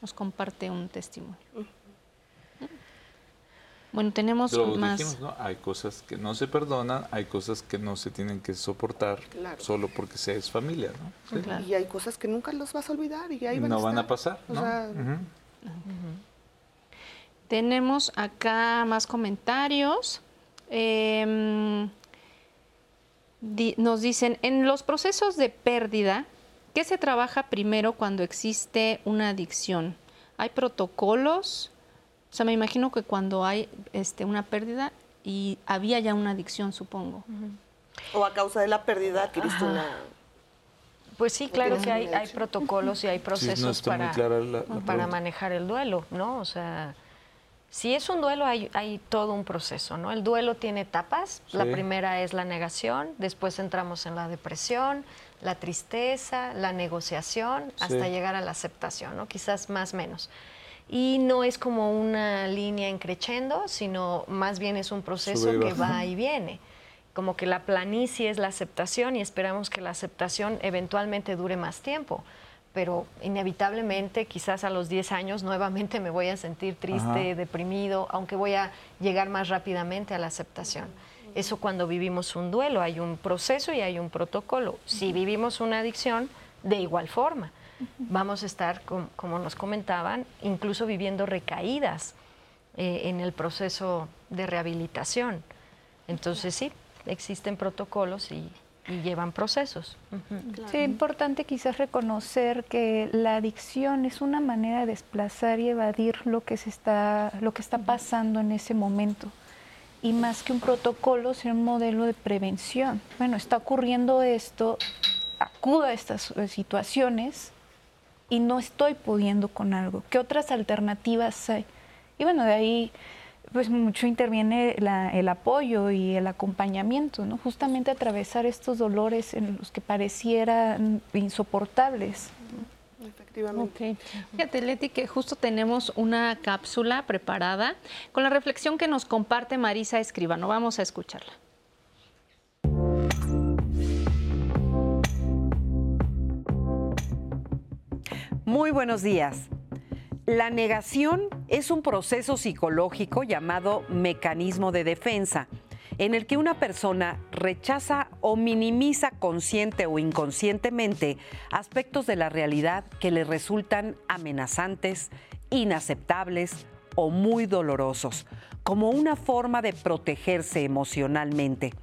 Nos 0.00 0.12
comparte 0.12 0.70
un 0.70 0.88
testimonio. 0.88 1.36
Bueno, 3.92 4.12
tenemos 4.12 4.52
más. 4.76 5.18
Hay 5.38 5.56
cosas 5.56 6.02
que 6.06 6.16
no 6.16 6.34
se 6.34 6.46
perdonan, 6.46 7.06
hay 7.10 7.24
cosas 7.24 7.62
que 7.62 7.78
no 7.78 7.96
se 7.96 8.10
tienen 8.10 8.40
que 8.40 8.54
soportar 8.54 9.20
solo 9.58 9.88
porque 9.88 10.18
se 10.18 10.36
es 10.36 10.50
familia, 10.50 10.92
¿no? 11.32 11.60
Y 11.66 11.74
hay 11.74 11.86
cosas 11.86 12.18
que 12.18 12.28
nunca 12.28 12.52
los 12.52 12.72
vas 12.72 12.88
a 12.88 12.92
olvidar 12.92 13.32
y 13.32 13.46
ahí 13.46 13.58
van 13.58 13.70
no 13.70 13.78
a 13.78 13.82
van 13.82 13.98
a 13.98 14.06
pasar, 14.06 14.40
¿no? 14.48 14.62
Tenemos 17.48 18.12
acá 18.14 18.84
más 18.86 19.06
comentarios. 19.06 20.20
Em, 20.68 21.88
nos 23.78 24.00
dicen, 24.02 24.38
en 24.42 24.66
los 24.66 24.82
procesos 24.82 25.36
de 25.36 25.48
pérdida, 25.48 26.26
¿qué 26.74 26.84
se 26.84 26.98
trabaja 26.98 27.44
primero 27.44 27.94
cuando 27.94 28.22
existe 28.22 29.00
una 29.06 29.30
adicción? 29.30 29.96
¿Hay 30.36 30.50
protocolos? 30.50 31.70
O 32.30 32.34
sea, 32.34 32.44
me 32.44 32.52
imagino 32.52 32.92
que 32.92 33.02
cuando 33.02 33.44
hay 33.44 33.68
este, 33.92 34.24
una 34.24 34.42
pérdida 34.42 34.92
y 35.24 35.58
había 35.66 35.98
ya 36.00 36.14
una 36.14 36.30
adicción, 36.30 36.72
supongo. 36.72 37.24
O 38.12 38.24
a 38.24 38.32
causa 38.32 38.60
de 38.60 38.68
la 38.68 38.84
pérdida 38.84 39.24
adquiriste 39.24 39.64
una... 39.64 39.84
Pues 41.16 41.32
sí, 41.32 41.48
claro 41.48 41.78
que 41.82 41.90
hay, 41.90 42.28
protocolos 42.28 43.02
y 43.02 43.08
hay 43.08 43.18
procesos 43.18 43.82
para, 43.82 44.12
para 44.86 45.08
manejar 45.08 45.50
el 45.50 45.66
duelo, 45.66 46.04
¿no? 46.12 46.38
O 46.38 46.44
sea, 46.44 46.94
si 47.70 47.92
es 47.92 48.08
un 48.08 48.20
duelo 48.20 48.46
hay, 48.46 48.70
hay 48.72 48.98
todo 49.08 49.32
un 49.32 49.44
proceso, 49.44 49.96
¿no? 49.96 50.12
El 50.12 50.22
duelo 50.22 50.54
tiene 50.54 50.82
etapas. 50.82 51.42
La 51.50 51.64
primera 51.64 52.22
es 52.22 52.34
la 52.34 52.44
negación, 52.44 53.08
después 53.18 53.58
entramos 53.58 54.06
en 54.06 54.14
la 54.14 54.28
depresión, 54.28 55.04
la 55.42 55.56
tristeza, 55.56 56.54
la 56.54 56.72
negociación, 56.72 57.72
hasta 57.80 58.08
llegar 58.08 58.36
a 58.36 58.40
la 58.40 58.52
aceptación, 58.52 59.16
¿no? 59.16 59.26
Quizás 59.26 59.70
más 59.70 59.94
menos 59.94 60.30
y 60.88 61.18
no 61.18 61.44
es 61.44 61.58
como 61.58 61.92
una 61.92 62.48
línea 62.48 62.88
increchendo, 62.88 63.68
sino 63.68 64.24
más 64.26 64.58
bien 64.58 64.76
es 64.76 64.90
un 64.90 65.02
proceso 65.02 65.60
que 65.60 65.74
va 65.74 66.04
y 66.04 66.14
viene. 66.14 66.60
Como 67.12 67.36
que 67.36 67.46
la 67.46 67.62
planicie 67.62 68.30
es 68.30 68.38
la 68.38 68.48
aceptación 68.48 69.16
y 69.16 69.20
esperamos 69.20 69.70
que 69.70 69.80
la 69.80 69.90
aceptación 69.90 70.58
eventualmente 70.62 71.36
dure 71.36 71.56
más 71.56 71.80
tiempo. 71.80 72.24
Pero 72.72 73.06
inevitablemente, 73.22 74.26
quizás 74.26 74.64
a 74.64 74.70
los 74.70 74.88
10 74.88 75.12
años, 75.12 75.42
nuevamente 75.42 76.00
me 76.00 76.10
voy 76.10 76.28
a 76.28 76.36
sentir 76.36 76.76
triste, 76.76 77.34
deprimido, 77.34 78.06
aunque 78.10 78.36
voy 78.36 78.54
a 78.54 78.70
llegar 79.00 79.28
más 79.28 79.48
rápidamente 79.48 80.14
a 80.14 80.18
la 80.18 80.28
aceptación. 80.28 80.86
Eso 81.34 81.58
cuando 81.58 81.86
vivimos 81.86 82.34
un 82.36 82.50
duelo, 82.50 82.80
hay 82.80 83.00
un 83.00 83.16
proceso 83.18 83.72
y 83.72 83.80
hay 83.80 83.98
un 83.98 84.10
protocolo. 84.10 84.78
Si 84.86 85.12
vivimos 85.12 85.60
una 85.60 85.80
adicción, 85.80 86.30
de 86.62 86.76
igual 86.76 87.08
forma 87.08 87.52
vamos 87.98 88.42
a 88.42 88.46
estar, 88.46 88.82
como 88.82 89.38
nos 89.38 89.54
comentaban, 89.54 90.26
incluso 90.42 90.86
viviendo 90.86 91.26
recaídas 91.26 92.14
eh, 92.76 93.08
en 93.08 93.18
el 93.18 93.32
proceso 93.32 94.08
de 94.30 94.46
rehabilitación. 94.46 95.42
Entonces 96.06 96.54
sí, 96.54 96.70
existen 97.06 97.56
protocolos 97.56 98.30
y, 98.30 98.50
llevan 99.02 99.32
procesos. 99.32 99.98
Sí, 100.70 100.78
es 100.78 100.88
importante 100.88 101.44
quizás 101.44 101.76
reconocer 101.76 102.64
que 102.64 103.10
la 103.12 103.36
adicción 103.36 104.06
es 104.06 104.22
una 104.22 104.40
manera 104.40 104.80
de 104.80 104.86
desplazar 104.86 105.60
y 105.60 105.68
evadir 105.68 106.24
lo 106.24 106.42
que, 106.42 106.56
se 106.56 106.70
está, 106.70 107.32
lo 107.42 107.52
que 107.52 107.60
está 107.60 107.76
pasando 107.76 108.40
en 108.40 108.50
ese 108.50 108.72
momento. 108.72 109.28
Y 110.00 110.14
más 110.14 110.42
que 110.42 110.52
un 110.52 110.60
protocolo, 110.60 111.34
ser 111.34 111.52
un 111.52 111.64
modelo 111.64 112.04
de 112.04 112.14
prevención. 112.14 113.02
Bueno, 113.18 113.36
está 113.36 113.58
ocurriendo 113.58 114.22
esto, 114.22 114.78
acuda 115.38 115.88
a 115.88 115.92
estas 115.92 116.30
eh, 116.30 116.48
situaciones, 116.48 117.52
y 118.30 118.40
no 118.40 118.58
estoy 118.58 118.94
pudiendo 118.94 119.48
con 119.48 119.74
algo. 119.74 120.02
¿Qué 120.10 120.18
otras 120.18 120.50
alternativas 120.50 121.48
hay? 121.50 121.64
Y 122.18 122.24
bueno, 122.24 122.44
de 122.44 122.52
ahí 122.52 122.92
pues 123.52 123.70
mucho 123.70 124.06
interviene 124.06 124.76
el 124.78 125.28
apoyo 125.28 125.90
y 125.90 126.16
el 126.16 126.26
acompañamiento, 126.26 127.24
¿no? 127.24 127.38
Justamente 127.38 127.90
atravesar 127.90 128.44
estos 128.44 128.76
dolores 128.76 129.32
en 129.32 129.56
los 129.58 129.70
que 129.70 129.80
parecieran 129.80 131.00
insoportables. 131.14 132.28
Efectivamente. 133.02 133.96
Fíjate, 134.32 134.60
Leti, 134.60 134.90
que 134.90 135.06
justo 135.06 135.34
tenemos 135.34 135.92
una 135.96 136.36
cápsula 136.42 137.06
preparada 137.06 137.76
con 138.12 138.22
la 138.22 138.28
reflexión 138.28 138.76
que 138.76 138.88
nos 138.88 139.06
comparte 139.06 139.56
Marisa 139.56 139.98
Escribano. 139.98 140.46
Vamos 140.46 140.78
a 140.78 140.82
escucharla. 140.82 141.32
Muy 148.48 148.70
buenos 148.70 149.02
días. 149.02 149.50
La 150.24 150.48
negación 150.48 151.24
es 151.48 151.70
un 151.70 151.82
proceso 151.82 152.38
psicológico 152.38 153.22
llamado 153.22 153.84
mecanismo 153.90 154.72
de 154.72 154.84
defensa, 154.84 155.48
en 155.98 156.14
el 156.14 156.24
que 156.24 156.38
una 156.38 156.54
persona 156.54 157.20
rechaza 157.30 158.08
o 158.22 158.36
minimiza 158.36 159.10
consciente 159.10 159.84
o 159.84 159.98
inconscientemente 159.98 161.18
aspectos 161.50 162.06
de 162.06 162.16
la 162.16 162.30
realidad 162.30 162.86
que 163.00 163.10
le 163.10 163.22
resultan 163.22 163.96
amenazantes, 164.08 165.10
inaceptables 165.50 166.64
o 166.94 167.10
muy 167.10 167.44
dolorosos, 167.44 168.24
como 168.62 168.88
una 168.88 169.14
forma 169.14 169.60
de 169.60 169.74
protegerse 169.74 170.64
emocionalmente. 170.64 171.74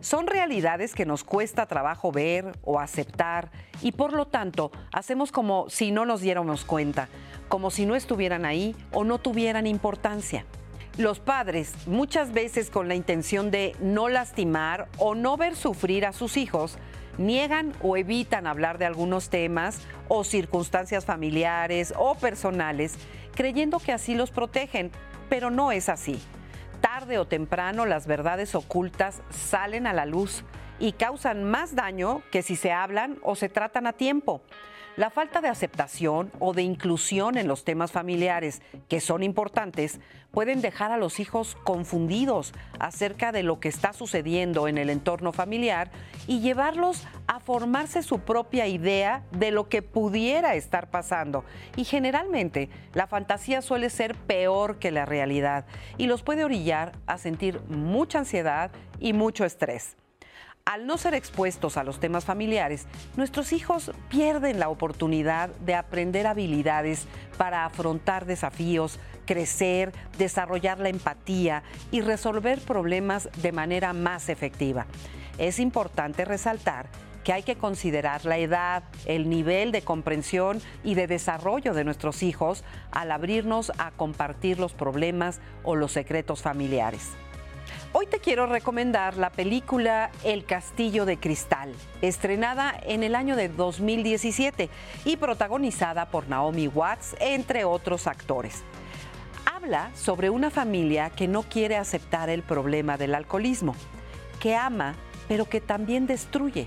Son 0.00 0.26
realidades 0.26 0.94
que 0.94 1.06
nos 1.06 1.24
cuesta 1.24 1.66
trabajo 1.66 2.12
ver 2.12 2.52
o 2.62 2.80
aceptar 2.80 3.50
y 3.82 3.92
por 3.92 4.12
lo 4.12 4.26
tanto 4.26 4.70
hacemos 4.92 5.32
como 5.32 5.68
si 5.68 5.90
no 5.90 6.06
nos 6.06 6.20
diéramos 6.20 6.64
cuenta, 6.64 7.08
como 7.48 7.70
si 7.70 7.86
no 7.86 7.94
estuvieran 7.94 8.44
ahí 8.44 8.74
o 8.92 9.04
no 9.04 9.18
tuvieran 9.18 9.66
importancia. 9.66 10.44
Los 10.96 11.20
padres, 11.20 11.74
muchas 11.86 12.32
veces 12.32 12.70
con 12.70 12.88
la 12.88 12.94
intención 12.94 13.50
de 13.50 13.74
no 13.80 14.08
lastimar 14.08 14.88
o 14.98 15.14
no 15.14 15.36
ver 15.36 15.56
sufrir 15.56 16.04
a 16.04 16.12
sus 16.12 16.36
hijos, 16.36 16.78
niegan 17.16 17.72
o 17.82 17.96
evitan 17.96 18.46
hablar 18.46 18.78
de 18.78 18.86
algunos 18.86 19.30
temas 19.30 19.80
o 20.08 20.24
circunstancias 20.24 21.04
familiares 21.04 21.94
o 21.96 22.14
personales, 22.16 22.96
creyendo 23.34 23.78
que 23.78 23.92
así 23.92 24.14
los 24.14 24.30
protegen, 24.30 24.90
pero 25.28 25.50
no 25.50 25.72
es 25.72 25.88
así 25.88 26.20
tarde 26.80 27.18
o 27.18 27.26
temprano 27.26 27.86
las 27.86 28.06
verdades 28.06 28.54
ocultas 28.54 29.22
salen 29.30 29.86
a 29.86 29.92
la 29.92 30.06
luz 30.06 30.44
y 30.78 30.92
causan 30.92 31.44
más 31.44 31.74
daño 31.74 32.22
que 32.32 32.42
si 32.42 32.56
se 32.56 32.72
hablan 32.72 33.18
o 33.22 33.36
se 33.36 33.48
tratan 33.48 33.86
a 33.86 33.92
tiempo. 33.92 34.42
La 34.96 35.08
falta 35.08 35.40
de 35.40 35.48
aceptación 35.48 36.32
o 36.40 36.52
de 36.52 36.62
inclusión 36.62 37.38
en 37.38 37.46
los 37.46 37.64
temas 37.64 37.92
familiares, 37.92 38.60
que 38.88 39.00
son 39.00 39.22
importantes, 39.22 40.00
pueden 40.32 40.60
dejar 40.60 40.90
a 40.90 40.96
los 40.96 41.20
hijos 41.20 41.56
confundidos 41.64 42.52
acerca 42.78 43.30
de 43.30 43.44
lo 43.44 43.60
que 43.60 43.68
está 43.68 43.92
sucediendo 43.92 44.68
en 44.68 44.78
el 44.78 44.90
entorno 44.90 45.32
familiar 45.32 45.90
y 46.26 46.40
llevarlos 46.40 47.06
a 47.28 47.38
formarse 47.38 48.02
su 48.02 48.18
propia 48.20 48.66
idea 48.66 49.22
de 49.30 49.52
lo 49.52 49.68
que 49.68 49.82
pudiera 49.82 50.54
estar 50.54 50.90
pasando. 50.90 51.44
Y 51.76 51.84
generalmente 51.84 52.68
la 52.92 53.06
fantasía 53.06 53.62
suele 53.62 53.90
ser 53.90 54.16
peor 54.16 54.78
que 54.78 54.90
la 54.90 55.06
realidad 55.06 55.66
y 55.98 56.08
los 56.08 56.22
puede 56.22 56.44
orillar 56.44 56.92
a 57.06 57.16
sentir 57.16 57.60
mucha 57.68 58.18
ansiedad 58.18 58.72
y 58.98 59.12
mucho 59.12 59.44
estrés. 59.44 59.96
Al 60.64 60.86
no 60.86 60.98
ser 60.98 61.14
expuestos 61.14 61.76
a 61.76 61.84
los 61.84 62.00
temas 62.00 62.24
familiares, 62.24 62.86
nuestros 63.16 63.52
hijos 63.52 63.92
pierden 64.08 64.60
la 64.60 64.68
oportunidad 64.68 65.48
de 65.60 65.74
aprender 65.74 66.26
habilidades 66.26 67.06
para 67.38 67.64
afrontar 67.64 68.26
desafíos, 68.26 69.00
crecer, 69.26 69.92
desarrollar 70.18 70.78
la 70.78 70.90
empatía 70.90 71.62
y 71.90 72.02
resolver 72.02 72.60
problemas 72.60 73.30
de 73.42 73.52
manera 73.52 73.92
más 73.92 74.28
efectiva. 74.28 74.86
Es 75.38 75.58
importante 75.58 76.24
resaltar 76.24 76.88
que 77.24 77.32
hay 77.32 77.42
que 77.42 77.56
considerar 77.56 78.24
la 78.24 78.38
edad, 78.38 78.84
el 79.06 79.28
nivel 79.28 79.72
de 79.72 79.82
comprensión 79.82 80.60
y 80.84 80.94
de 80.94 81.06
desarrollo 81.06 81.74
de 81.74 81.84
nuestros 81.84 82.22
hijos 82.22 82.64
al 82.92 83.10
abrirnos 83.12 83.72
a 83.78 83.90
compartir 83.90 84.58
los 84.58 84.72
problemas 84.72 85.40
o 85.62 85.76
los 85.76 85.92
secretos 85.92 86.42
familiares. 86.42 87.10
Hoy 87.92 88.06
te 88.06 88.20
quiero 88.20 88.46
recomendar 88.46 89.16
la 89.16 89.30
película 89.30 90.10
El 90.24 90.44
Castillo 90.44 91.04
de 91.04 91.18
Cristal, 91.18 91.72
estrenada 92.02 92.74
en 92.84 93.02
el 93.02 93.14
año 93.14 93.36
de 93.36 93.48
2017 93.48 94.68
y 95.04 95.16
protagonizada 95.16 96.06
por 96.06 96.28
Naomi 96.28 96.68
Watts, 96.68 97.16
entre 97.20 97.64
otros 97.64 98.06
actores. 98.06 98.62
Habla 99.44 99.90
sobre 99.94 100.30
una 100.30 100.50
familia 100.50 101.10
que 101.10 101.28
no 101.28 101.42
quiere 101.42 101.76
aceptar 101.76 102.28
el 102.30 102.42
problema 102.42 102.96
del 102.96 103.14
alcoholismo, 103.14 103.74
que 104.38 104.54
ama 104.56 104.94
pero 105.30 105.44
que 105.44 105.60
también 105.60 106.08
destruye, 106.08 106.66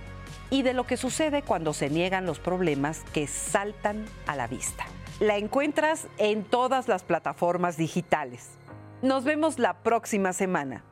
y 0.49 0.61
de 0.61 0.73
lo 0.73 0.85
que 0.85 0.95
sucede 0.95 1.41
cuando 1.41 1.73
se 1.73 1.89
niegan 1.89 2.25
los 2.25 2.39
problemas 2.39 3.03
que 3.13 3.27
saltan 3.27 4.05
a 4.25 4.37
la 4.37 4.47
vista. 4.47 4.85
La 5.19 5.37
encuentras 5.37 6.07
en 6.17 6.45
todas 6.45 6.87
las 6.87 7.03
plataformas 7.03 7.75
digitales. 7.75 8.51
Nos 9.01 9.25
vemos 9.25 9.59
la 9.59 9.73
próxima 9.83 10.31
semana. 10.31 10.85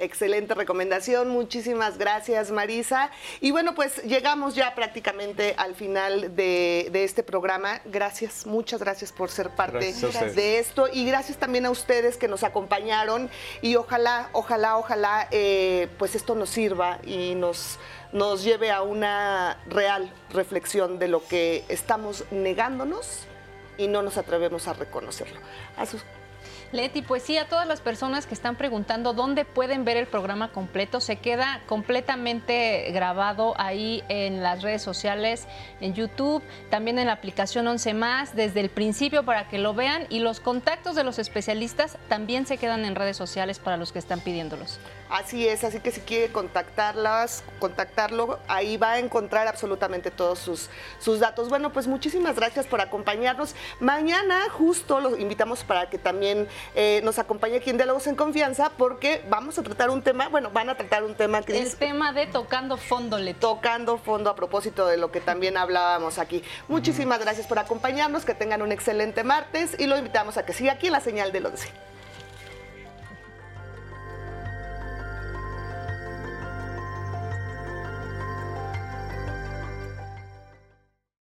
Excelente 0.00 0.54
recomendación, 0.54 1.28
muchísimas 1.28 1.98
gracias 1.98 2.52
Marisa. 2.52 3.10
Y 3.40 3.50
bueno, 3.50 3.74
pues 3.74 4.02
llegamos 4.04 4.54
ya 4.54 4.74
prácticamente 4.76 5.54
al 5.56 5.74
final 5.74 6.36
de, 6.36 6.90
este 6.92 7.24
programa. 7.24 7.80
Gracias, 7.84 8.46
muchas 8.46 8.80
gracias 8.80 9.10
por 9.10 9.30
ser 9.30 9.50
parte 9.50 9.92
de 9.92 10.58
esto 10.58 10.88
y 10.92 11.04
gracias 11.04 11.38
también 11.38 11.66
a 11.66 11.70
ustedes 11.70 12.16
que 12.16 12.28
nos 12.28 12.44
acompañaron 12.44 13.28
y 13.60 13.74
ojalá, 13.74 14.28
ojalá, 14.32 14.76
ojalá, 14.76 15.26
eh, 15.32 15.88
pues 15.98 16.14
esto 16.14 16.34
nos 16.34 16.50
sirva 16.50 16.98
y 17.04 17.34
nos 17.34 17.78
nos 18.12 18.42
lleve 18.42 18.70
a 18.70 18.82
una 18.82 19.58
real 19.66 20.10
reflexión 20.30 20.98
de 20.98 21.08
lo 21.08 21.26
que 21.26 21.64
estamos 21.68 22.24
negándonos 22.30 23.26
y 23.76 23.86
no 23.86 24.02
nos 24.02 24.16
atrevemos 24.16 24.66
a 24.66 24.72
reconocerlo. 24.72 25.38
A 25.76 25.86
sus 25.86 26.02
Leti, 26.70 27.00
pues 27.00 27.22
sí, 27.22 27.38
a 27.38 27.48
todas 27.48 27.66
las 27.66 27.80
personas 27.80 28.26
que 28.26 28.34
están 28.34 28.56
preguntando 28.56 29.14
dónde 29.14 29.46
pueden 29.46 29.86
ver 29.86 29.96
el 29.96 30.06
programa 30.06 30.52
completo, 30.52 31.00
se 31.00 31.16
queda 31.16 31.62
completamente 31.66 32.90
grabado 32.92 33.54
ahí 33.58 34.04
en 34.10 34.42
las 34.42 34.62
redes 34.62 34.82
sociales, 34.82 35.48
en 35.80 35.94
YouTube, 35.94 36.42
también 36.68 36.98
en 36.98 37.06
la 37.06 37.14
aplicación 37.14 37.66
11 37.66 37.94
más, 37.94 38.36
desde 38.36 38.60
el 38.60 38.68
principio 38.68 39.24
para 39.24 39.48
que 39.48 39.56
lo 39.56 39.72
vean 39.72 40.06
y 40.10 40.18
los 40.18 40.40
contactos 40.40 40.94
de 40.94 41.04
los 41.04 41.18
especialistas 41.18 41.96
también 42.08 42.46
se 42.46 42.58
quedan 42.58 42.84
en 42.84 42.94
redes 42.94 43.16
sociales 43.16 43.58
para 43.58 43.78
los 43.78 43.90
que 43.90 43.98
están 43.98 44.20
pidiéndolos. 44.20 44.78
Así 45.10 45.48
es, 45.48 45.64
así 45.64 45.80
que 45.80 45.90
si 45.90 46.02
quiere 46.02 46.30
contactarlas, 46.32 47.42
contactarlo, 47.58 48.38
ahí 48.46 48.76
va 48.76 48.92
a 48.92 48.98
encontrar 48.98 49.48
absolutamente 49.48 50.10
todos 50.10 50.38
sus, 50.38 50.68
sus 50.98 51.20
datos. 51.20 51.48
Bueno, 51.48 51.72
pues 51.72 51.86
muchísimas 51.86 52.36
gracias 52.36 52.66
por 52.66 52.80
acompañarnos. 52.80 53.54
Mañana 53.80 54.48
justo 54.50 55.00
los 55.00 55.18
invitamos 55.18 55.64
para 55.64 55.88
que 55.88 55.98
también 55.98 56.46
eh, 56.74 57.00
nos 57.04 57.18
acompañe 57.18 57.56
aquí 57.56 57.70
en 57.70 57.78
Diálogos 57.78 58.06
en 58.06 58.16
Confianza, 58.16 58.70
porque 58.76 59.24
vamos 59.30 59.58
a 59.58 59.62
tratar 59.62 59.90
un 59.90 60.02
tema, 60.02 60.28
bueno, 60.28 60.50
van 60.50 60.68
a 60.68 60.76
tratar 60.76 61.04
un 61.04 61.14
tema 61.14 61.42
que 61.42 61.58
El 61.58 61.74
tema 61.76 62.12
de 62.12 62.26
tocando 62.26 62.76
fondo, 62.76 63.18
le 63.18 63.34
Tocando 63.34 63.98
fondo 63.98 64.30
a 64.30 64.36
propósito 64.36 64.86
de 64.86 64.96
lo 64.96 65.10
que 65.10 65.20
también 65.20 65.56
hablábamos 65.56 66.18
aquí. 66.18 66.42
Muchísimas 66.68 67.18
gracias 67.18 67.46
por 67.46 67.58
acompañarnos, 67.58 68.24
que 68.24 68.34
tengan 68.34 68.62
un 68.62 68.72
excelente 68.72 69.24
martes 69.24 69.74
y 69.78 69.86
lo 69.86 69.96
invitamos 69.96 70.36
a 70.36 70.44
que 70.44 70.52
siga 70.52 70.72
aquí 70.72 70.86
en 70.86 70.92
la 70.92 71.00
señal 71.00 71.32
del 71.32 71.46
11. 71.46 71.88